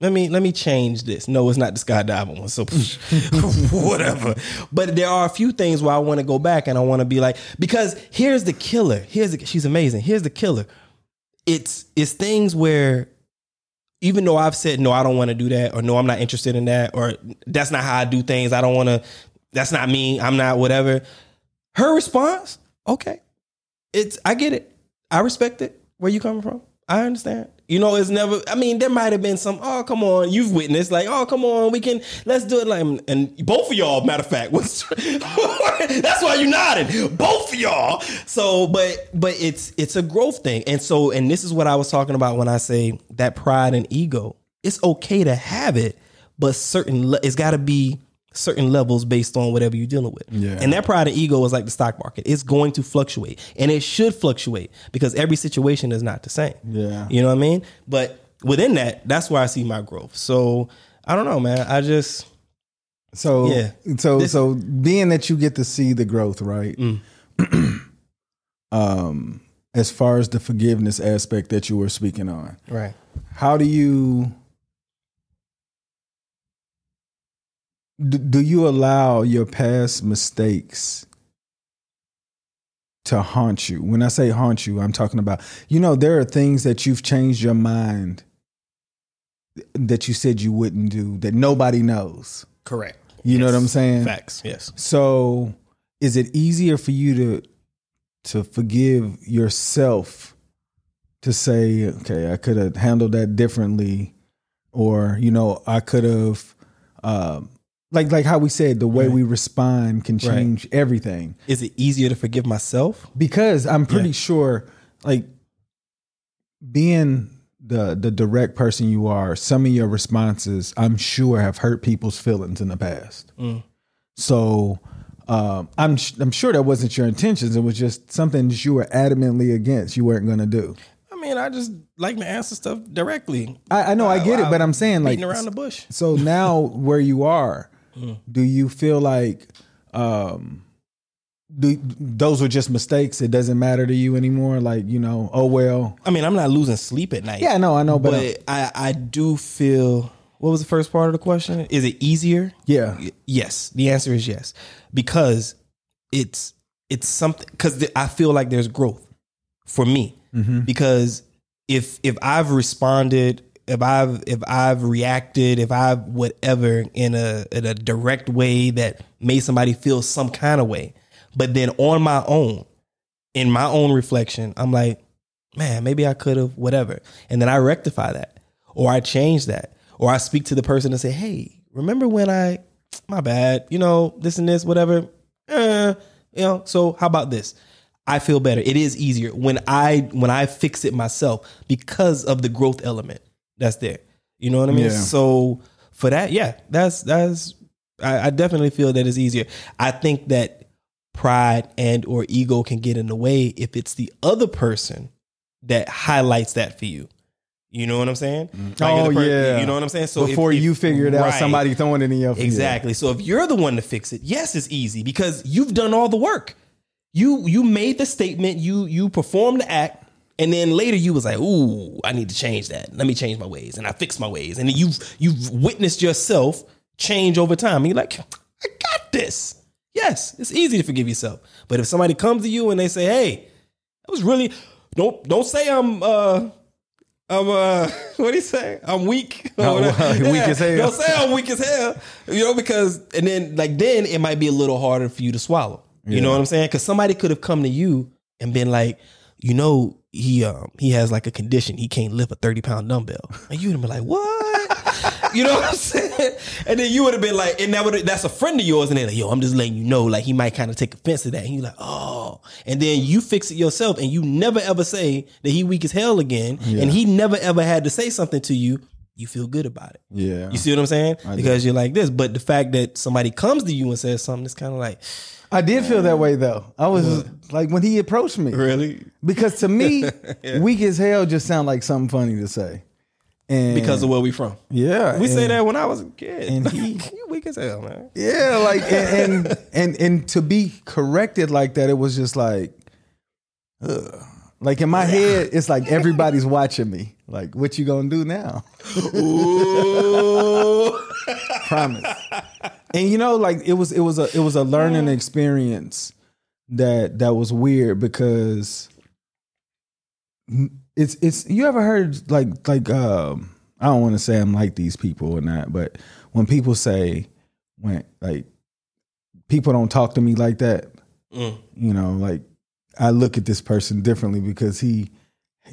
let 0.00 0.12
me 0.12 0.28
let 0.28 0.42
me 0.42 0.52
change 0.52 1.04
this. 1.04 1.28
No, 1.28 1.48
it's 1.50 1.58
not 1.58 1.74
the 1.74 1.80
skydiving 1.80 2.38
one. 2.40 2.48
So 2.48 2.64
whatever. 3.86 4.34
But 4.72 4.96
there 4.96 5.08
are 5.08 5.26
a 5.26 5.30
few 5.30 5.52
things 5.52 5.82
where 5.82 5.94
I 5.94 5.98
want 5.98 6.20
to 6.20 6.26
go 6.26 6.38
back 6.38 6.66
and 6.68 6.78
I 6.78 6.80
want 6.80 7.00
to 7.00 7.04
be 7.06 7.20
like 7.20 7.36
because 7.58 7.94
here's 8.10 8.44
the 8.44 8.52
killer. 8.52 8.98
Here's 9.00 9.32
the, 9.32 9.44
she's 9.44 9.64
amazing. 9.66 10.00
Here's 10.00 10.22
the 10.22 10.30
killer. 10.30 10.66
It's 11.46 11.86
it's 11.96 12.12
things 12.12 12.56
where 12.56 13.08
even 14.00 14.24
though 14.24 14.36
I've 14.36 14.56
said 14.56 14.80
no, 14.80 14.92
I 14.92 15.02
don't 15.02 15.16
want 15.16 15.28
to 15.30 15.34
do 15.34 15.48
that, 15.50 15.74
or 15.74 15.82
no, 15.82 15.96
I'm 15.96 16.06
not 16.06 16.20
interested 16.20 16.56
in 16.56 16.66
that, 16.66 16.94
or 16.94 17.14
that's 17.46 17.70
not 17.70 17.82
how 17.82 17.98
I 17.98 18.04
do 18.04 18.22
things. 18.22 18.52
I 18.52 18.60
don't 18.60 18.74
want 18.74 18.88
to. 18.88 19.02
That's 19.52 19.72
not 19.72 19.88
me. 19.88 20.20
I'm 20.20 20.36
not 20.36 20.58
whatever. 20.58 21.02
Her 21.76 21.94
response, 21.94 22.58
okay, 22.86 23.20
it's 23.92 24.18
I 24.24 24.34
get 24.34 24.52
it. 24.52 24.70
I 25.10 25.20
respect 25.20 25.62
it. 25.62 25.80
Where 25.98 26.10
you 26.10 26.20
coming 26.20 26.42
from? 26.42 26.62
I 26.88 27.02
understand. 27.02 27.48
You 27.66 27.78
know, 27.78 27.94
it's 27.94 28.10
never. 28.10 28.42
I 28.46 28.56
mean, 28.56 28.78
there 28.78 28.90
might 28.90 29.12
have 29.12 29.22
been 29.22 29.38
some. 29.38 29.58
Oh, 29.62 29.82
come 29.84 30.04
on, 30.04 30.30
you've 30.30 30.52
witnessed. 30.52 30.90
Like, 30.90 31.06
oh, 31.08 31.24
come 31.24 31.46
on, 31.46 31.72
we 31.72 31.80
can. 31.80 32.02
Let's 32.26 32.44
do 32.44 32.60
it. 32.60 32.66
Like, 32.66 32.82
and 33.08 33.34
both 33.46 33.70
of 33.70 33.76
y'all. 33.76 34.04
Matter 34.04 34.22
of 34.22 34.26
fact, 34.26 34.52
what's 34.52 34.82
that's 34.88 36.22
why 36.22 36.36
you 36.38 36.50
nodded. 36.50 37.16
Both 37.16 37.54
of 37.54 37.58
y'all. 37.58 38.00
So, 38.26 38.66
but 38.66 39.08
but 39.14 39.34
it's 39.40 39.72
it's 39.78 39.96
a 39.96 40.02
growth 40.02 40.38
thing, 40.44 40.62
and 40.66 40.80
so 40.80 41.10
and 41.10 41.30
this 41.30 41.42
is 41.42 41.54
what 41.54 41.66
I 41.66 41.76
was 41.76 41.90
talking 41.90 42.14
about 42.14 42.36
when 42.36 42.48
I 42.48 42.58
say 42.58 42.98
that 43.14 43.34
pride 43.34 43.74
and 43.74 43.86
ego. 43.88 44.36
It's 44.62 44.82
okay 44.82 45.24
to 45.24 45.34
have 45.34 45.78
it, 45.78 45.98
but 46.38 46.54
certain 46.54 47.14
it's 47.22 47.36
got 47.36 47.52
to 47.52 47.58
be 47.58 47.98
certain 48.34 48.70
levels 48.72 49.04
based 49.04 49.36
on 49.36 49.52
whatever 49.52 49.76
you're 49.76 49.86
dealing 49.86 50.12
with. 50.12 50.24
Yeah. 50.30 50.58
And 50.60 50.72
that 50.72 50.84
pride 50.84 51.08
and 51.08 51.16
ego 51.16 51.44
is 51.44 51.52
like 51.52 51.64
the 51.64 51.70
stock 51.70 51.98
market. 52.02 52.24
It's 52.26 52.42
going 52.42 52.72
to 52.72 52.82
fluctuate, 52.82 53.38
and 53.56 53.70
it 53.70 53.80
should 53.82 54.14
fluctuate 54.14 54.70
because 54.92 55.14
every 55.14 55.36
situation 55.36 55.92
is 55.92 56.02
not 56.02 56.22
the 56.24 56.30
same. 56.30 56.54
Yeah. 56.68 57.06
You 57.10 57.22
know 57.22 57.28
what 57.28 57.36
I 57.38 57.40
mean? 57.40 57.62
But 57.88 58.20
within 58.42 58.74
that, 58.74 59.06
that's 59.08 59.30
where 59.30 59.40
I 59.42 59.46
see 59.46 59.64
my 59.64 59.80
growth. 59.82 60.14
So 60.16 60.68
I 61.06 61.14
don't 61.16 61.24
know, 61.24 61.40
man. 61.40 61.60
I 61.60 61.80
just 61.80 62.26
So 63.14 63.46
Yeah. 63.50 63.70
so 63.98 64.18
This- 64.18 64.32
so 64.32 64.54
being 64.54 65.08
that 65.10 65.30
you 65.30 65.36
get 65.36 65.54
to 65.54 65.64
see 65.64 65.92
the 65.92 66.04
growth, 66.04 66.42
right? 66.42 66.76
Mm. 66.76 67.00
um 68.72 69.40
as 69.74 69.90
far 69.90 70.18
as 70.18 70.28
the 70.28 70.38
forgiveness 70.40 71.00
aspect 71.00 71.50
that 71.50 71.68
you 71.68 71.76
were 71.76 71.88
speaking 71.88 72.28
on. 72.28 72.56
right. 72.68 72.94
How 73.32 73.56
do 73.56 73.64
you 73.64 74.32
do, 77.98 78.18
do 78.18 78.40
you 78.40 78.66
allow 78.66 79.22
your 79.22 79.46
past 79.46 80.02
mistakes 80.02 81.06
to 83.04 83.22
haunt 83.22 83.68
you? 83.68 83.82
When 83.82 84.02
I 84.02 84.08
say 84.08 84.30
haunt 84.30 84.66
you, 84.66 84.80
I'm 84.80 84.92
talking 84.92 85.18
about 85.18 85.40
you 85.68 85.80
know 85.80 85.94
there 85.94 86.18
are 86.18 86.24
things 86.24 86.62
that 86.64 86.86
you've 86.86 87.02
changed 87.02 87.42
your 87.42 87.54
mind 87.54 88.24
that 89.74 90.08
you 90.08 90.14
said 90.14 90.40
you 90.40 90.52
wouldn't 90.52 90.90
do 90.90 91.18
that 91.18 91.34
nobody 91.34 91.82
knows. 91.82 92.46
Correct. 92.64 92.98
You 93.22 93.38
know 93.38 93.46
what 93.46 93.54
I'm 93.54 93.68
saying? 93.68 94.04
Facts. 94.04 94.42
Yes. 94.44 94.72
So, 94.76 95.54
is 96.00 96.16
it 96.16 96.34
easier 96.34 96.76
for 96.76 96.90
you 96.90 97.14
to 97.14 97.42
to 98.24 98.44
forgive 98.44 99.26
yourself 99.26 100.34
to 101.22 101.32
say, 101.32 101.86
okay, 101.86 102.32
I 102.32 102.36
could 102.36 102.56
have 102.56 102.76
handled 102.76 103.12
that 103.12 103.36
differently, 103.36 104.14
or 104.72 105.16
you 105.20 105.30
know, 105.30 105.62
I 105.66 105.80
could 105.80 106.04
have, 106.04 106.54
um, 107.02 107.48
like 107.94 108.10
like 108.12 108.24
how 108.26 108.38
we 108.38 108.48
said, 108.48 108.80
the 108.80 108.88
way 108.88 109.06
Right. 109.06 109.14
we 109.14 109.22
respond 109.22 110.04
can 110.04 110.18
change 110.18 110.68
everything. 110.72 111.34
Is 111.46 111.62
it 111.62 111.72
easier 111.76 112.08
to 112.08 112.16
forgive 112.16 112.44
myself? 112.46 113.06
Because 113.16 113.66
I'm 113.66 113.86
pretty 113.86 114.08
Yeah. 114.10 114.12
sure, 114.14 114.68
like 115.04 115.26
being 116.70 117.30
the 117.64 117.94
the 117.94 118.10
direct 118.10 118.56
person 118.56 118.88
you 118.90 119.06
are, 119.06 119.36
some 119.36 119.64
of 119.66 119.72
your 119.72 119.88
responses, 119.88 120.74
I'm 120.76 120.96
sure, 120.96 121.40
have 121.40 121.58
hurt 121.58 121.82
people's 121.82 122.18
feelings 122.18 122.60
in 122.60 122.68
the 122.68 122.76
past. 122.76 123.32
Mm. 123.38 123.62
So 124.16 124.78
um, 125.28 125.68
I'm 125.78 125.96
I'm 126.20 126.30
sure 126.30 126.52
that 126.52 126.62
wasn't 126.62 126.96
your 126.96 127.06
intentions. 127.06 127.56
It 127.56 127.60
was 127.60 127.78
just 127.78 128.12
something 128.12 128.48
that 128.48 128.64
you 128.64 128.74
were 128.74 128.86
adamantly 128.86 129.54
against. 129.54 129.96
You 129.96 130.04
weren't 130.04 130.26
going 130.26 130.38
to 130.38 130.46
do. 130.46 130.76
I 131.10 131.16
mean, 131.16 131.38
I 131.38 131.48
just 131.48 131.72
like 131.96 132.18
to 132.18 132.26
answer 132.26 132.54
stuff 132.54 132.80
directly. 132.92 133.58
I, 133.70 133.92
I 133.92 133.94
know, 133.94 134.06
I 134.06 134.22
get 134.22 134.40
it, 134.40 134.50
but 134.50 134.60
I'm 134.60 134.74
saying 134.74 135.04
like 135.04 135.20
around 135.22 135.46
the 135.46 135.50
bush. 135.50 135.86
so 135.88 136.16
now 136.16 136.58
where 136.58 137.00
you 137.00 137.22
are, 137.22 137.70
Mm. 137.96 138.18
do 138.30 138.42
you 138.42 138.68
feel 138.68 139.00
like 139.00 139.46
um, 139.92 140.64
do, 141.56 141.78
those 142.00 142.42
were 142.42 142.48
just 142.48 142.70
mistakes? 142.70 143.20
It 143.20 143.30
doesn't 143.30 143.58
matter 143.58 143.86
to 143.86 143.94
you 143.94 144.16
anymore. 144.16 144.60
Like 144.60 144.86
you 144.86 144.98
know, 144.98 145.30
oh 145.32 145.46
well. 145.46 145.96
I 146.04 146.10
mean, 146.10 146.24
I'm 146.24 146.34
not 146.34 146.50
losing 146.50 146.76
sleep 146.76 147.12
at 147.12 147.24
night. 147.24 147.40
Yeah, 147.40 147.56
no, 147.58 147.76
I 147.76 147.82
know, 147.82 147.98
but, 147.98 148.12
but 148.12 148.42
I, 148.48 148.70
I 148.74 148.92
do 148.92 149.36
feel. 149.36 150.12
What 150.38 150.50
was 150.50 150.60
the 150.60 150.66
first 150.66 150.92
part 150.92 151.06
of 151.06 151.12
the 151.12 151.18
question? 151.18 151.60
Is 151.66 151.84
it 151.84 152.02
easier? 152.02 152.52
yeah, 152.66 152.98
Yes. 153.24 153.70
The 153.70 153.90
answer 153.90 154.12
is 154.12 154.28
yes, 154.28 154.52
because 154.92 155.54
it's 156.12 156.54
it's 156.90 157.08
something. 157.08 157.46
Because 157.50 157.86
I 157.96 158.08
feel 158.08 158.32
like 158.32 158.50
there's 158.50 158.68
growth 158.68 159.06
for 159.66 159.86
me. 159.86 160.18
Because 160.64 161.22
if 161.68 162.00
if 162.02 162.16
I've 162.20 162.50
responded, 162.50 163.43
if 163.66 163.82
I've 163.82 164.22
if 164.26 164.40
I've 164.46 164.82
reacted, 164.82 165.58
if 165.58 165.72
I've 165.72 166.00
whatever 166.00 166.84
in 166.94 167.14
a 167.14 167.44
in 167.50 167.64
a 167.64 167.74
direct 167.74 168.28
way 168.28 168.70
that 168.70 169.00
made 169.20 169.40
somebody 169.40 169.72
feel 169.72 170.02
some 170.02 170.30
kind 170.30 170.60
of 170.60 170.68
way, 170.68 170.94
but 171.36 171.54
then 171.54 171.70
on 171.78 172.02
my 172.02 172.24
own, 172.26 172.64
in 173.32 173.50
my 173.50 173.64
own 173.64 173.92
reflection, 173.92 174.54
I'm 174.56 174.72
like, 174.72 175.00
man, 175.56 175.84
maybe 175.84 176.06
I 176.06 176.14
could 176.14 176.36
have, 176.36 176.56
whatever. 176.56 177.00
And 177.30 177.40
then 177.40 177.48
I 177.48 177.56
rectify 177.56 178.12
that 178.12 178.38
or 178.74 178.90
I 178.90 179.00
change 179.00 179.46
that 179.46 179.76
or 179.98 180.10
I 180.10 180.18
speak 180.18 180.46
to 180.46 180.54
the 180.54 180.62
person 180.62 180.92
and 180.92 181.00
say, 181.00 181.10
hey, 181.10 181.60
remember 181.72 182.08
when 182.08 182.28
I, 182.28 182.58
my 183.08 183.20
bad, 183.20 183.66
you 183.70 183.78
know, 183.78 184.14
this 184.18 184.38
and 184.38 184.48
this, 184.48 184.64
whatever. 184.64 185.08
Eh, 185.48 185.94
you 186.32 186.42
know, 186.42 186.62
so 186.64 186.92
how 186.94 187.06
about 187.06 187.30
this? 187.30 187.54
I 188.06 188.18
feel 188.18 188.40
better. 188.40 188.60
It 188.60 188.76
is 188.76 188.96
easier 188.96 189.30
when 189.30 189.60
I 189.66 190.08
when 190.12 190.30
I 190.30 190.44
fix 190.46 190.84
it 190.84 190.92
myself 190.92 191.50
because 191.68 192.24
of 192.24 192.42
the 192.42 192.50
growth 192.50 192.84
element 192.84 193.22
that's 193.58 193.76
there. 193.76 193.98
You 194.38 194.50
know 194.50 194.58
what 194.60 194.68
I 194.68 194.72
mean? 194.72 194.84
Yeah. 194.86 194.90
So 194.90 195.60
for 195.92 196.10
that, 196.10 196.32
yeah, 196.32 196.54
that's 196.70 197.02
that's 197.02 197.54
I, 198.02 198.26
I 198.26 198.30
definitely 198.30 198.70
feel 198.70 198.92
that 198.92 199.06
it's 199.06 199.18
easier. 199.18 199.44
I 199.78 199.90
think 199.90 200.28
that 200.28 200.68
pride 201.12 201.68
and 201.78 202.04
or 202.06 202.26
ego 202.28 202.62
can 202.62 202.80
get 202.80 202.96
in 202.96 203.06
the 203.06 203.14
way 203.16 203.46
if 203.46 203.76
it's 203.76 203.94
the 203.94 204.12
other 204.22 204.46
person 204.48 205.10
that 205.62 205.88
highlights 205.88 206.54
that 206.54 206.78
for 206.78 206.84
you. 206.86 207.08
You 207.70 207.86
know 207.88 207.98
what 207.98 208.08
I'm 208.08 208.14
saying? 208.16 208.48
Mm. 208.48 208.80
Like, 208.80 208.92
Oh, 208.92 209.12
per- 209.12 209.24
yeah. 209.24 209.58
You 209.60 209.66
know 209.66 209.74
what 209.74 209.82
I'm 209.82 209.88
saying? 209.88 210.06
So 210.08 210.22
if- 210.24 210.28
Before 210.30 210.52
if- 210.52 210.62
you 210.62 210.74
figure 210.74 211.06
it 211.06 211.14
out, 211.14 211.22
Right. 211.22 211.38
somebody 211.38 211.74
throwing 211.74 212.02
it 212.02 212.12
in 212.12 212.18
your 212.18 212.34
face. 212.34 212.44
Exactly. 212.44 212.94
So 212.94 213.10
if 213.10 213.20
you're 213.20 213.46
the 213.46 213.56
one 213.56 213.76
to 213.76 213.82
fix 213.82 214.12
it, 214.12 214.20
yes, 214.22 214.54
it's 214.54 214.68
easy 214.70 215.02
because 215.02 215.44
you've 215.46 215.74
done 215.74 215.92
all 215.94 216.08
the 216.08 216.16
work. 216.16 216.56
You 217.12 217.46
you 217.46 217.62
made 217.64 217.98
the 217.98 218.06
statement, 218.06 218.58
you 218.58 218.86
you 218.86 219.08
performed 219.08 219.60
the 219.60 219.70
act, 219.70 220.03
and 220.38 220.52
then 220.52 220.70
later 220.72 220.96
you 220.96 221.12
was 221.12 221.24
like, 221.24 221.38
"Ooh, 221.38 222.00
I 222.04 222.12
need 222.12 222.28
to 222.28 222.34
change 222.34 222.68
that. 222.68 222.94
Let 222.94 223.06
me 223.06 223.14
change 223.14 223.38
my 223.38 223.46
ways." 223.46 223.76
And 223.78 223.86
I 223.86 223.92
fixed 223.92 224.20
my 224.20 224.28
ways. 224.28 224.58
And 224.58 224.70
you've 224.70 224.98
you've 225.18 225.50
witnessed 225.50 226.02
yourself 226.02 226.62
change 226.96 227.38
over 227.38 227.56
time. 227.56 227.78
And 227.78 227.86
you're 227.86 227.96
like, 227.96 228.18
"I 228.18 228.68
got 228.82 229.12
this." 229.12 229.56
Yes, 229.94 230.38
it's 230.40 230.52
easy 230.52 230.76
to 230.78 230.82
forgive 230.82 231.08
yourself. 231.08 231.40
But 231.68 231.78
if 231.80 231.86
somebody 231.86 232.14
comes 232.14 232.42
to 232.42 232.48
you 232.48 232.70
and 232.70 232.80
they 232.80 232.88
say, 232.88 233.04
"Hey, 233.04 233.48
that 234.06 234.10
was 234.12 234.22
really 234.22 234.52
don't 234.94 235.22
don't 235.28 235.46
say 235.46 235.68
I'm 235.70 236.02
uh 236.02 236.48
I'm 237.28 237.48
uh 237.48 237.88
what 238.16 238.30
do 238.30 238.34
you 238.34 238.40
say? 238.40 238.80
I'm 238.84 239.06
weak. 239.06 239.52
Oh, 239.58 239.74
whatever. 239.74 240.30
weak 240.32 240.42
as 240.42 240.58
hell. 240.58 240.76
Don't 240.76 240.92
say 240.92 241.12
I'm 241.14 241.30
weak 241.32 241.48
as 241.48 241.64
hell. 241.64 241.96
You 242.26 242.44
know, 242.44 242.54
because 242.54 243.00
and 243.14 243.26
then 243.26 243.56
like 243.56 243.78
then 243.78 244.04
it 244.04 244.20
might 244.20 244.38
be 244.40 244.48
a 244.48 244.52
little 244.52 244.80
harder 244.80 245.08
for 245.08 245.22
you 245.22 245.32
to 245.32 245.38
swallow. 245.38 245.82
You 246.06 246.20
know 246.20 246.32
what 246.32 246.38
I'm 246.38 246.44
saying? 246.44 246.66
Because 246.66 246.82
somebody 246.82 247.14
could 247.14 247.30
have 247.30 247.40
come 247.40 247.62
to 247.62 247.68
you 247.68 248.10
and 248.38 248.52
been 248.52 248.70
like, 248.70 248.98
you 249.44 249.52
know, 249.52 249.98
he 250.10 250.42
um 250.42 250.70
he 250.78 250.92
has 250.92 251.12
like 251.12 251.26
a 251.26 251.30
condition. 251.30 251.76
He 251.76 251.86
can't 251.86 252.14
lift 252.14 252.32
a 252.32 252.34
30 252.34 252.62
pound 252.62 252.88
dumbbell. 252.88 253.30
And 253.50 253.60
you 253.60 253.68
would 253.68 253.72
have 253.74 253.80
been 253.82 253.90
like, 253.90 254.02
what? 254.02 255.34
you 255.34 255.44
know 255.44 255.52
what 255.52 255.64
I'm 255.64 255.74
saying? 255.74 256.32
And 256.66 256.80
then 256.80 256.90
you 256.90 257.04
would 257.04 257.12
have 257.12 257.20
been 257.20 257.36
like, 257.36 257.60
and 257.60 257.74
that 257.74 257.84
would 257.84 258.06
that's 258.06 258.24
a 258.24 258.30
friend 258.30 258.58
of 258.58 258.64
yours, 258.64 258.88
and 258.88 258.96
they're 258.96 259.06
like, 259.06 259.16
yo, 259.16 259.28
I'm 259.28 259.42
just 259.42 259.54
letting 259.54 259.74
you 259.74 259.84
know, 259.84 260.04
like 260.04 260.24
he 260.24 260.32
might 260.32 260.54
kind 260.54 260.70
of 260.70 260.76
take 260.76 260.94
offense 260.94 261.24
to 261.24 261.30
that. 261.32 261.44
And 261.44 261.52
you're 261.56 261.64
like, 261.64 261.74
oh. 261.78 262.40
And 262.64 262.80
then 262.80 263.02
you 263.02 263.20
fix 263.20 263.50
it 263.50 263.56
yourself, 263.56 263.98
and 263.98 264.06
you 264.06 264.22
never 264.22 264.60
ever 264.60 264.82
say 264.82 265.26
that 265.42 265.50
he 265.50 265.62
weak 265.62 265.84
as 265.84 265.92
hell 265.92 266.20
again, 266.20 266.58
and 266.64 266.90
he 266.90 267.04
never 267.04 267.36
ever 267.36 267.62
had 267.62 267.84
to 267.84 267.90
say 267.90 268.08
something 268.08 268.40
to 268.42 268.54
you. 268.54 268.80
You 269.16 269.26
feel 269.28 269.46
good 269.46 269.64
about 269.66 269.90
it. 269.90 270.00
Yeah. 270.10 270.50
You 270.50 270.58
see 270.58 270.70
what 270.72 270.80
I'm 270.80 270.86
saying? 270.86 271.16
do. 271.24 271.36
because 271.36 271.64
you're 271.64 271.74
like 271.74 271.94
this. 271.94 272.10
But 272.10 272.34
the 272.34 272.40
fact 272.40 272.72
that 272.72 272.98
somebody 272.98 273.30
comes 273.30 273.62
to 273.64 273.72
you 273.74 273.88
and 273.90 273.98
says 273.98 274.22
something, 274.22 274.44
it's 274.44 274.54
kind 274.54 274.72
of 274.72 274.78
like, 274.80 274.98
I 275.52 275.60
did 275.60 275.84
feel 275.84 276.02
that 276.02 276.18
way 276.18 276.34
though. 276.34 276.64
I 276.76 276.88
was 276.88 277.24
like 277.52 277.70
when 277.70 277.82
he 277.82 277.98
approached 277.98 278.38
me. 278.38 278.52
really? 278.52 279.04
Because 279.24 279.60
to 279.60 279.68
me, 279.68 280.04
weak 280.60 280.80
as 280.80 280.98
hell 280.98 281.26
just 281.26 281.46
sound 281.46 281.66
like 281.68 281.84
something 281.84 282.08
funny 282.08 282.36
to 282.40 282.48
say. 282.48 282.82
And 283.48 283.74
Because 283.74 284.02
of 284.02 284.08
where 284.08 284.20
we 284.20 284.32
from. 284.32 284.56
yeah, 284.70 285.18
We 285.18 285.28
say 285.28 285.46
that 285.46 285.64
when 285.66 285.76
I 285.76 285.84
was 285.84 286.00
a 286.00 286.06
kid. 286.06 286.48
and 286.50 286.68
he- 286.70 286.92
you 287.14 287.26
weak 287.28 287.46
as 287.46 287.56
hell, 287.56 287.82
man. 287.82 288.10
Yeah, 288.14 288.56
like 288.64 288.80
and, 288.90 289.46
and 289.46 289.58
and 289.72 290.00
and 290.00 290.28
to 290.30 290.40
be 290.42 290.72
corrected 290.86 291.50
like 291.50 291.74
that, 291.74 291.88
it 291.90 291.98
was 291.98 292.16
just 292.16 292.34
like, 292.36 292.72
ugh. 293.82 294.22
Like 294.64 294.80
in 294.80 294.88
my 294.90 295.04
head, 295.04 295.50
it's 295.52 295.68
like 295.68 295.90
everybody's 295.92 296.44
watching 296.46 296.90
me. 296.90 297.14
Like, 297.28 297.54
what 297.54 297.78
you 297.78 297.84
gonna 297.84 298.08
do 298.08 298.24
now? 298.24 298.64
Ooh. 299.14 300.98
Promise. 301.68 302.04
and 302.92 303.08
you 303.08 303.18
know, 303.18 303.36
like 303.36 303.58
it 303.64 303.74
was 303.74 303.92
it 303.92 304.00
was 304.00 304.18
a 304.18 304.24
it 304.36 304.40
was 304.42 304.56
a 304.56 304.64
learning 304.64 305.08
experience 305.08 306.12
that 306.70 307.18
that 307.18 307.34
was 307.34 307.52
weird 307.52 307.98
because 308.00 308.88
it's 310.96 311.14
it's 311.16 311.48
you 311.48 311.66
ever 311.66 311.82
heard 311.82 312.30
like 312.30 312.66
like 312.68 312.88
um 312.90 313.50
I 313.80 313.86
don't 313.86 314.02
want 314.02 314.14
to 314.14 314.18
say 314.18 314.38
I'm 314.40 314.52
like 314.52 314.74
these 314.76 314.96
people 314.96 315.32
or 315.32 315.40
not, 315.40 315.72
but 315.72 315.98
when 316.32 316.46
people 316.46 316.74
say 316.74 317.26
when 317.78 318.04
like 318.20 318.46
people 319.48 319.72
don't 319.72 319.90
talk 319.90 320.14
to 320.14 320.20
me 320.20 320.34
like 320.34 320.58
that, 320.58 320.86
Mm. 321.34 321.56
you 321.74 321.92
know, 321.92 322.12
like 322.12 322.42
I 322.98 323.10
look 323.10 323.36
at 323.36 323.46
this 323.46 323.60
person 323.60 324.02
differently 324.02 324.40
because 324.40 324.80
he 324.80 325.10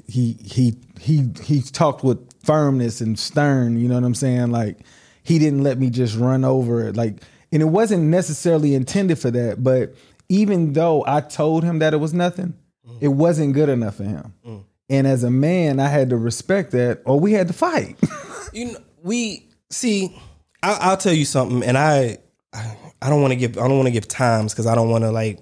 he 0.08 0.38
he 0.42 0.76
he 1.00 1.30
he 1.44 1.62
talked 1.62 2.04
with 2.04 2.20
firmness 2.44 3.02
and 3.02 3.18
stern, 3.18 3.80
you 3.80 3.88
know 3.88 3.96
what 3.96 4.04
I'm 4.04 4.16
saying? 4.16 4.52
Like 4.52 4.80
he 5.24 5.40
didn't 5.40 5.64
let 5.64 5.78
me 5.78 5.90
just 5.90 6.18
run 6.18 6.44
over 6.44 6.88
it. 6.88 6.96
Like 6.96 7.18
and 7.52 7.62
it 7.62 7.66
wasn't 7.66 8.04
necessarily 8.04 8.76
intended 8.76 9.20
for 9.20 9.32
that, 9.32 9.64
but 9.64 9.94
even 10.30 10.74
though 10.74 11.04
I 11.06 11.20
told 11.22 11.64
him 11.64 11.80
that 11.80 11.94
it 11.94 11.98
was 11.98 12.14
nothing, 12.14 12.54
mm. 12.88 12.98
it 13.02 13.10
wasn't 13.10 13.54
good 13.54 13.68
enough 13.68 13.96
for 13.96 14.06
him. 14.06 14.34
Mm. 14.48 14.64
And 14.90 15.08
as 15.08 15.24
a 15.24 15.32
man, 15.32 15.80
I 15.80 15.88
had 15.88 16.10
to 16.10 16.18
respect 16.18 16.72
that 16.72 17.02
or 17.06 17.20
we 17.20 17.34
had 17.34 17.48
to 17.48 17.54
fight. 17.54 17.98
You 18.54 18.74
know, 18.74 18.80
we 19.02 19.48
see. 19.70 20.14
I, 20.62 20.78
I'll 20.82 20.98
tell 20.98 21.14
you 21.14 21.24
something, 21.24 21.64
and 21.64 21.78
I, 21.78 22.18
I, 22.52 22.78
I 23.02 23.10
don't 23.10 23.22
want 23.22 23.32
to 23.32 23.38
give, 23.38 23.58
I 23.58 23.66
don't 23.66 23.78
want 23.78 23.88
to 23.88 23.92
give 23.92 24.10
times 24.10 24.54
because 24.54 24.68
I 24.68 24.76
don't 24.76 24.90
want 24.90 25.06
to 25.06 25.12
like, 25.12 25.40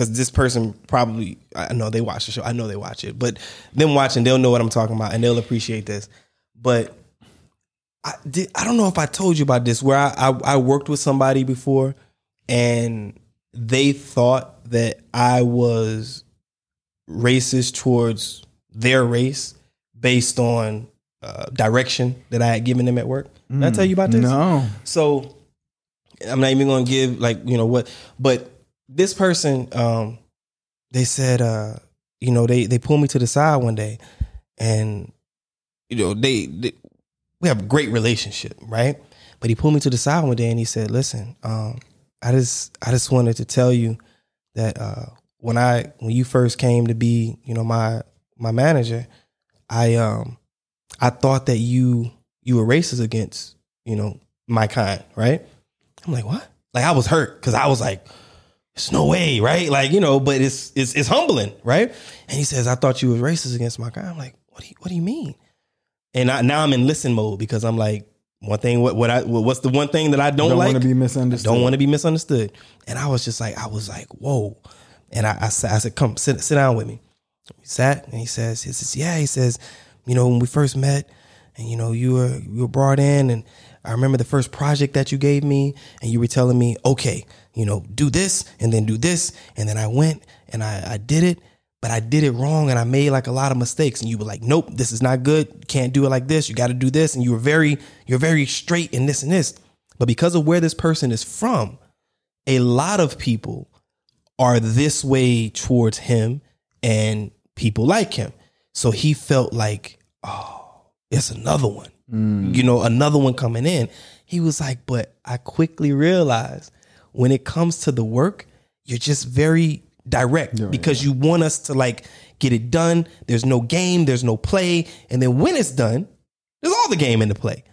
because 0.00 0.16
this 0.16 0.30
person 0.30 0.72
probably, 0.86 1.36
I 1.54 1.74
know 1.74 1.90
they 1.90 2.00
watch 2.00 2.24
the 2.24 2.32
show, 2.32 2.42
I 2.42 2.52
know 2.52 2.66
they 2.66 2.74
watch 2.74 3.04
it, 3.04 3.18
but 3.18 3.38
them 3.74 3.94
watching, 3.94 4.24
they'll 4.24 4.38
know 4.38 4.50
what 4.50 4.62
I'm 4.62 4.70
talking 4.70 4.96
about, 4.96 5.12
and 5.12 5.22
they'll 5.22 5.36
appreciate 5.36 5.84
this. 5.84 6.08
But 6.58 6.96
I 8.02 8.14
did, 8.28 8.50
I 8.54 8.64
don't 8.64 8.78
know 8.78 8.88
if 8.88 8.96
I 8.96 9.04
told 9.04 9.36
you 9.36 9.42
about 9.42 9.66
this, 9.66 9.82
where 9.82 9.98
I, 9.98 10.14
I, 10.16 10.54
I 10.54 10.56
worked 10.56 10.88
with 10.88 11.00
somebody 11.00 11.44
before, 11.44 11.94
and 12.48 13.12
they 13.52 13.92
thought 13.92 14.64
that 14.70 15.00
I 15.12 15.42
was 15.42 16.24
racist 17.06 17.74
towards 17.74 18.42
their 18.72 19.04
race 19.04 19.54
based 19.98 20.38
on 20.38 20.88
uh, 21.20 21.44
direction 21.52 22.24
that 22.30 22.40
I 22.40 22.46
had 22.46 22.64
given 22.64 22.86
them 22.86 22.96
at 22.96 23.06
work. 23.06 23.26
Did 23.50 23.64
I 23.64 23.70
tell 23.70 23.84
you 23.84 23.92
about 23.92 24.12
this? 24.12 24.22
no. 24.22 24.66
So 24.84 25.36
I'm 26.26 26.40
not 26.40 26.52
even 26.52 26.68
going 26.68 26.86
to 26.86 26.90
give 26.90 27.20
like 27.20 27.46
you 27.46 27.58
know 27.58 27.66
what, 27.66 27.94
but 28.18 28.50
this 28.92 29.14
person, 29.14 29.68
um, 29.72 30.18
they 30.90 31.04
said, 31.04 31.40
uh, 31.40 31.74
you 32.20 32.32
know, 32.32 32.46
they 32.46 32.66
they 32.66 32.78
pulled 32.78 33.00
me 33.00 33.08
to 33.08 33.18
the 33.18 33.26
side 33.26 33.56
one 33.56 33.76
day, 33.76 33.98
and 34.58 35.12
you 35.88 35.96
know 35.96 36.14
they, 36.14 36.46
they 36.46 36.72
we 37.40 37.48
have 37.48 37.60
a 37.60 37.64
great 37.64 37.88
relationship, 37.90 38.58
right? 38.62 38.96
But 39.38 39.48
he 39.48 39.56
pulled 39.56 39.74
me 39.74 39.80
to 39.80 39.90
the 39.90 39.96
side 39.96 40.24
one 40.24 40.36
day 40.36 40.50
and 40.50 40.58
he 40.58 40.64
said, 40.64 40.90
"Listen, 40.90 41.36
um, 41.42 41.78
I 42.20 42.32
just 42.32 42.76
I 42.86 42.90
just 42.90 43.10
wanted 43.10 43.36
to 43.36 43.44
tell 43.44 43.72
you 43.72 43.96
that 44.54 44.78
uh, 44.78 45.06
when 45.38 45.56
I 45.56 45.92
when 46.00 46.10
you 46.10 46.24
first 46.24 46.58
came 46.58 46.88
to 46.88 46.94
be, 46.94 47.38
you 47.44 47.54
know, 47.54 47.64
my 47.64 48.02
my 48.36 48.50
manager, 48.50 49.06
I 49.68 49.94
um 49.94 50.36
I 51.00 51.10
thought 51.10 51.46
that 51.46 51.58
you 51.58 52.10
you 52.42 52.56
were 52.56 52.66
racist 52.66 53.02
against, 53.02 53.56
you 53.84 53.96
know, 53.96 54.18
my 54.48 54.66
kind, 54.66 55.02
right? 55.14 55.42
I'm 56.04 56.12
like, 56.12 56.24
what? 56.24 56.46
Like 56.74 56.84
I 56.84 56.92
was 56.92 57.06
hurt 57.06 57.40
because 57.40 57.54
I 57.54 57.66
was 57.68 57.80
like, 57.80 58.04
no 58.92 59.06
way, 59.06 59.40
right? 59.40 59.68
Like, 59.68 59.90
you 59.92 60.00
know, 60.00 60.20
but 60.20 60.40
it's 60.40 60.72
it's 60.74 60.94
it's 60.94 61.08
humbling, 61.08 61.52
right? 61.64 61.88
And 62.28 62.38
he 62.38 62.44
says, 62.44 62.66
I 62.66 62.74
thought 62.74 63.02
you 63.02 63.10
was 63.10 63.20
racist 63.20 63.54
against 63.54 63.78
my 63.78 63.90
guy. 63.90 64.02
I'm 64.02 64.18
like, 64.18 64.34
what 64.48 64.62
do 64.62 64.68
you 64.68 64.74
what 64.80 64.88
do 64.88 64.94
you 64.94 65.02
mean? 65.02 65.34
And 66.14 66.30
I, 66.30 66.42
now 66.42 66.62
I'm 66.62 66.72
in 66.72 66.86
listen 66.86 67.12
mode 67.12 67.38
because 67.38 67.64
I'm 67.64 67.76
like, 67.76 68.10
one 68.40 68.58
thing, 68.58 68.80
what 68.80 68.96
what 68.96 69.10
I 69.10 69.22
what's 69.22 69.60
the 69.60 69.68
one 69.68 69.88
thing 69.88 70.12
that 70.12 70.20
I 70.20 70.30
don't, 70.30 70.48
Don't 70.50 70.58
like? 70.58 70.72
want 70.72 70.82
to 70.82 70.88
be 70.88 70.94
misunderstood. 70.94 71.52
don't 71.52 71.62
want 71.62 71.74
to 71.74 71.78
be 71.78 71.86
misunderstood. 71.86 72.52
And 72.86 72.98
I 72.98 73.06
was 73.06 73.24
just 73.24 73.40
like, 73.40 73.56
I 73.58 73.66
was 73.66 73.88
like, 73.88 74.08
whoa. 74.14 74.56
And 75.12 75.26
I, 75.26 75.36
I, 75.40 75.48
said, 75.48 75.72
I 75.72 75.78
said, 75.78 75.96
come 75.96 76.16
sit, 76.16 76.40
sit 76.40 76.54
down 76.54 76.76
with 76.76 76.86
me. 76.86 77.00
We 77.58 77.64
sat 77.64 78.06
and 78.06 78.14
he 78.14 78.26
says, 78.26 78.62
he 78.62 78.72
says, 78.72 78.94
yeah, 78.96 79.18
he 79.18 79.26
says, 79.26 79.58
you 80.06 80.14
know, 80.14 80.28
when 80.28 80.38
we 80.38 80.46
first 80.46 80.76
met 80.76 81.10
and, 81.56 81.68
you 81.68 81.76
know, 81.76 81.92
you 81.92 82.14
were, 82.14 82.38
you 82.38 82.60
were 82.62 82.68
brought 82.68 83.00
in 83.00 83.28
and 83.28 83.44
I 83.84 83.92
remember 83.92 84.18
the 84.18 84.24
first 84.24 84.52
project 84.52 84.94
that 84.94 85.10
you 85.10 85.18
gave 85.18 85.42
me 85.42 85.74
and 86.02 86.10
you 86.10 86.20
were 86.20 86.26
telling 86.26 86.58
me, 86.58 86.76
okay, 86.84 87.26
you 87.54 87.64
know, 87.64 87.84
do 87.94 88.10
this 88.10 88.44
and 88.60 88.72
then 88.72 88.84
do 88.84 88.96
this. 88.96 89.32
And 89.56 89.68
then 89.68 89.78
I 89.78 89.86
went 89.86 90.24
and 90.48 90.62
I, 90.62 90.92
I 90.92 90.96
did 90.98 91.24
it, 91.24 91.38
but 91.80 91.90
I 91.90 92.00
did 92.00 92.24
it 92.24 92.32
wrong 92.32 92.70
and 92.70 92.78
I 92.78 92.84
made 92.84 93.10
like 93.10 93.26
a 93.26 93.32
lot 93.32 93.52
of 93.52 93.58
mistakes. 93.58 94.00
And 94.00 94.10
you 94.10 94.18
were 94.18 94.24
like, 94.24 94.42
nope, 94.42 94.68
this 94.70 94.92
is 94.92 95.02
not 95.02 95.22
good. 95.22 95.66
Can't 95.66 95.92
do 95.92 96.04
it 96.04 96.10
like 96.10 96.28
this. 96.28 96.48
You 96.48 96.54
got 96.54 96.66
to 96.68 96.74
do 96.74 96.90
this. 96.90 97.14
And 97.14 97.24
you 97.24 97.32
were 97.32 97.38
very, 97.38 97.78
you're 98.06 98.18
very 98.18 98.46
straight 98.46 98.92
in 98.92 99.06
this 99.06 99.22
and 99.22 99.32
this. 99.32 99.54
But 99.98 100.06
because 100.06 100.34
of 100.34 100.46
where 100.46 100.60
this 100.60 100.74
person 100.74 101.10
is 101.10 101.24
from, 101.24 101.78
a 102.46 102.58
lot 102.58 103.00
of 103.00 103.18
people 103.18 103.70
are 104.38 104.60
this 104.60 105.04
way 105.04 105.48
towards 105.50 105.98
him 105.98 106.40
and 106.82 107.30
people 107.54 107.86
like 107.86 108.14
him. 108.14 108.32
So 108.74 108.90
he 108.90 109.12
felt 109.12 109.52
like, 109.52 109.98
oh, 110.22 110.86
it's 111.10 111.30
another 111.30 111.68
one. 111.68 111.90
Mm. 112.12 112.54
You 112.54 112.62
know, 112.62 112.82
another 112.82 113.18
one 113.18 113.34
coming 113.34 113.66
in. 113.66 113.88
He 114.24 114.40
was 114.40 114.60
like, 114.60 114.86
but 114.86 115.14
I 115.24 115.36
quickly 115.36 115.92
realized 115.92 116.72
when 117.12 117.32
it 117.32 117.44
comes 117.44 117.80
to 117.80 117.92
the 117.92 118.04
work, 118.04 118.46
you're 118.84 118.98
just 118.98 119.26
very 119.26 119.82
direct 120.08 120.70
because 120.70 121.04
you 121.04 121.12
want 121.12 121.42
us 121.42 121.58
to 121.60 121.74
like 121.74 122.04
get 122.38 122.52
it 122.52 122.70
done. 122.70 123.06
There's 123.26 123.44
no 123.44 123.60
game, 123.60 124.04
there's 124.04 124.24
no 124.24 124.36
play. 124.36 124.86
And 125.10 125.20
then 125.20 125.38
when 125.38 125.56
it's 125.56 125.70
done, 125.70 126.08
there's 126.62 126.74
all 126.74 126.88
the 126.88 126.96
game 126.96 127.22
in 127.22 127.28
the 127.28 127.34
play. 127.34 127.64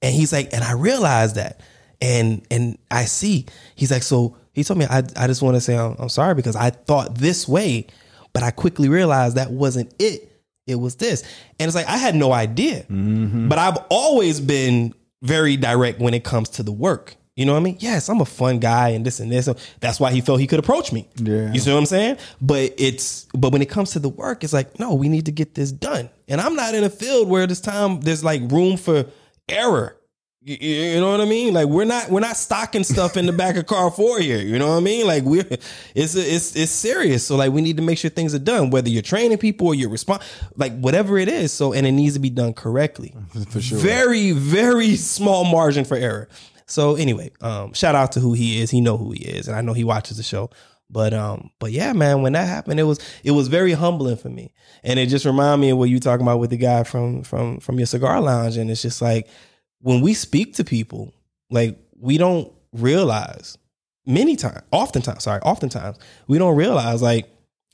And 0.00 0.14
he's 0.14 0.32
like, 0.32 0.52
and 0.52 0.64
I 0.64 0.72
realized 0.72 1.36
that. 1.36 1.60
And 2.00 2.44
and 2.50 2.78
I 2.90 3.04
see. 3.04 3.46
He's 3.76 3.90
like, 3.90 4.02
so 4.02 4.36
he 4.52 4.64
told 4.64 4.78
me, 4.78 4.86
I, 4.86 5.02
I 5.16 5.26
just 5.26 5.42
want 5.42 5.54
to 5.56 5.60
say 5.60 5.76
I'm, 5.76 5.94
I'm 5.98 6.08
sorry 6.08 6.34
because 6.34 6.56
I 6.56 6.70
thought 6.70 7.14
this 7.14 7.46
way, 7.46 7.86
but 8.32 8.42
I 8.42 8.50
quickly 8.50 8.88
realized 8.88 9.36
that 9.36 9.50
wasn't 9.50 9.94
it. 9.98 10.31
It 10.66 10.76
was 10.76 10.96
this. 10.96 11.22
And 11.58 11.68
it's 11.68 11.74
like, 11.74 11.88
I 11.88 11.96
had 11.96 12.14
no 12.14 12.32
idea. 12.32 12.82
Mm-hmm. 12.84 13.48
But 13.48 13.58
I've 13.58 13.78
always 13.90 14.40
been 14.40 14.94
very 15.22 15.56
direct 15.56 16.00
when 16.00 16.14
it 16.14 16.24
comes 16.24 16.48
to 16.50 16.62
the 16.62 16.72
work. 16.72 17.16
You 17.34 17.46
know 17.46 17.52
what 17.52 17.60
I 17.60 17.62
mean? 17.62 17.78
Yes, 17.80 18.10
I'm 18.10 18.20
a 18.20 18.26
fun 18.26 18.58
guy 18.58 18.90
and 18.90 19.06
this 19.06 19.18
and 19.18 19.32
this. 19.32 19.48
That's 19.80 19.98
why 19.98 20.12
he 20.12 20.20
felt 20.20 20.38
he 20.38 20.46
could 20.46 20.58
approach 20.58 20.92
me. 20.92 21.08
Yeah. 21.16 21.50
You 21.50 21.60
see 21.60 21.72
what 21.72 21.78
I'm 21.78 21.86
saying? 21.86 22.18
But 22.42 22.74
it's 22.76 23.26
but 23.32 23.52
when 23.52 23.62
it 23.62 23.70
comes 23.70 23.92
to 23.92 23.98
the 23.98 24.10
work, 24.10 24.44
it's 24.44 24.52
like, 24.52 24.78
no, 24.78 24.92
we 24.94 25.08
need 25.08 25.24
to 25.26 25.32
get 25.32 25.54
this 25.54 25.72
done. 25.72 26.10
And 26.28 26.42
I'm 26.42 26.54
not 26.54 26.74
in 26.74 26.84
a 26.84 26.90
field 26.90 27.30
where 27.30 27.46
this 27.46 27.60
time 27.60 28.00
there's 28.00 28.22
like 28.22 28.42
room 28.50 28.76
for 28.76 29.06
error. 29.48 29.96
You, 30.44 31.00
know 31.00 31.12
what 31.12 31.20
I 31.20 31.24
mean? 31.24 31.54
Like 31.54 31.68
we're 31.68 31.84
not 31.84 32.10
we're 32.10 32.20
not 32.20 32.36
stocking 32.36 32.82
stuff 32.82 33.16
in 33.16 33.26
the 33.26 33.32
back 33.32 33.56
of 33.56 33.66
car 33.66 33.92
four 33.92 34.18
here. 34.18 34.38
You 34.38 34.58
know 34.58 34.70
what 34.70 34.78
I 34.78 34.80
mean? 34.80 35.06
Like 35.06 35.22
we're 35.22 35.46
it's 35.94 36.16
it's 36.16 36.56
it's 36.56 36.72
serious. 36.72 37.24
So 37.24 37.36
like 37.36 37.52
we 37.52 37.62
need 37.62 37.76
to 37.76 37.82
make 37.82 37.96
sure 37.96 38.10
things 38.10 38.34
are 38.34 38.40
done, 38.40 38.70
whether 38.70 38.88
you're 38.88 39.02
training 39.02 39.38
people 39.38 39.68
or 39.68 39.74
you're 39.76 39.88
respond 39.88 40.22
like 40.56 40.76
whatever 40.76 41.16
it 41.16 41.28
is. 41.28 41.52
So 41.52 41.72
and 41.72 41.86
it 41.86 41.92
needs 41.92 42.14
to 42.14 42.20
be 42.20 42.30
done 42.30 42.54
correctly. 42.54 43.14
For 43.50 43.60
sure. 43.60 43.78
Very 43.78 44.32
very 44.32 44.96
small 44.96 45.44
margin 45.44 45.84
for 45.84 45.96
error. 45.96 46.28
So 46.66 46.96
anyway, 46.96 47.30
um, 47.40 47.72
shout 47.72 47.94
out 47.94 48.12
to 48.12 48.20
who 48.20 48.32
he 48.32 48.60
is. 48.60 48.70
He 48.70 48.80
know 48.80 48.96
who 48.96 49.12
he 49.12 49.20
is, 49.20 49.46
and 49.46 49.56
I 49.56 49.60
know 49.60 49.74
he 49.74 49.84
watches 49.84 50.16
the 50.16 50.22
show. 50.24 50.50
But 50.90 51.14
um, 51.14 51.50
but 51.60 51.70
yeah, 51.70 51.92
man, 51.92 52.22
when 52.22 52.32
that 52.32 52.48
happened, 52.48 52.80
it 52.80 52.84
was 52.84 52.98
it 53.22 53.30
was 53.30 53.46
very 53.46 53.72
humbling 53.72 54.16
for 54.16 54.28
me, 54.28 54.52
and 54.82 54.98
it 54.98 55.06
just 55.06 55.24
reminded 55.24 55.60
me 55.62 55.70
of 55.70 55.78
what 55.78 55.88
you 55.88 56.00
talking 56.00 56.26
about 56.26 56.40
with 56.40 56.50
the 56.50 56.56
guy 56.56 56.82
from 56.82 57.22
from 57.22 57.60
from 57.60 57.78
your 57.78 57.86
cigar 57.86 58.20
lounge, 58.20 58.56
and 58.56 58.70
it's 58.70 58.82
just 58.82 59.00
like 59.00 59.28
when 59.82 60.00
we 60.00 60.14
speak 60.14 60.54
to 60.54 60.64
people, 60.64 61.12
like 61.50 61.78
we 61.98 62.18
don't 62.18 62.50
realize 62.72 63.58
many 64.06 64.36
times, 64.36 64.62
oftentimes, 64.70 65.24
sorry, 65.24 65.40
oftentimes 65.42 65.98
we 66.26 66.38
don't 66.38 66.56
realize 66.56 67.02
like 67.02 67.28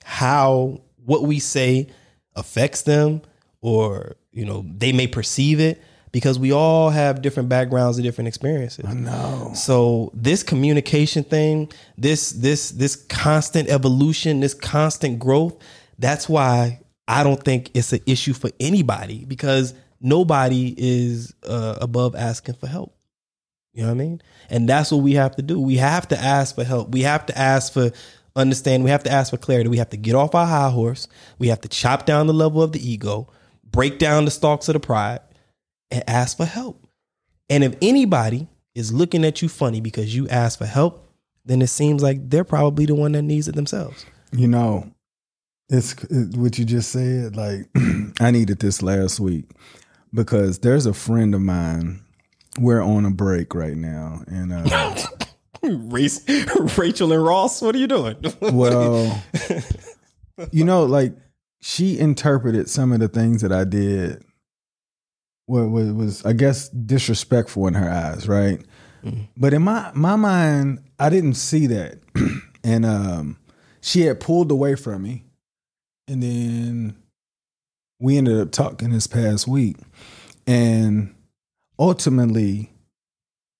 how 0.04 0.80
what 1.04 1.22
we 1.22 1.38
say 1.38 1.88
affects 2.34 2.82
them, 2.82 3.22
or 3.60 4.16
you 4.32 4.44
know 4.44 4.64
they 4.76 4.92
may 4.92 5.06
perceive 5.06 5.60
it 5.60 5.82
because 6.12 6.38
we 6.38 6.52
all 6.52 6.90
have 6.90 7.22
different 7.22 7.48
backgrounds 7.48 7.98
and 7.98 8.04
different 8.04 8.28
experiences. 8.28 8.84
No. 8.86 9.52
So 9.54 10.10
this 10.14 10.42
communication 10.42 11.24
thing, 11.24 11.70
this 11.96 12.30
this 12.30 12.70
this 12.70 12.96
constant 12.96 13.68
evolution, 13.68 14.40
this 14.40 14.54
constant 14.54 15.18
growth, 15.18 15.56
that's 15.98 16.28
why 16.28 16.80
I 17.06 17.22
don't 17.22 17.42
think 17.42 17.70
it's 17.74 17.92
an 17.92 18.00
issue 18.06 18.32
for 18.32 18.50
anybody 18.60 19.24
because 19.24 19.74
nobody 20.00 20.74
is 20.76 21.34
uh, 21.46 21.76
above 21.80 22.14
asking 22.14 22.54
for 22.54 22.66
help. 22.66 22.94
You 23.72 23.82
know 23.82 23.88
what 23.88 23.94
I 23.94 23.98
mean? 23.98 24.22
And 24.50 24.68
that's 24.68 24.90
what 24.90 25.02
we 25.02 25.14
have 25.14 25.36
to 25.36 25.42
do. 25.42 25.60
We 25.60 25.76
have 25.76 26.08
to 26.08 26.18
ask 26.18 26.54
for 26.54 26.64
help. 26.64 26.90
We 26.90 27.02
have 27.02 27.26
to 27.26 27.38
ask 27.38 27.72
for 27.72 27.92
understand. 28.34 28.84
We 28.84 28.90
have 28.90 29.04
to 29.04 29.12
ask 29.12 29.30
for 29.30 29.36
clarity. 29.36 29.68
We 29.68 29.78
have 29.78 29.90
to 29.90 29.96
get 29.96 30.14
off 30.14 30.34
our 30.34 30.46
high 30.46 30.70
horse. 30.70 31.06
We 31.38 31.48
have 31.48 31.60
to 31.62 31.68
chop 31.68 32.06
down 32.06 32.26
the 32.26 32.34
level 32.34 32.62
of 32.62 32.72
the 32.72 32.88
ego, 32.90 33.28
break 33.64 33.98
down 33.98 34.24
the 34.24 34.30
stalks 34.30 34.68
of 34.68 34.74
the 34.74 34.80
pride, 34.80 35.20
and 35.90 36.02
ask 36.08 36.36
for 36.36 36.44
help. 36.44 36.86
And 37.50 37.62
if 37.62 37.76
anybody 37.80 38.48
is 38.74 38.92
looking 38.92 39.24
at 39.24 39.42
you 39.42 39.48
funny 39.48 39.80
because 39.80 40.14
you 40.14 40.28
ask 40.28 40.58
for 40.58 40.66
help, 40.66 41.12
then 41.44 41.62
it 41.62 41.68
seems 41.68 42.02
like 42.02 42.28
they're 42.28 42.44
probably 42.44 42.86
the 42.86 42.94
one 42.94 43.12
that 43.12 43.22
needs 43.22 43.48
it 43.48 43.54
themselves. 43.54 44.04
You 44.32 44.48
know, 44.48 44.90
it's 45.68 45.94
it, 46.04 46.36
what 46.36 46.58
you 46.58 46.64
just 46.64 46.90
said. 46.90 47.36
Like, 47.36 47.68
I 48.20 48.30
needed 48.30 48.58
this 48.58 48.82
last 48.82 49.18
week 49.20 49.46
because 50.12 50.60
there's 50.60 50.86
a 50.86 50.94
friend 50.94 51.34
of 51.34 51.40
mine. 51.40 52.00
We're 52.58 52.82
on 52.82 53.04
a 53.04 53.10
break 53.10 53.54
right 53.54 53.76
now, 53.76 54.22
and 54.26 54.52
uh, 54.52 54.96
Race, 55.62 56.24
Rachel 56.76 57.12
and 57.12 57.24
Ross, 57.24 57.62
what 57.62 57.74
are 57.74 57.78
you 57.78 57.86
doing? 57.86 58.16
well, 58.40 59.22
you 60.50 60.64
know, 60.64 60.84
like 60.84 61.14
she 61.60 61.98
interpreted 61.98 62.68
some 62.68 62.92
of 62.92 63.00
the 63.00 63.08
things 63.08 63.42
that 63.42 63.52
I 63.52 63.64
did. 63.64 64.24
What 65.46 65.70
was, 65.70 65.92
was 65.92 66.26
I 66.26 66.32
guess 66.32 66.68
disrespectful 66.68 67.66
in 67.68 67.74
her 67.74 67.88
eyes, 67.88 68.28
right? 68.28 68.60
But 69.36 69.54
in 69.54 69.62
my 69.62 69.90
my 69.94 70.16
mind, 70.16 70.80
I 70.98 71.08
didn't 71.08 71.34
see 71.34 71.66
that, 71.68 72.00
and 72.64 72.84
um, 72.84 73.38
she 73.80 74.02
had 74.02 74.20
pulled 74.20 74.50
away 74.50 74.74
from 74.74 75.02
me, 75.02 75.24
and 76.06 76.22
then 76.22 76.96
we 77.98 78.16
ended 78.16 78.40
up 78.40 78.52
talking 78.52 78.90
this 78.90 79.06
past 79.06 79.48
week, 79.48 79.76
and 80.46 81.14
ultimately, 81.78 82.72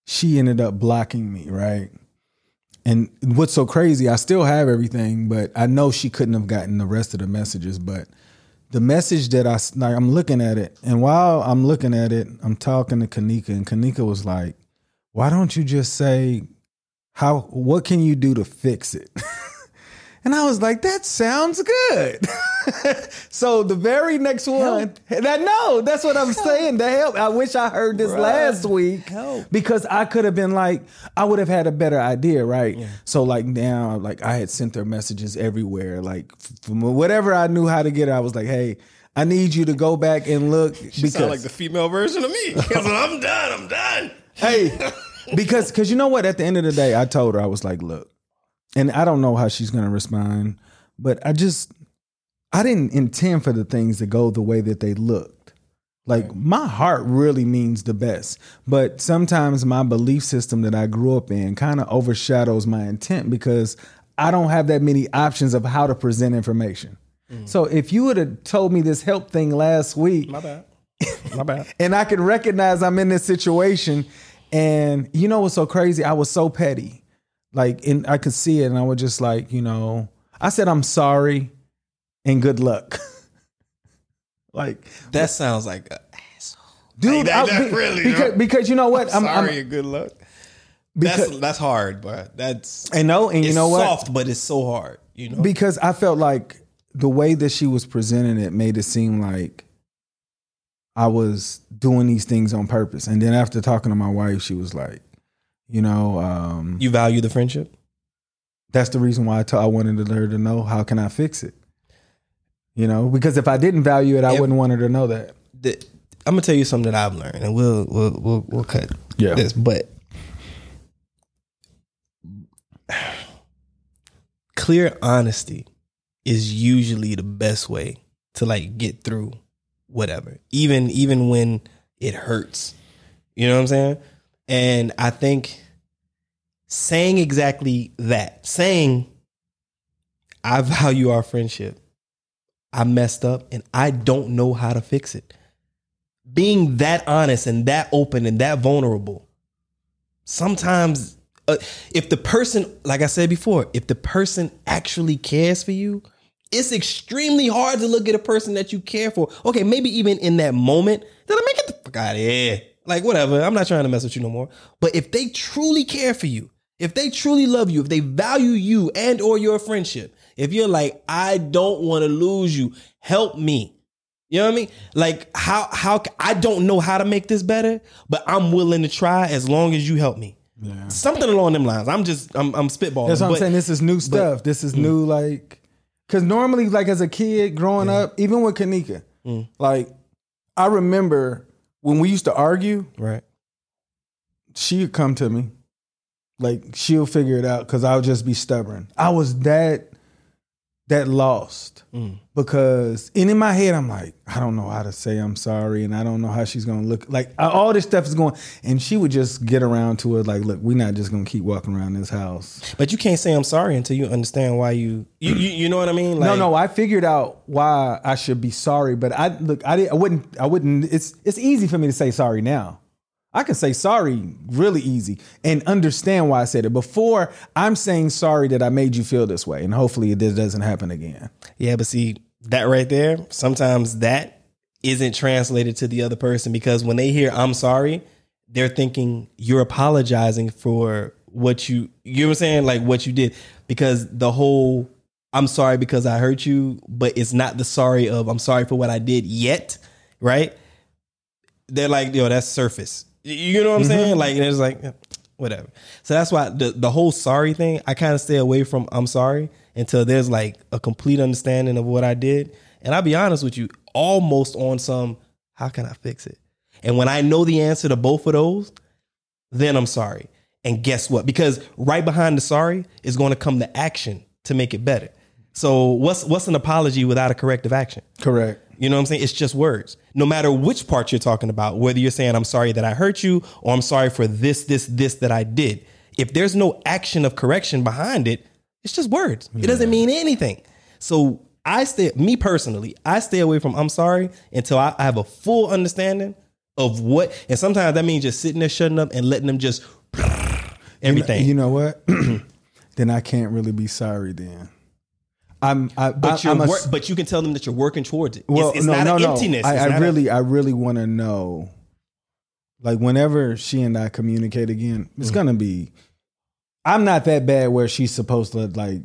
she 0.07 0.39
ended 0.39 0.61
up 0.61 0.79
blocking 0.79 1.33
me, 1.33 1.47
right? 1.49 1.91
And 2.85 3.11
what's 3.23 3.53
so 3.53 3.67
crazy, 3.67 4.09
I 4.09 4.17
still 4.17 4.45
have 4.45 4.69
everything, 4.69 5.29
but 5.29 5.53
I 5.55 5.67
know 5.67 5.91
she 5.91 6.09
couldn't 6.09 6.33
have 6.35 6.47
gotten 6.47 6.79
the 6.79 6.87
rest 6.87 7.13
of 7.13 7.21
the 7.21 7.27
messages. 7.27 7.79
But 7.79 8.09
the 8.71 8.81
message 8.81 9.29
that 9.31 9.47
I 9.47 9.59
like, 9.77 9.95
I'm 9.95 10.11
looking 10.11 10.41
at 10.41 10.57
it, 10.57 10.79
and 10.83 11.03
while 11.03 11.43
I'm 11.43 11.67
looking 11.67 11.93
at 11.93 12.13
it, 12.13 12.29
I'm 12.43 12.57
talking 12.57 13.01
to 13.01 13.07
Kanika, 13.07 13.51
and 13.51 13.67
Kanika 13.67 14.07
was 14.07 14.25
like, 14.25 14.57
"Why 15.13 15.29
don't 15.29 15.55
you 15.55 15.65
just 15.65 15.95
say 15.95 16.45
how? 17.13 17.41
What 17.51 17.85
can 17.85 18.01
you 18.01 18.17
do 18.17 18.33
to 18.35 18.45
fix 18.45 18.95
it?" 18.95 19.11
and 20.25 20.35
I 20.35 20.45
was 20.45 20.61
like, 20.61 20.83
"That 20.83 21.05
sounds 21.05 21.63
good." 21.63 22.27
so 23.31 23.63
the 23.63 23.75
very 23.75 24.19
next 24.19 24.47
one, 24.47 24.95
I 25.11 25.37
know 25.37 25.81
that's 25.81 26.05
what 26.05 26.17
I'm 26.17 26.33
saying. 26.33 26.79
To 26.79 26.89
help, 26.89 27.17
I 27.17 27.29
wish 27.29 27.55
I 27.55 27.69
heard 27.69 27.99
this 27.99 28.13
last 28.13 28.65
week 28.65 29.09
Help. 29.09 29.47
because 29.51 29.87
I 29.87 30.05
could 30.05 30.25
have 30.25 30.35
been 30.35 30.53
like, 30.53 30.83
I 31.17 31.25
would 31.25 31.39
have 31.39 31.49
had 31.49 31.67
a 31.67 31.73
better 31.73 32.01
idea, 32.01 32.45
right? 32.45 32.79
So 33.05 33.23
like 33.23 33.47
now, 33.47 33.97
like 33.97 34.23
I 34.23 34.37
had 34.37 34.51
sent 34.51 34.75
her 34.75 34.85
messages 34.85 35.37
everywhere, 35.37 36.03
like 36.03 36.33
from 36.63 36.81
whatever 36.81 37.35
I 37.35 37.47
knew 37.47 37.67
how 37.67 37.83
to 37.83 37.91
get. 37.91 38.09
Her, 38.09 38.15
I 38.15 38.21
was 38.21 38.35
like, 38.35 38.47
hey, 38.47 38.77
I 39.19 39.25
need 39.25 39.55
you 39.55 39.65
to 39.65 39.75
go 39.75 39.97
back 39.97 40.29
and 40.29 40.51
look 40.51 40.75
because 40.75 41.15
sound 41.15 41.31
like 41.31 41.41
the 41.41 41.49
female 41.49 41.89
version 41.89 42.23
of 42.23 42.31
me. 42.31 42.55
I'm 42.77 43.21
done. 43.21 43.53
I'm 43.53 43.69
done. 43.69 44.11
hey, 44.35 44.93
because 45.35 45.71
because 45.73 45.91
you 45.91 45.97
know 45.97 46.09
what? 46.09 46.25
At 46.25 46.39
the 46.39 46.45
end 46.45 46.57
of 46.57 46.65
the 46.65 46.73
day, 46.73 46.99
I 46.99 47.05
told 47.05 47.35
her 47.35 47.41
I 47.41 47.47
was 47.47 47.65
like, 47.65 47.83
look, 47.83 48.13
and 48.79 48.91
I 48.93 49.05
don't 49.05 49.21
know 49.21 49.37
how 49.37 49.49
she's 49.49 49.71
gonna 49.71 49.91
respond, 49.91 50.57
but 50.99 51.25
I 51.27 51.33
just 51.33 51.73
I 52.53 52.63
didn't 52.63 52.93
intend 52.93 53.45
for 53.45 53.53
the 53.53 53.65
things 53.65 53.99
to 53.99 54.07
go 54.07 54.31
the 54.31 54.41
way 54.41 54.61
that 54.61 54.81
they 54.81 54.95
looked. 54.95 55.53
Like 56.07 56.35
my 56.35 56.67
heart 56.67 57.03
really 57.05 57.45
means 57.45 57.83
the 57.83 57.93
best, 57.93 58.39
but 58.67 59.01
sometimes 59.01 59.67
my 59.67 59.83
belief 59.83 60.23
system 60.23 60.63
that 60.63 60.75
I 60.75 60.87
grew 60.87 61.17
up 61.17 61.31
in 61.31 61.55
kind 61.55 61.81
of 61.81 61.89
overshadows 61.89 62.67
my 62.67 62.85
intent 62.85 63.29
because 63.29 63.77
I 64.17 64.31
don't 64.31 64.49
have 64.49 64.69
that 64.69 64.81
many 64.81 65.13
options 65.13 65.53
of 65.55 65.65
how 65.65 65.87
to 65.87 65.95
present 65.95 66.35
information. 66.35 66.97
Mm. 67.31 67.49
So 67.49 67.67
if 67.67 67.93
you 67.93 68.05
would 68.05 68.17
have 68.17 68.43
told 68.45 68.73
me 68.73 68.81
this 68.81 69.03
help 69.03 69.31
thing 69.31 69.51
last 69.51 69.97
week, 69.97 70.31
My 70.31 70.41
bad. 70.41 70.65
My 71.37 71.43
bad. 71.43 71.67
and 71.81 71.95
I 71.95 72.05
could 72.05 72.21
recognize 72.21 72.83
I'm 72.83 72.99
in 72.99 73.11
this 73.11 73.25
situation. 73.25 74.07
And 74.51 75.11
you 75.13 75.29
know 75.29 75.41
what's 75.41 75.55
so 75.55 75.67
crazy? 75.67 76.05
I 76.05 76.15
was 76.15 76.31
so 76.31 76.49
petty. 76.49 77.05
Like, 77.59 77.85
and 77.89 78.07
I 78.07 78.19
could 78.19 78.33
see 78.33 78.63
it, 78.63 78.67
and 78.67 78.79
I 78.79 78.83
was 78.83 79.01
just 79.01 79.21
like, 79.21 79.53
you 79.53 79.63
know, 79.63 80.09
I 80.41 80.49
said, 80.51 80.69
I'm 80.69 80.85
sorry 80.85 81.51
and 82.25 82.41
good 82.41 82.61
luck. 82.61 83.01
like, 84.53 84.87
That 85.11 85.31
sounds 85.31 85.67
like 85.67 85.89
a 85.91 85.99
asshole. 86.37 86.65
dude, 87.01 87.27
that- 87.27 87.49
I- 87.51 87.59
that 87.65 87.73
really- 87.73 88.05
because, 88.05 88.35
because 88.35 88.69
you 88.69 88.77
know 88.77 88.89
what? 88.91 89.13
I'm, 89.13 89.27
I'm, 89.27 89.49
and 89.49 89.69
good 89.69 89.85
luck. 89.87 90.13
because, 90.97 91.17
That's 91.29 91.39
that's 91.41 91.59
hard, 91.59 92.01
but 92.01 92.37
that's 92.37 92.89
I 92.95 93.03
know, 93.03 93.29
and 93.31 93.45
you 93.45 93.53
know 93.55 93.69
what? 93.69 93.81
soft, 93.81 94.13
but 94.13 94.29
it's 94.29 94.39
so 94.41 94.65
hard. 94.65 94.99
You 95.17 95.31
know, 95.31 95.43
because 95.43 95.79
I 95.79 95.93
felt 95.93 96.19
like 96.19 96.59
the 96.95 97.09
way 97.09 97.35
that 97.35 97.51
she 97.51 97.67
was 97.67 97.85
presenting 97.85 98.39
it 98.39 98.53
made 98.53 98.77
it 98.77 98.85
seem 98.85 99.21
like 99.21 99.65
I 100.95 101.09
was 101.09 101.61
doing 101.77 102.07
these 102.07 102.25
things 102.25 102.55
on 102.55 102.69
purpose. 102.69 103.09
And 103.09 103.21
then 103.21 103.35
after 103.35 103.61
talking 103.61 103.91
to 103.91 103.97
my 103.97 104.09
wife, 104.11 104.43
she 104.43 104.55
was 104.55 104.75
like, 104.75 105.03
you 105.69 105.83
know, 105.83 106.19
um, 106.21 106.77
you 106.81 106.91
value 106.91 107.21
the 107.21 107.31
friendship. 107.31 107.75
that's 108.73 108.91
the 108.91 108.99
reason 108.99 109.25
why 109.27 109.41
I 109.41 109.43
told 109.43 109.63
I 109.63 109.67
wanted 109.67 110.09
her 110.09 110.29
to 110.29 110.39
know 110.39 110.63
how 110.63 110.83
can 110.85 110.99
I 110.99 111.09
fix 111.09 111.43
it. 111.43 111.55
You 112.75 112.87
know, 112.87 113.09
because 113.09 113.37
if 113.37 113.49
I 113.49 113.57
didn't 113.57 113.83
value 113.83 114.17
it, 114.19 114.25
I 114.25 114.33
Yep. 114.33 114.41
wouldn't 114.41 114.59
want 114.59 114.73
her 114.73 114.79
to 114.79 114.89
know 114.89 115.07
that. 115.09 115.35
The, 115.61 115.73
I'm 116.27 116.35
gonna 116.35 116.43
tell 116.43 116.55
you 116.55 116.65
something 116.65 116.93
that 116.93 117.07
I've 117.07 117.17
learned, 117.17 117.37
and 117.43 117.55
we'll 117.55 117.87
we'll 117.89 118.19
we'll, 118.21 118.45
we'll 118.49 118.65
cut 118.65 118.91
Yeah. 119.17 119.35
this, 119.35 119.53
but 119.53 119.91
clear 124.55 124.97
honesty 125.03 125.67
is 126.25 126.53
usually 126.55 127.15
the 127.15 127.23
best 127.23 127.69
way 127.69 127.97
to 128.35 128.45
like 128.47 128.77
get 128.79 129.03
through 129.03 129.33
whatever 129.87 130.39
even 130.51 130.91
even 130.91 131.29
when 131.29 131.61
it 131.99 132.15
hurts 132.15 132.75
you 133.37 133.47
know 133.49 133.55
what 133.55 133.61
i'm 133.61 133.67
saying 133.67 133.97
and 134.49 134.93
i 134.99 135.11
think 135.11 135.63
saying 136.67 137.19
exactly 137.19 137.93
that 137.99 138.45
saying 138.47 139.11
i 140.43 140.61
value 140.63 141.11
our 141.11 141.23
friendship 141.23 141.79
I 142.73 142.85
messed 142.85 143.25
up 143.25 143.53
and 143.53 143.63
I 143.73 143.91
don't 143.91 144.31
know 144.31 144.53
how 144.55 144.73
to 144.73 144.81
fix 144.81 145.15
it. 145.15 145.35
Being 146.31 146.77
that 146.77 147.07
honest 147.09 147.47
and 147.47 147.67
that 147.67 147.89
open 147.93 148.27
and 148.27 148.39
that 148.41 148.59
vulnerable, 148.59 149.27
sometimes 150.25 151.17
uh, 151.47 151.57
if 151.95 152.11
the 152.11 152.19
person, 152.19 152.79
like 152.85 153.01
I 153.01 153.07
said 153.07 153.31
before, 153.31 153.69
if 153.73 153.87
the 153.87 153.95
person 153.95 154.51
actually 154.67 155.17
cares 155.17 155.63
for 155.63 155.73
you, 155.73 156.03
it's 156.53 156.73
extremely 156.73 157.49
hard 157.49 157.81
to 157.81 157.87
look 157.87 158.09
at 158.09 158.15
a 158.15 158.19
person 158.19 158.55
that 158.55 158.73
you 158.73 158.81
care 158.81 159.11
for. 159.11 159.31
Okay, 159.45 159.65
maybe 159.65 159.89
even 159.99 160.19
in 160.19 160.37
that 160.37 160.55
moment, 160.55 161.05
they're 161.27 161.37
like, 161.37 161.47
man, 161.47 161.55
get 161.57 161.67
the 161.67 161.73
fuck 161.85 161.97
out 161.97 162.15
of 162.15 162.21
here. 162.21 162.63
Like, 162.89 163.05
whatever, 163.05 163.41
I'm 163.43 163.55
not 163.55 163.67
trying 163.67 163.85
to 163.85 163.89
mess 163.89 164.05
with 164.05 164.17
you 164.17 164.23
no 164.23 164.31
more. 164.31 164.49
But 164.81 164.95
if 164.95 165.11
they 165.11 165.29
truly 165.29 165.85
care 165.85 166.15
for 166.15 166.27
you, 166.27 166.51
if 166.79 166.95
they 166.95 167.11
truly 167.11 167.47
love 167.47 167.71
you, 167.71 167.81
if 167.81 167.89
they 167.89 168.01
value 168.01 168.51
you 168.51 168.91
and 168.95 169.21
or 169.21 169.37
your 169.39 169.59
friendship, 169.59 170.15
if 170.37 170.53
you're 170.53 170.69
like, 170.69 171.03
I 171.09 171.39
don't 171.39 171.83
want 171.83 172.03
to 172.03 172.09
lose 172.09 172.57
you, 172.57 172.73
help 173.01 173.37
me. 173.37 173.75
You 174.29 174.41
know 174.41 174.47
what 174.47 174.53
I 174.53 174.57
mean? 174.57 174.69
Like 174.95 175.31
how 175.35 175.69
how 175.73 176.03
I 176.21 176.35
don't 176.35 176.67
know 176.67 176.81
how 176.81 176.99
to 176.99 177.05
make 177.05 177.29
this 177.29 177.43
better, 177.43 177.81
but 178.09 178.23
I'm 178.27 178.53
willing 178.53 178.83
to 178.83 178.89
try 178.89 179.27
as 179.27 179.49
long 179.49 179.75
as 179.75 179.89
you 179.89 179.97
help 179.97 180.19
me. 180.19 180.37
Yeah. 180.61 180.89
Something 180.89 181.29
along 181.29 181.55
them 181.55 181.65
lines. 181.65 181.89
I'm 181.89 182.05
just 182.05 182.35
I'm 182.37 182.55
I'm 182.55 182.69
spitballing. 182.69 183.09
That's 183.09 183.21
what 183.21 183.29
I'm 183.29 183.33
but- 183.33 183.39
saying. 183.39 183.53
This 183.55 183.69
is 183.71 183.81
new 183.81 184.01
stuff. 184.01 184.43
this 184.43 184.65
is 184.65 184.75
mm. 184.75 184.81
new, 184.81 185.05
like, 185.05 185.63
because 186.07 186.23
normally, 186.23 186.69
like 186.69 186.89
as 186.89 187.01
a 187.01 187.09
kid 187.09 187.55
growing 187.55 187.89
up, 187.89 188.15
even 188.19 188.43
with 188.43 188.57
Kanika, 188.57 189.03
mm. 189.25 189.49
like, 189.59 189.89
I 190.57 190.67
remember 190.67 191.48
when 191.89 192.01
we 192.01 192.11
used 192.11 192.27
to 192.27 192.35
argue, 192.35 192.85
Right. 192.99 193.23
she'd 194.55 194.93
come 194.93 195.15
to 195.15 195.31
me, 195.31 195.51
like 196.39 196.75
she'll 196.75 197.07
figure 197.07 197.39
it 197.39 197.47
out 197.47 197.67
because 197.67 197.83
I'll 197.83 198.03
just 198.03 198.27
be 198.27 198.35
stubborn. 198.35 198.89
I 198.97 199.09
was 199.09 199.39
that 199.41 199.93
that 200.89 201.07
lost 201.07 201.85
mm. 201.93 202.19
because, 202.35 203.11
and 203.15 203.31
in 203.31 203.39
my 203.39 203.53
head, 203.53 203.75
I'm 203.75 203.89
like, 203.89 204.15
I 204.27 204.41
don't 204.41 204.57
know 204.57 204.69
how 204.69 204.83
to 204.83 204.93
say 204.93 205.19
I'm 205.19 205.37
sorry, 205.37 205.85
and 205.85 205.95
I 205.95 206.03
don't 206.03 206.23
know 206.23 206.29
how 206.29 206.45
she's 206.45 206.65
gonna 206.65 206.87
look. 206.87 207.05
Like 207.09 207.31
all 207.39 207.73
this 207.73 207.85
stuff 207.85 208.07
is 208.07 208.15
going, 208.15 208.35
and 208.63 208.81
she 208.81 208.97
would 208.97 209.11
just 209.11 209.45
get 209.45 209.63
around 209.63 209.99
to 210.01 210.17
it, 210.19 210.27
like, 210.27 210.43
look, 210.43 210.59
we're 210.61 210.77
not 210.77 210.95
just 210.95 211.11
gonna 211.11 211.25
keep 211.25 211.45
walking 211.45 211.77
around 211.77 211.95
this 211.95 212.09
house. 212.09 212.75
But 212.77 212.91
you 212.91 212.99
can't 212.99 213.19
say 213.19 213.33
I'm 213.33 213.45
sorry 213.45 213.77
until 213.77 213.97
you 213.97 214.07
understand 214.07 214.59
why 214.59 214.73
you 214.73 215.07
you 215.21 215.35
you, 215.35 215.51
you 215.51 215.69
know 215.69 215.77
what 215.77 215.89
I 215.89 215.93
mean? 215.93 216.19
no, 216.19 216.27
Like, 216.27 216.39
no, 216.39 216.55
I 216.55 216.69
figured 216.69 217.05
out 217.05 217.43
why 217.47 218.01
I 218.03 218.15
should 218.15 218.41
be 218.41 218.51
sorry, 218.51 218.97
but 218.97 219.13
I 219.13 219.29
look, 219.39 219.65
I 219.67 219.77
didn't, 219.77 219.93
I 219.93 219.95
wouldn't, 219.95 220.41
I 220.41 220.47
wouldn't. 220.47 220.93
It's 220.93 221.15
it's 221.25 221.39
easy 221.39 221.67
for 221.67 221.77
me 221.77 221.87
to 221.87 221.93
say 221.93 222.11
sorry 222.11 222.41
now. 222.41 222.81
I 223.33 223.43
can 223.45 223.55
say 223.55 223.73
sorry 223.73 224.35
really 224.47 224.81
easy 224.81 225.19
and 225.45 225.63
understand 225.65 226.31
why 226.31 226.43
I 226.43 226.45
said 226.45 226.65
it. 226.65 226.71
Before 226.71 227.31
I'm 227.55 227.77
saying 227.77 228.11
sorry 228.11 228.49
that 228.49 228.63
I 228.63 228.71
made 228.71 228.97
you 228.97 229.05
feel 229.05 229.27
this 229.27 229.47
way, 229.47 229.65
and 229.65 229.75
hopefully 229.75 230.13
it 230.13 230.19
doesn't 230.19 230.63
happen 230.63 230.91
again. 230.91 231.31
Yeah, 231.59 231.77
but 231.77 231.87
see 231.87 232.17
that 232.43 232.65
right 232.65 232.89
there. 232.89 233.19
Sometimes 233.29 233.99
that 233.99 234.43
isn't 234.83 235.15
translated 235.15 235.77
to 235.77 235.89
the 235.89 236.03
other 236.03 236.17
person 236.17 236.53
because 236.53 236.85
when 236.85 236.97
they 236.97 237.11
hear 237.11 237.31
"I'm 237.33 237.53
sorry," 237.55 238.03
they're 238.49 238.69
thinking 238.69 239.29
you're 239.37 239.61
apologizing 239.61 240.51
for 240.51 241.13
what 241.27 241.69
you 241.69 241.91
you 242.05 242.23
know 242.23 242.29
what 242.29 242.31
I'm 242.31 242.35
saying, 242.37 242.65
like 242.65 242.83
what 242.83 243.07
you 243.07 243.13
did. 243.13 243.35
Because 243.67 244.09
the 244.09 244.33
whole 244.33 244.89
"I'm 245.35 245.49
sorry 245.49 245.77
because 245.77 246.07
I 246.07 246.19
hurt 246.19 246.47
you," 246.47 246.81
but 246.89 247.19
it's 247.19 247.35
not 247.35 247.59
the 247.59 247.65
sorry 247.65 248.09
of 248.09 248.29
"I'm 248.29 248.39
sorry 248.39 248.65
for 248.65 248.77
what 248.77 248.89
I 248.89 248.99
did" 248.99 249.27
yet, 249.27 249.77
right? 250.21 250.57
They're 251.69 251.89
like, 251.89 252.15
yo, 252.15 252.29
that's 252.31 252.47
surface. 252.47 253.05
You 253.29 253.65
know 253.65 253.71
what 253.71 253.77
I'm 253.77 253.85
saying? 253.85 254.11
Mm-hmm. 254.11 254.19
Like, 254.19 254.37
and 254.37 254.45
it's 254.45 254.59
like, 254.59 254.81
whatever. 255.37 255.69
So 256.03 256.15
that's 256.15 256.31
why 256.31 256.51
the 256.51 256.73
the 256.73 256.91
whole 256.91 257.13
sorry 257.13 257.55
thing, 257.55 257.81
I 257.87 257.95
kind 257.95 258.15
of 258.15 258.21
stay 258.21 258.37
away 258.37 258.65
from 258.65 258.89
I'm 258.93 259.07
sorry 259.07 259.51
until 259.75 260.05
there's 260.05 260.29
like 260.29 260.57
a 260.73 260.81
complete 260.81 261.21
understanding 261.21 261.79
of 261.79 261.85
what 261.85 262.05
I 262.05 262.15
did. 262.15 262.55
And 262.83 262.95
I'll 262.95 263.03
be 263.03 263.15
honest 263.15 263.43
with 263.43 263.57
you, 263.57 263.69
almost 263.95 264.55
on 264.57 264.79
some, 264.79 265.17
how 265.55 265.69
can 265.69 265.87
I 265.87 265.93
fix 265.95 266.27
it? 266.27 266.39
And 266.83 266.97
when 266.97 267.09
I 267.09 267.23
know 267.23 267.45
the 267.45 267.61
answer 267.63 267.89
to 267.89 267.97
both 267.97 268.27
of 268.27 268.35
those, 268.35 268.73
then 269.51 269.77
I'm 269.77 269.87
sorry. 269.87 270.29
And 270.65 270.83
guess 270.83 271.09
what? 271.09 271.27
Because 271.27 271.65
right 271.77 272.05
behind 272.05 272.37
the 272.37 272.41
sorry 272.41 272.85
is 273.03 273.17
going 273.17 273.31
to 273.31 273.37
come 273.37 273.59
the 273.59 273.77
action 273.77 274.25
to 274.45 274.55
make 274.55 274.75
it 274.75 274.85
better. 274.85 275.09
So 275.53 275.87
what's 275.87 276.25
what's 276.25 276.47
an 276.47 276.55
apology 276.55 277.05
without 277.05 277.31
a 277.31 277.35
corrective 277.35 277.73
action? 277.73 278.03
Correct. 278.21 278.65
You 278.79 278.89
know 278.89 278.97
what 278.97 279.01
I'm 279.01 279.07
saying? 279.07 279.23
It's 279.23 279.33
just 279.33 279.55
words. 279.55 279.97
No 280.15 280.25
matter 280.25 280.53
which 280.53 280.87
part 280.87 281.11
you're 281.11 281.19
talking 281.19 281.51
about, 281.51 281.79
whether 281.79 281.99
you're 281.99 282.13
saying 282.13 282.37
I'm 282.37 282.45
sorry 282.45 282.71
that 282.73 282.85
I 282.85 282.95
hurt 282.95 283.25
you 283.25 283.43
or 283.61 283.75
I'm 283.75 283.83
sorry 283.83 284.09
for 284.09 284.27
this, 284.29 284.65
this, 284.65 284.87
this 284.87 285.17
that 285.17 285.33
I 285.33 285.43
did. 285.43 285.85
If 286.17 286.33
there's 286.33 286.55
no 286.55 286.81
action 286.87 287.25
of 287.25 287.35
correction 287.35 287.83
behind 287.83 288.29
it, 288.29 288.47
it's 288.85 288.93
just 288.93 289.11
words. 289.11 289.51
It 289.57 289.67
doesn't 289.67 289.91
mean 289.91 290.09
anything. 290.09 290.63
So 291.01 291.45
I 291.65 291.85
stay, 291.85 292.13
me 292.15 292.37
personally, 292.37 292.95
I 293.05 293.19
stay 293.19 293.41
away 293.41 293.59
from 293.59 293.75
I'm 293.75 293.89
sorry 293.89 294.31
until 294.53 294.79
I, 294.79 294.95
I 294.97 295.03
have 295.03 295.17
a 295.17 295.25
full 295.25 295.69
understanding 295.69 296.37
of 296.77 297.01
what, 297.01 297.33
and 297.49 297.59
sometimes 297.59 297.95
that 297.95 298.05
means 298.05 298.23
just 298.23 298.41
sitting 298.41 298.61
there 298.61 298.69
shutting 298.69 299.01
up 299.01 299.11
and 299.13 299.29
letting 299.29 299.49
them 299.49 299.59
just 299.59 299.85
everything. 301.03 301.45
You 301.45 301.55
know 301.55 301.69
what? 301.69 302.07
then 302.97 303.11
I 303.11 303.21
can't 303.21 303.53
really 303.53 303.73
be 303.73 303.89
sorry. 303.89 304.33
Then 304.33 304.69
I'm. 305.61 305.91
I, 305.97 306.13
but 306.13 306.33
I, 306.33 306.43
you're 306.43 306.53
I'm 306.55 306.61
a, 306.61 306.67
wor- 306.67 306.79
but 306.91 307.09
you 307.09 307.17
can 307.17 307.27
tell 307.27 307.43
them 307.43 307.53
that 307.55 307.67
you're 307.67 307.75
working 307.75 308.05
towards 308.05 308.37
it. 308.37 308.45
Well, 308.49 308.69
it's 308.71 308.79
it's 308.79 308.87
no, 308.87 308.93
not 308.93 309.05
no, 309.05 309.17
an 309.17 309.23
no. 309.23 309.33
emptiness. 309.33 309.65
I, 309.67 309.77
I 309.77 309.99
really, 309.99 310.31
I 310.31 310.39
really 310.39 310.73
want 310.73 310.97
to 310.99 311.07
know. 311.07 311.71
Like 312.81 312.99
whenever 313.01 313.57
she 313.57 313.83
and 313.83 313.99
I 313.99 314.09
communicate 314.09 314.71
again, 314.71 315.07
Mm-hmm. 315.07 315.21
it's 315.23 315.31
gonna 315.31 315.55
be. 315.55 315.91
I'm 316.85 317.05
not 317.05 317.25
that 317.27 317.45
bad 317.45 317.69
where 317.69 317.89
she's 317.89 318.13
supposed 318.13 318.53
to 318.53 318.67
like. 318.69 319.03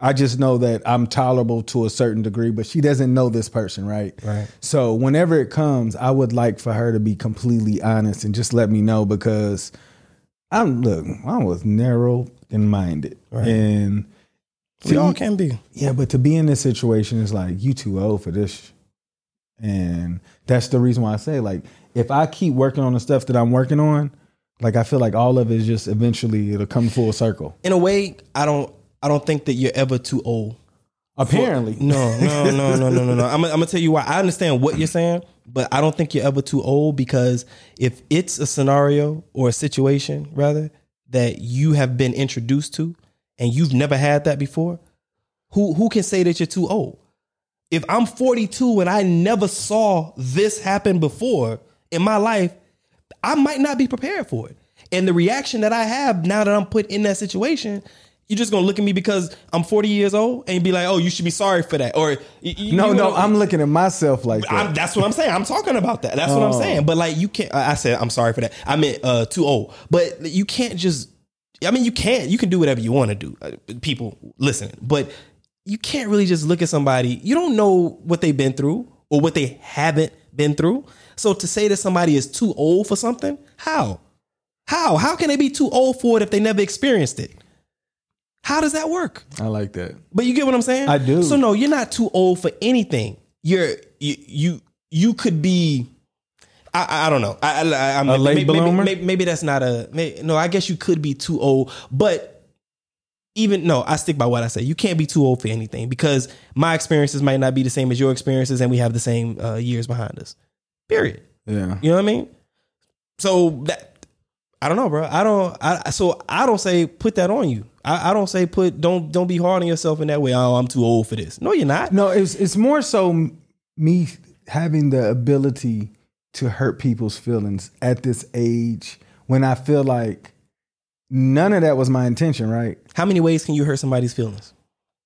I 0.00 0.12
just 0.12 0.40
know 0.40 0.58
that 0.58 0.82
I'm 0.84 1.06
tolerable 1.06 1.62
to 1.62 1.84
a 1.84 1.90
certain 1.90 2.22
degree, 2.22 2.50
but 2.50 2.66
she 2.66 2.80
doesn't 2.80 3.14
know 3.14 3.28
this 3.28 3.48
person, 3.48 3.86
right? 3.86 4.12
Right. 4.24 4.48
So 4.60 4.94
whenever 4.94 5.40
it 5.40 5.50
comes, 5.50 5.94
I 5.94 6.10
would 6.10 6.32
like 6.32 6.58
for 6.58 6.72
her 6.72 6.90
to 6.92 6.98
be 6.98 7.14
completely 7.14 7.80
honest 7.80 8.24
and 8.24 8.34
just 8.34 8.52
let 8.52 8.68
me 8.68 8.82
know 8.82 9.04
because 9.06 9.70
I'm 10.50 10.82
look, 10.82 11.06
I 11.24 11.38
was 11.38 11.64
narrow 11.64 12.26
and 12.50 12.68
minded, 12.68 13.16
Right. 13.30 13.46
and 13.46 14.06
we 14.84 14.96
all 14.96 15.14
can 15.14 15.36
be. 15.36 15.58
yeah, 15.72 15.92
but 15.92 16.10
to 16.10 16.18
be 16.18 16.36
in 16.36 16.46
this 16.46 16.60
situation 16.60 17.18
is 17.20 17.32
like 17.32 17.54
you 17.62 17.74
too 17.74 18.00
old 18.00 18.22
for 18.22 18.30
this, 18.30 18.72
and 19.60 20.20
that's 20.46 20.68
the 20.68 20.78
reason 20.78 21.02
why 21.02 21.14
I 21.14 21.16
say 21.16 21.40
like 21.40 21.62
if 21.94 22.10
I 22.10 22.26
keep 22.26 22.54
working 22.54 22.82
on 22.82 22.94
the 22.94 23.00
stuff 23.00 23.26
that 23.26 23.36
I'm 23.36 23.50
working 23.50 23.80
on, 23.80 24.10
like 24.60 24.76
I 24.76 24.82
feel 24.82 24.98
like 24.98 25.14
all 25.14 25.38
of 25.38 25.50
it 25.50 25.56
is 25.56 25.66
just 25.66 25.88
eventually 25.88 26.52
it'll 26.52 26.66
come 26.66 26.88
full 26.88 27.12
circle. 27.12 27.56
in 27.62 27.72
a 27.72 27.78
way, 27.78 28.16
I 28.34 28.44
don't 28.46 28.72
I 29.02 29.08
don't 29.08 29.24
think 29.24 29.44
that 29.46 29.54
you're 29.54 29.72
ever 29.74 29.98
too 29.98 30.22
old. 30.24 30.56
Apparently, 31.16 31.76
No, 31.78 32.18
no, 32.20 32.44
no, 32.44 32.74
no, 32.76 32.88
no, 32.88 33.04
no, 33.04 33.14
no. 33.14 33.24
I'm, 33.26 33.44
I'm 33.44 33.50
gonna 33.50 33.66
tell 33.66 33.80
you 33.80 33.92
why. 33.92 34.02
I 34.02 34.18
understand 34.18 34.62
what 34.62 34.78
you're 34.78 34.86
saying, 34.88 35.22
but 35.46 35.68
I 35.72 35.82
don't 35.82 35.94
think 35.94 36.14
you're 36.14 36.24
ever 36.24 36.40
too 36.40 36.62
old 36.62 36.96
because 36.96 37.44
if 37.78 38.00
it's 38.08 38.38
a 38.38 38.46
scenario 38.46 39.22
or 39.34 39.50
a 39.50 39.52
situation 39.52 40.28
rather 40.32 40.70
that 41.10 41.38
you 41.38 41.72
have 41.72 41.98
been 41.98 42.14
introduced 42.14 42.72
to 42.74 42.96
and 43.38 43.52
you've 43.52 43.72
never 43.72 43.96
had 43.96 44.24
that 44.24 44.38
before, 44.38 44.78
who 45.52 45.74
who 45.74 45.88
can 45.88 46.02
say 46.02 46.22
that 46.22 46.38
you're 46.40 46.46
too 46.46 46.68
old? 46.68 46.98
If 47.70 47.84
I'm 47.88 48.04
42 48.06 48.80
and 48.80 48.90
I 48.90 49.02
never 49.02 49.48
saw 49.48 50.12
this 50.16 50.60
happen 50.60 50.98
before 50.98 51.58
in 51.90 52.02
my 52.02 52.16
life, 52.18 52.52
I 53.24 53.34
might 53.34 53.60
not 53.60 53.78
be 53.78 53.88
prepared 53.88 54.26
for 54.28 54.48
it. 54.48 54.56
And 54.90 55.08
the 55.08 55.14
reaction 55.14 55.62
that 55.62 55.72
I 55.72 55.84
have 55.84 56.26
now 56.26 56.44
that 56.44 56.54
I'm 56.54 56.66
put 56.66 56.86
in 56.86 57.02
that 57.04 57.16
situation, 57.16 57.82
you're 58.28 58.36
just 58.36 58.50
gonna 58.52 58.66
look 58.66 58.78
at 58.78 58.84
me 58.84 58.92
because 58.92 59.34
I'm 59.54 59.62
40 59.64 59.88
years 59.88 60.12
old 60.14 60.44
and 60.48 60.62
be 60.62 60.70
like, 60.72 60.86
"Oh, 60.86 60.98
you 60.98 61.08
should 61.08 61.24
be 61.24 61.30
sorry 61.30 61.62
for 61.62 61.78
that." 61.78 61.96
Or 61.96 62.10
y- 62.10 62.16
y- 62.42 62.54
no, 62.72 62.88
you 62.88 62.94
no, 62.94 63.14
I'm 63.14 63.36
looking 63.36 63.60
at 63.62 63.68
myself 63.68 64.24
like 64.26 64.42
that. 64.42 64.52
I'm, 64.52 64.74
that's 64.74 64.94
what 64.96 65.04
I'm 65.06 65.12
saying. 65.12 65.30
I'm 65.30 65.44
talking 65.44 65.76
about 65.76 66.02
that. 66.02 66.16
That's 66.16 66.32
what 66.32 66.42
I'm 66.42 66.52
Oh. 66.54 66.60
saying. 66.60 66.84
But 66.84 66.96
like, 66.98 67.16
you 67.16 67.28
can't. 67.28 67.54
I 67.54 67.70
I 67.70 67.74
said 67.74 67.98
I'm 67.98 68.10
sorry 68.10 68.32
for 68.34 68.42
that. 68.42 68.52
I 68.66 68.76
meant 68.76 68.98
uh, 69.02 69.24
too 69.26 69.44
old. 69.46 69.74
But 69.90 70.20
you 70.26 70.44
can't 70.44 70.76
just. 70.76 71.08
I 71.66 71.70
mean, 71.70 71.84
you 71.84 71.92
can't. 71.92 72.28
You 72.28 72.38
can 72.38 72.48
do 72.48 72.58
whatever 72.58 72.80
you 72.80 72.92
want 72.92 73.10
to 73.10 73.14
do. 73.14 73.36
uh, 73.42 73.52
People 73.80 74.18
listening, 74.38 74.76
but 74.82 75.10
you 75.64 75.78
can't 75.78 76.08
really 76.10 76.26
just 76.26 76.44
look 76.44 76.60
at 76.62 76.68
somebody. 76.68 77.20
You 77.22 77.34
don't 77.34 77.56
know 77.56 78.00
what 78.04 78.20
they've 78.20 78.36
been 78.36 78.52
through 78.52 78.90
or 79.10 79.20
what 79.20 79.34
they 79.34 79.58
haven't 79.60 80.12
been 80.34 80.54
through. 80.54 80.84
So 81.16 81.34
to 81.34 81.46
say 81.46 81.68
that 81.68 81.76
somebody 81.76 82.16
is 82.16 82.26
too 82.30 82.52
old 82.56 82.88
for 82.88 82.96
something, 82.96 83.38
how? 83.56 84.00
How? 84.66 84.96
How 84.96 85.14
can 85.16 85.28
they 85.28 85.36
be 85.36 85.50
too 85.50 85.68
old 85.70 86.00
for 86.00 86.16
it 86.18 86.22
if 86.22 86.30
they 86.30 86.40
never 86.40 86.60
experienced 86.60 87.20
it? 87.20 87.32
How 88.44 88.60
does 88.60 88.72
that 88.72 88.88
work? 88.90 89.22
I 89.40 89.46
like 89.46 89.72
that. 89.74 89.94
But 90.12 90.24
you 90.26 90.34
get 90.34 90.46
what 90.46 90.54
I'm 90.54 90.62
saying? 90.62 90.88
I 90.88 90.98
do. 90.98 91.22
So 91.22 91.36
no, 91.36 91.52
you're 91.52 91.70
not 91.70 91.92
too 91.92 92.10
old 92.12 92.40
for 92.40 92.50
anything. 92.60 93.16
You're 93.44 93.76
you 94.00 94.16
you, 94.26 94.60
you 94.90 95.14
could 95.14 95.40
be. 95.42 95.86
I, 96.74 96.84
I- 96.84 97.06
I 97.06 97.10
don't 97.10 97.20
know. 97.20 97.38
I, 97.42 97.60
I, 97.72 97.98
I'm, 98.00 98.08
A 98.08 98.16
late 98.18 98.34
maybe, 98.36 98.46
maybe, 98.52 98.60
bloomer? 98.60 98.84
maybe, 98.84 99.02
maybe 99.04 99.24
that's 99.24 99.42
not 99.42 99.62
a. 99.62 99.88
Maybe, 99.92 100.22
no, 100.22 100.36
I 100.36 100.48
guess 100.48 100.68
you 100.70 100.76
could 100.76 101.02
be 101.02 101.14
too 101.14 101.40
old, 101.40 101.72
but 101.90 102.28
even 103.34 103.66
no, 103.66 103.82
I 103.86 103.96
stick 103.96 104.18
by 104.18 104.26
what 104.26 104.42
I 104.42 104.48
say. 104.48 104.62
You 104.62 104.74
can't 104.74 104.98
be 104.98 105.06
too 105.06 105.24
old 105.24 105.40
for 105.42 105.48
anything 105.48 105.88
because 105.88 106.28
my 106.54 106.74
experiences 106.74 107.22
might 107.22 107.40
not 107.40 107.54
be 107.54 107.62
the 107.62 107.70
same 107.70 107.90
as 107.90 107.98
your 107.98 108.12
experiences, 108.12 108.60
and 108.60 108.70
we 108.70 108.76
have 108.78 108.92
the 108.92 109.00
same 109.00 109.38
uh, 109.40 109.54
years 109.56 109.86
behind 109.86 110.18
us. 110.18 110.36
Period. 110.88 111.22
Yeah. 111.46 111.78
You 111.82 111.90
know 111.90 111.96
what 111.96 112.02
I 112.02 112.06
mean? 112.06 112.28
So 113.18 113.50
that 113.64 114.06
I 114.60 114.68
don't 114.68 114.76
know, 114.76 114.88
bro. 114.88 115.08
I 115.10 115.24
don't. 115.24 115.56
I 115.60 115.90
so 115.90 116.20
I 116.28 116.46
don't 116.46 116.60
say 116.60 116.86
put 116.86 117.14
that 117.16 117.30
on 117.30 117.48
you. 117.48 117.64
I, 117.84 118.10
I 118.10 118.12
don't 118.14 118.28
say 118.28 118.46
put 118.46 118.80
don't 118.80 119.10
don't 119.10 119.26
be 119.26 119.38
hard 119.38 119.62
on 119.62 119.68
yourself 119.68 120.00
in 120.00 120.08
that 120.08 120.20
way. 120.22 120.34
Oh, 120.34 120.54
I'm 120.56 120.68
too 120.68 120.84
old 120.84 121.08
for 121.08 121.16
this. 121.16 121.40
No, 121.40 121.52
you're 121.52 121.66
not. 121.66 121.92
No, 121.92 122.08
it's 122.08 122.34
it's 122.34 122.56
more 122.56 122.80
so 122.82 123.30
me 123.76 124.08
having 124.46 124.90
the 124.90 125.08
ability 125.10 125.90
to 126.34 126.48
hurt 126.48 126.78
people's 126.78 127.18
feelings 127.18 127.70
at 127.80 128.02
this 128.02 128.24
age 128.34 128.98
when 129.26 129.44
I 129.44 129.54
feel 129.54 129.84
like 129.84 130.32
none 131.10 131.52
of 131.52 131.62
that 131.62 131.76
was 131.76 131.90
my 131.90 132.06
intention, 132.06 132.50
right? 132.50 132.78
How 132.94 133.04
many 133.04 133.20
ways 133.20 133.44
can 133.44 133.54
you 133.54 133.64
hurt 133.64 133.76
somebody's 133.78 134.14
feelings? 134.14 134.52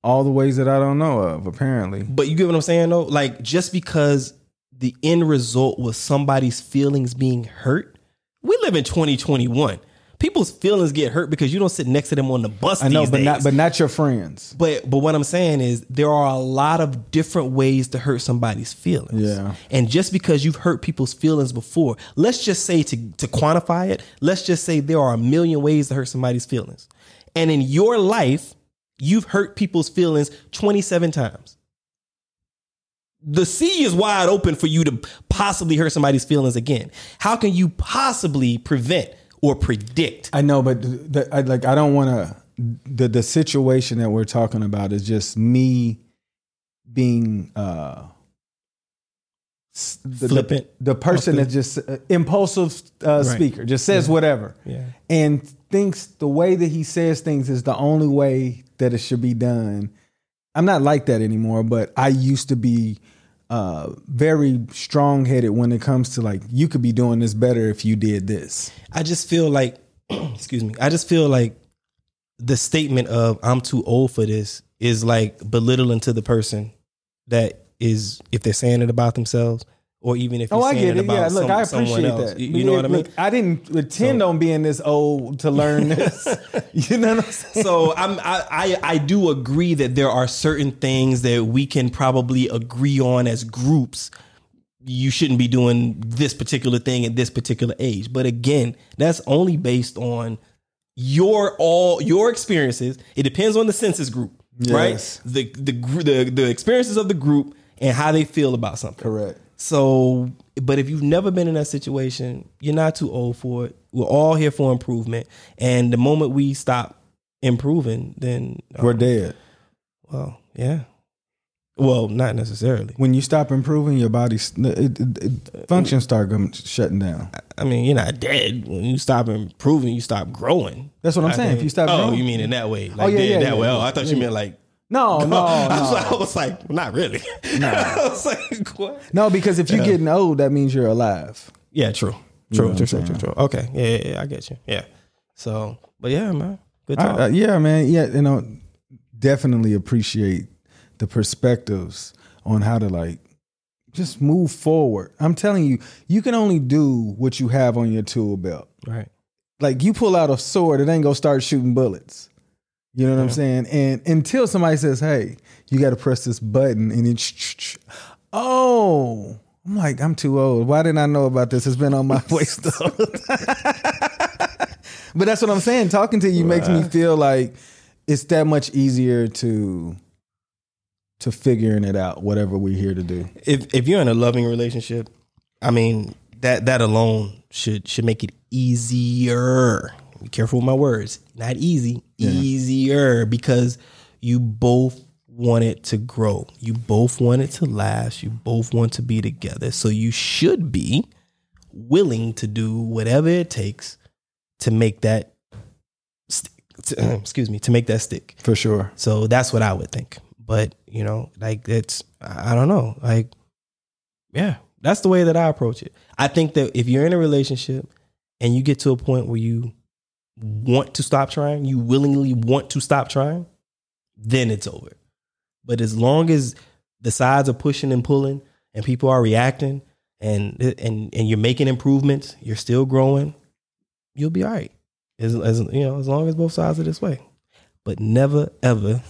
All 0.05 0.22
the 0.22 0.31
ways 0.31 0.57
that 0.57 0.68
I 0.68 0.79
don't 0.79 0.99
know 0.99 1.20
of, 1.20 1.47
apparently. 1.47 2.05
But 2.05 2.29
you 2.29 2.37
get 2.37 2.47
what 2.47 2.55
I'm 2.55 2.61
saying 2.61 2.91
though? 2.91 3.03
Like 3.03 3.43
just 3.43 3.72
because 3.72 4.35
the 4.72 4.95
end 5.03 5.29
result 5.29 5.79
was 5.79 5.97
somebody's 5.97 6.61
feelings 6.61 7.14
being 7.14 7.45
hurt, 7.45 7.99
we 8.43 8.57
live 8.62 8.77
in 8.77 8.85
2021. 8.85 9.81
People's 10.19 10.51
feelings 10.51 10.93
get 10.93 11.12
hurt 11.12 11.29
because 11.29 11.53
you 11.53 11.59
don't 11.59 11.69
sit 11.69 11.87
next 11.87 12.09
to 12.09 12.14
them 12.14 12.31
on 12.31 12.41
the 12.41 12.49
bus. 12.49 12.83
I 12.83 12.89
know, 12.89 13.05
but 13.05 13.19
days. 13.19 13.25
not 13.25 13.43
but 13.45 13.55
not 13.55 13.79
your 13.79 13.89
friends. 13.89 14.55
But 14.59 14.89
but 14.89 14.99
what 14.99 15.14
I'm 15.14 15.25
saying 15.25 15.61
is 15.61 15.83
there 15.91 16.11
are 16.11 16.27
a 16.27 16.39
lot 16.39 16.81
of 16.81 17.11
different 17.11 17.51
ways 17.51 17.89
to 17.89 17.99
hurt 17.99 18.21
somebody's 18.21 18.73
feelings. 18.73 19.21
Yeah. 19.21 19.55
And 19.71 19.91
just 19.91 20.12
because 20.12 20.45
you've 20.45 20.57
hurt 20.57 20.81
people's 20.81 21.12
feelings 21.12 21.53
before, 21.53 21.97
let's 22.14 22.43
just 22.45 22.64
say 22.64 22.83
to 22.85 22.97
to 22.97 23.29
quantify 23.29 23.91
it, 23.91 24.03
let's 24.21 24.43
just 24.43 24.64
say 24.64 24.81
there 24.81 25.01
are 25.01 25.12
a 25.12 25.19
million 25.19 25.61
ways 25.61 25.89
to 25.89 25.95
hurt 25.95 26.09
somebody's 26.09 26.47
feelings. 26.47 26.89
And 27.35 27.51
in 27.51 27.61
your 27.61 27.99
life, 27.99 28.55
you've 28.99 29.25
hurt 29.25 29.57
people's 29.57 29.91
feelings 29.91 30.31
27 30.53 31.11
times. 31.11 31.59
The 33.23 33.45
sea 33.45 33.83
is 33.83 33.93
wide 33.93 34.29
open 34.29 34.55
for 34.55 34.67
you 34.67 34.85
to 34.85 35.01
possibly 35.29 35.77
hurt 35.77 35.91
somebody's 35.91 36.25
feelings 36.25 36.57
again. 36.57 36.91
How 37.19 37.37
can 37.37 37.53
you 37.53 37.69
possibly 37.69 38.57
prevent 38.57 39.11
or 39.47 39.55
predict? 39.57 40.30
I 40.32 40.40
know, 40.42 40.62
but 40.62 40.82
the, 40.82 41.28
I, 41.32 41.40
like 41.42 41.64
I 41.64 41.74
don't 41.74 41.94
want 41.94 42.11
to. 42.11 42.36
The 42.86 43.09
the 43.09 43.22
situation 43.22 43.99
that 43.99 44.11
we're 44.11 44.24
talking 44.24 44.62
about 44.62 44.92
is 44.92 45.07
just 45.07 45.36
me 45.36 46.01
being 46.92 47.53
uh 47.55 48.09
the, 50.05 50.28
Flippant. 50.28 50.66
The, 50.78 50.84
the 50.92 50.94
person 50.94 51.36
that 51.36 51.51
just 51.51 51.78
uh, 51.78 51.99
impulsive 52.09 52.82
uh, 53.05 53.22
speaker 53.22 53.64
just 53.64 53.84
says 53.84 54.09
whatever, 54.09 54.55
Yeah. 54.64 54.86
and 55.11 55.47
thinks 55.70 56.07
the 56.07 56.28
way 56.28 56.55
that 56.57 56.68
he 56.68 56.82
says 56.82 57.20
things 57.20 57.51
is 57.51 57.62
the 57.64 57.76
only 57.76 58.07
way 58.09 58.64
that 58.78 58.94
it 58.94 58.99
should 58.99 59.20
be 59.20 59.34
done. 59.34 59.90
I'm 60.55 60.64
not 60.64 60.80
like 60.80 61.07
that 61.07 61.20
anymore, 61.20 61.62
but 61.62 61.92
I 61.94 62.09
used 62.09 62.49
to 62.49 62.57
be 62.57 62.99
uh 63.49 63.92
very 64.09 64.61
strong 64.72 65.24
headed 65.24 65.51
when 65.51 65.70
it 65.70 65.80
comes 65.80 66.14
to 66.14 66.20
like 66.20 66.42
you 66.51 66.66
could 66.68 66.82
be 66.82 66.92
doing 66.92 67.20
this 67.20 67.34
better 67.34 67.68
if 67.70 67.84
you 67.84 67.97
did 67.97 68.26
this. 68.26 68.70
I 68.92 69.03
just 69.03 69.28
feel 69.28 69.49
like, 69.49 69.76
excuse 70.11 70.64
me, 70.64 70.74
I 70.80 70.88
just 70.88 71.09
feel 71.09 71.28
like 71.28 71.57
the 72.38 72.57
statement 72.57 73.09
of 73.09 73.38
I'm 73.42 73.61
too 73.61 73.82
old 73.84 74.11
for 74.11 74.26
this 74.26 74.62
is 74.80 75.05
like 75.05 75.38
belittling 75.51 76.01
to 76.01 76.12
the 76.12 76.22
person 76.22 76.72
that 77.28 77.66
is, 77.80 78.20
if 78.32 78.42
they're 78.42 78.53
saying 78.53 78.82
it 78.82 78.90
about 78.90 79.14
themselves, 79.14 79.64
or 80.07 80.17
even 80.17 80.41
if 80.41 80.53
oh, 80.53 80.59
you're 80.59 80.65
Oh, 80.65 80.69
I 80.69 80.73
saying 80.75 80.87
get 80.87 80.97
it 80.99 81.01
about 81.05 81.15
Yeah, 81.15 81.29
look, 81.29 81.43
some- 81.43 81.51
I 81.51 81.63
someone 81.65 81.89
appreciate 81.91 82.11
else. 82.11 82.31
that. 82.35 82.39
You, 82.41 82.47
you 82.59 82.65
know 82.65 82.73
what 82.75 82.85
I 82.85 82.89
mean? 82.89 82.97
Look, 82.99 83.11
I 83.19 83.29
didn't 83.29 83.71
intend 83.71 84.23
on 84.23 84.39
being 84.39 84.63
this 84.63 84.81
old 84.85 85.41
to 85.41 85.51
learn 85.51 85.89
this. 85.97 86.29
you 86.73 86.97
know 86.99 87.17
what 87.17 87.25
I'm 87.27 87.33
saying? 87.33 87.65
so 87.65 87.93
I'm, 87.97 88.21
I, 88.21 88.45
I 88.51 88.77
I 88.95 88.99
do 88.99 89.31
agree 89.31 89.75
that 89.75 89.97
there 89.97 90.09
are 90.09 90.29
certain 90.29 90.71
things 90.71 91.23
that 91.23 91.45
we 91.47 91.67
can 91.67 91.91
probably 91.91 92.47
agree 92.49 93.01
on 93.01 93.27
as 93.27 93.43
groups. 93.43 94.13
You 94.85 95.11
shouldn't 95.11 95.41
be 95.41 95.49
doing 95.49 96.01
this 96.07 96.33
particular 96.35 96.79
thing 96.79 97.05
at 97.05 97.17
this 97.17 97.29
particular 97.29 97.75
age. 97.81 98.13
But 98.13 98.27
again, 98.27 98.77
that's 98.99 99.21
only 99.27 99.57
based 99.57 99.99
on 99.99 100.39
your 100.95 101.57
all 101.59 102.01
your 102.01 102.31
experiences. 102.31 102.97
It 103.17 103.25
depends 103.25 103.57
on 103.57 103.67
the 103.67 103.73
census 103.73 104.09
group, 104.09 104.41
Yes. 104.61 104.73
right? 104.73 105.33
The 105.33 105.53
the 105.59 105.73
the 106.05 106.31
the 106.31 106.49
experiences 106.49 106.97
of 106.97 107.09
the 107.09 107.15
group 107.15 107.57
and 107.79 107.95
how 107.97 108.13
they 108.13 108.25
feel 108.25 108.55
about 108.55 108.79
something. 108.79 109.03
Correct. 109.03 109.41
So, 109.57 110.31
but 110.61 110.79
if 110.79 110.91
you've 110.91 111.03
never 111.03 111.31
been 111.31 111.49
in 111.49 111.55
that 111.55 111.67
situation, 111.67 112.49
you're 112.61 112.75
not 112.75 112.95
too 112.95 113.11
old 113.11 113.37
for 113.37 113.67
it. 113.67 113.77
We're 113.93 114.05
all 114.05 114.35
here 114.35 114.51
for 114.51 114.71
improvement, 114.73 115.27
and 115.59 115.93
the 115.93 115.97
moment 115.97 116.33
we 116.33 116.53
stop 116.55 117.01
improving, 117.43 118.15
then 118.19 118.61
We're 118.79 118.93
um, 118.93 118.99
dead. 118.99 119.37
Well, 120.11 120.39
yeah. 120.55 120.81
Well, 121.79 122.09
not 122.09 122.35
necessarily. 122.35 122.95
When 122.97 123.13
you 123.13 123.21
stop 123.21 123.51
improving, 123.51 123.99
your 123.99 124.09
body 124.09 124.37
it, 124.37 124.59
it, 124.59 125.19
it, 125.23 125.69
functions 125.69 126.05
start 126.05 126.31
shutting 126.55 126.99
down. 126.99 127.29
I 127.59 127.65
mean, 127.65 127.85
you're 127.85 127.95
not 127.95 128.19
dead. 128.19 128.67
When 128.67 128.83
you 128.85 128.97
stop 128.97 129.29
improving, 129.29 129.95
you 129.95 130.01
stop 130.01 130.33
growing. 130.33 130.91
That's 131.03 131.17
what 131.17 131.27
I'm 131.27 131.33
I 131.33 131.35
saying. 131.35 131.49
think- 131.49 131.59
If 131.59 131.65
you 131.65 131.71
stop 131.71 131.89
growing 131.89 132.01
oh, 132.01 132.05
growing. 132.09 132.19
you 132.19 132.25
mean 132.25 132.41
in 132.41 132.51
that 132.51 132.71
way? 132.71 132.89
Like 132.89 133.13
yeah, 133.13 133.19
dead 133.19 133.29
yeah, 133.29 133.39
that 133.41 133.55
yeah, 133.55 133.61
way? 133.61 133.69
Oh. 133.69 133.81
I 133.81 133.91
thought 133.91 134.07
you 134.07 134.17
meant 134.17 134.33
like. 134.33 134.59
No, 134.89 135.18
no, 135.26 135.37
I, 135.37 135.80
was 135.80 135.93
like, 135.93 136.07
I 136.07 136.16
was 136.16 136.37
like, 136.37 136.70
not 136.70 136.93
really. 136.95 137.20
I 137.45 137.97
was 138.09 138.24
like, 138.24 138.68
what? 138.78 139.03
No, 139.12 139.30
because 139.30 139.59
if 139.59 139.68
you're 139.70 139.84
getting 139.84 140.09
old, 140.09 140.39
that 140.39 140.51
means 140.53 140.74
you're 140.74 140.87
alive. 140.87 141.51
Yeah, 141.72 141.93
true. 141.93 142.14
You 142.51 142.57
True, 142.59 142.68
know 142.68 142.76
true, 142.76 142.87
true, 142.87 143.03
true, 143.05 143.14
true. 143.16 143.34
Okay. 143.37 143.68
Yeah, 143.74 143.82
yeah, 143.87 144.09
yeah, 144.12 144.20
I 144.22 144.26
get 144.26 144.49
you. 144.49 144.57
Yeah. 144.66 144.84
So, 145.34 145.76
but 145.99 146.12
yeah, 146.12 146.30
man. 146.30 146.61
Good 146.87 146.99
talk. 147.01 147.18
I- 147.18 147.26
yeah, 147.28 147.59
man. 147.59 147.89
Yeah, 147.89 148.07
you 148.07 148.22
know, 148.22 148.47
definitely 149.18 149.74
appreciate 149.74 150.47
the 150.99 151.09
perspectives 151.09 152.14
on 152.45 152.62
how 152.62 152.78
to 152.78 152.89
like 152.89 153.18
just 153.91 154.20
move 154.22 154.53
forward. 154.53 155.12
I'm 155.18 155.34
telling 155.34 155.64
you, 155.64 155.78
you 156.07 156.22
can 156.22 156.34
only 156.34 156.61
do 156.61 157.14
what 157.18 157.41
you 157.41 157.49
have 157.49 157.76
on 157.76 157.91
your 157.93 158.03
tool 158.03 158.37
belt. 158.37 158.68
right. 158.87 159.09
Like 159.59 159.82
you 159.82 159.93
pull 159.95 160.14
out 160.14 160.28
a 160.30 160.37
sword, 160.39 160.80
it 160.80 160.89
ain't 160.89 161.03
gonna 161.03 161.14
start 161.14 161.43
shooting 161.43 161.72
bullets. 161.74 162.28
You 162.97 163.07
know 163.07 163.14
what 163.14 163.22
I'm 163.22 163.30
saying? 163.30 163.66
And 163.66 164.01
until 164.07 164.47
somebody 164.47 164.78
says, 164.78 165.01
"Hey, 165.01 165.36
you 165.68 165.78
got 165.78 165.90
to 165.90 165.97
press 165.97 166.24
this 166.24 166.40
button," 166.40 166.90
and 166.90 167.07
it, 167.07 167.76
oh, 168.32 169.38
I'm 169.66 169.76
like, 169.76 170.01
I'm 170.01 170.14
too 170.14 170.40
old. 170.40 170.66
Why 170.66 170.82
didn't 170.82 170.99
I 170.99 171.07
know 171.07 171.26
about 171.26 171.51
this? 171.51 171.66
It's 171.66 171.76
been 171.76 171.92
on 171.92 172.07
my 172.07 172.22
waist. 172.30 172.62
but 175.14 175.26
that's 175.26 175.42
what 175.42 175.51
I'm 175.51 175.61
saying. 175.61 175.90
Talking 175.90 176.20
to 176.20 176.30
you 176.30 176.47
makes 176.47 176.70
me 176.70 176.84
feel 176.84 177.16
like 177.18 177.55
it's 178.07 178.24
that 178.24 178.47
much 178.47 178.70
easier 178.70 179.28
to 179.28 179.94
to 181.20 181.30
figuring 181.30 181.84
it 181.84 181.97
out. 181.97 182.22
Whatever 182.22 182.57
we're 182.57 182.78
here 182.78 182.94
to 182.94 183.03
do. 183.03 183.28
if 183.44 183.74
if 183.74 183.88
you're 183.88 184.01
in 184.01 184.09
a 184.09 184.14
loving 184.14 184.47
relationship, 184.47 185.11
I 185.61 185.70
mean 185.70 186.14
that 186.40 186.64
that 186.64 186.80
alone 186.80 187.42
should 187.51 187.86
should 187.86 188.07
make 188.07 188.24
it 188.24 188.32
easier. 188.51 189.92
Be 190.27 190.31
careful 190.31 190.59
with 190.59 190.66
my 190.66 190.74
words. 190.74 191.20
Not 191.37 191.57
easy, 191.57 192.03
easier 192.18 193.24
because 193.27 193.79
you 194.20 194.41
both 194.41 195.01
want 195.29 195.62
it 195.62 195.85
to 195.85 195.99
grow. 195.99 196.49
You 196.59 196.74
both 196.74 197.20
want 197.20 197.43
it 197.43 197.53
to 197.53 197.64
last. 197.64 198.24
You 198.24 198.31
both 198.31 198.74
want 198.74 198.93
to 198.95 199.03
be 199.03 199.22
together. 199.22 199.70
So 199.70 199.87
you 199.87 200.11
should 200.11 200.72
be 200.72 201.05
willing 201.72 202.35
to 202.35 202.49
do 202.49 202.77
whatever 202.77 203.29
it 203.29 203.51
takes 203.51 203.99
to 204.59 204.72
make 204.72 205.03
that 205.03 205.35
stick. 206.29 206.51
To, 206.87 207.14
excuse 207.20 207.49
me, 207.49 207.61
to 207.61 207.70
make 207.70 207.87
that 207.87 208.01
stick. 208.01 208.35
For 208.43 208.57
sure. 208.57 208.91
So 208.97 209.29
that's 209.29 209.53
what 209.53 209.62
I 209.62 209.74
would 209.74 209.93
think. 209.93 210.18
But 210.45 210.74
you 210.89 211.05
know, 211.05 211.31
like 211.39 211.68
it's 211.68 212.03
I 212.20 212.57
don't 212.57 212.66
know. 212.66 212.99
Like, 213.01 213.31
yeah, 214.33 214.57
that's 214.81 215.03
the 215.03 215.09
way 215.09 215.22
that 215.22 215.37
I 215.37 215.47
approach 215.47 215.85
it. 215.85 215.95
I 216.18 216.27
think 216.27 216.55
that 216.55 216.77
if 216.77 216.89
you're 216.89 217.07
in 217.07 217.12
a 217.12 217.16
relationship 217.16 217.89
and 218.41 218.57
you 218.57 218.64
get 218.64 218.81
to 218.81 218.91
a 218.91 218.97
point 218.97 219.29
where 219.29 219.37
you 219.37 219.72
want 220.41 220.95
to 220.95 221.03
stop 221.03 221.30
trying, 221.30 221.64
you 221.64 221.78
willingly 221.78 222.34
want 222.34 222.70
to 222.70 222.80
stop 222.80 223.09
trying, 223.09 223.47
then 224.16 224.51
it's 224.51 224.66
over. 224.66 224.93
But 225.64 225.80
as 225.80 225.97
long 225.97 226.30
as 226.30 226.55
the 227.01 227.11
sides 227.11 227.49
are 227.49 227.55
pushing 227.55 227.93
and 227.93 228.05
pulling 228.05 228.43
and 228.74 228.84
people 228.84 229.09
are 229.09 229.22
reacting 229.22 229.82
and 230.20 230.61
and 230.61 231.14
and 231.14 231.28
you're 231.28 231.39
making 231.39 231.68
improvements, 231.68 232.37
you're 232.41 232.57
still 232.57 232.87
growing, 232.87 233.34
you'll 234.14 234.30
be 234.30 234.45
all 234.45 234.53
right. 234.53 234.72
As, 235.18 235.34
as 235.34 235.61
you 235.72 235.80
know, 235.80 235.99
as 235.99 236.09
long 236.09 236.28
as 236.28 236.34
both 236.34 236.53
sides 236.53 236.78
are 236.78 236.82
this 236.84 237.01
way. 237.01 237.20
But 237.84 238.01
never 238.01 238.51
ever 238.62 239.03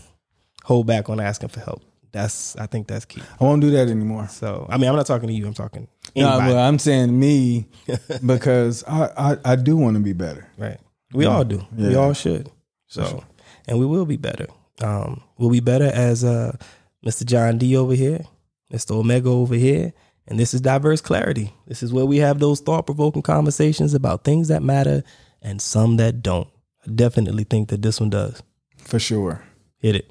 hold 0.64 0.86
back 0.86 1.08
on 1.08 1.20
asking 1.20 1.48
for 1.48 1.60
help. 1.60 1.82
That's 2.12 2.56
I 2.56 2.66
think 2.66 2.86
that's 2.86 3.04
key. 3.04 3.22
I 3.40 3.44
won't 3.44 3.60
do 3.60 3.70
that 3.72 3.88
anymore. 3.88 4.28
So 4.28 4.66
I 4.68 4.78
mean, 4.78 4.88
I'm 4.88 4.96
not 4.96 5.06
talking 5.06 5.28
to 5.28 5.34
you. 5.34 5.46
I'm 5.46 5.54
talking 5.54 5.88
No, 6.14 6.38
but 6.38 6.56
I'm 6.56 6.78
saying 6.78 7.18
me 7.18 7.66
because 8.26 8.84
I 8.84 9.10
I, 9.16 9.52
I 9.52 9.56
do 9.56 9.76
want 9.76 9.96
to 9.96 10.00
be 10.00 10.12
better. 10.12 10.46
right? 10.56 10.78
We 11.12 11.24
all 11.24 11.44
do. 11.44 11.64
We 11.76 11.94
all 11.94 12.12
should. 12.12 12.50
So, 12.86 13.24
and 13.66 13.78
we 13.78 13.86
will 13.86 14.06
be 14.06 14.16
better. 14.16 14.46
Um, 14.80 15.22
we'll 15.38 15.50
be 15.50 15.60
better 15.60 15.90
as 15.92 16.24
uh, 16.24 16.56
Mr. 17.04 17.24
John 17.24 17.58
D 17.58 17.76
over 17.76 17.94
here, 17.94 18.24
Mr. 18.72 18.92
OMEHGA 19.02 19.26
over 19.26 19.54
here, 19.54 19.92
and 20.26 20.38
this 20.38 20.52
is 20.54 20.60
diverse 20.60 21.00
clarity. 21.00 21.54
This 21.66 21.82
is 21.82 21.92
where 21.92 22.04
we 22.04 22.18
have 22.18 22.38
those 22.38 22.60
thought 22.60 22.86
provoking 22.86 23.22
conversations 23.22 23.94
about 23.94 24.24
things 24.24 24.48
that 24.48 24.62
matter 24.62 25.02
and 25.40 25.62
some 25.62 25.96
that 25.98 26.22
don't. 26.22 26.48
I 26.86 26.90
definitely 26.92 27.44
think 27.44 27.68
that 27.68 27.82
this 27.82 28.00
one 28.00 28.10
does. 28.10 28.42
For 28.78 28.98
sure. 28.98 29.42
Hit 29.78 29.96
it. 29.96 30.10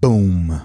Boom. 0.00 0.62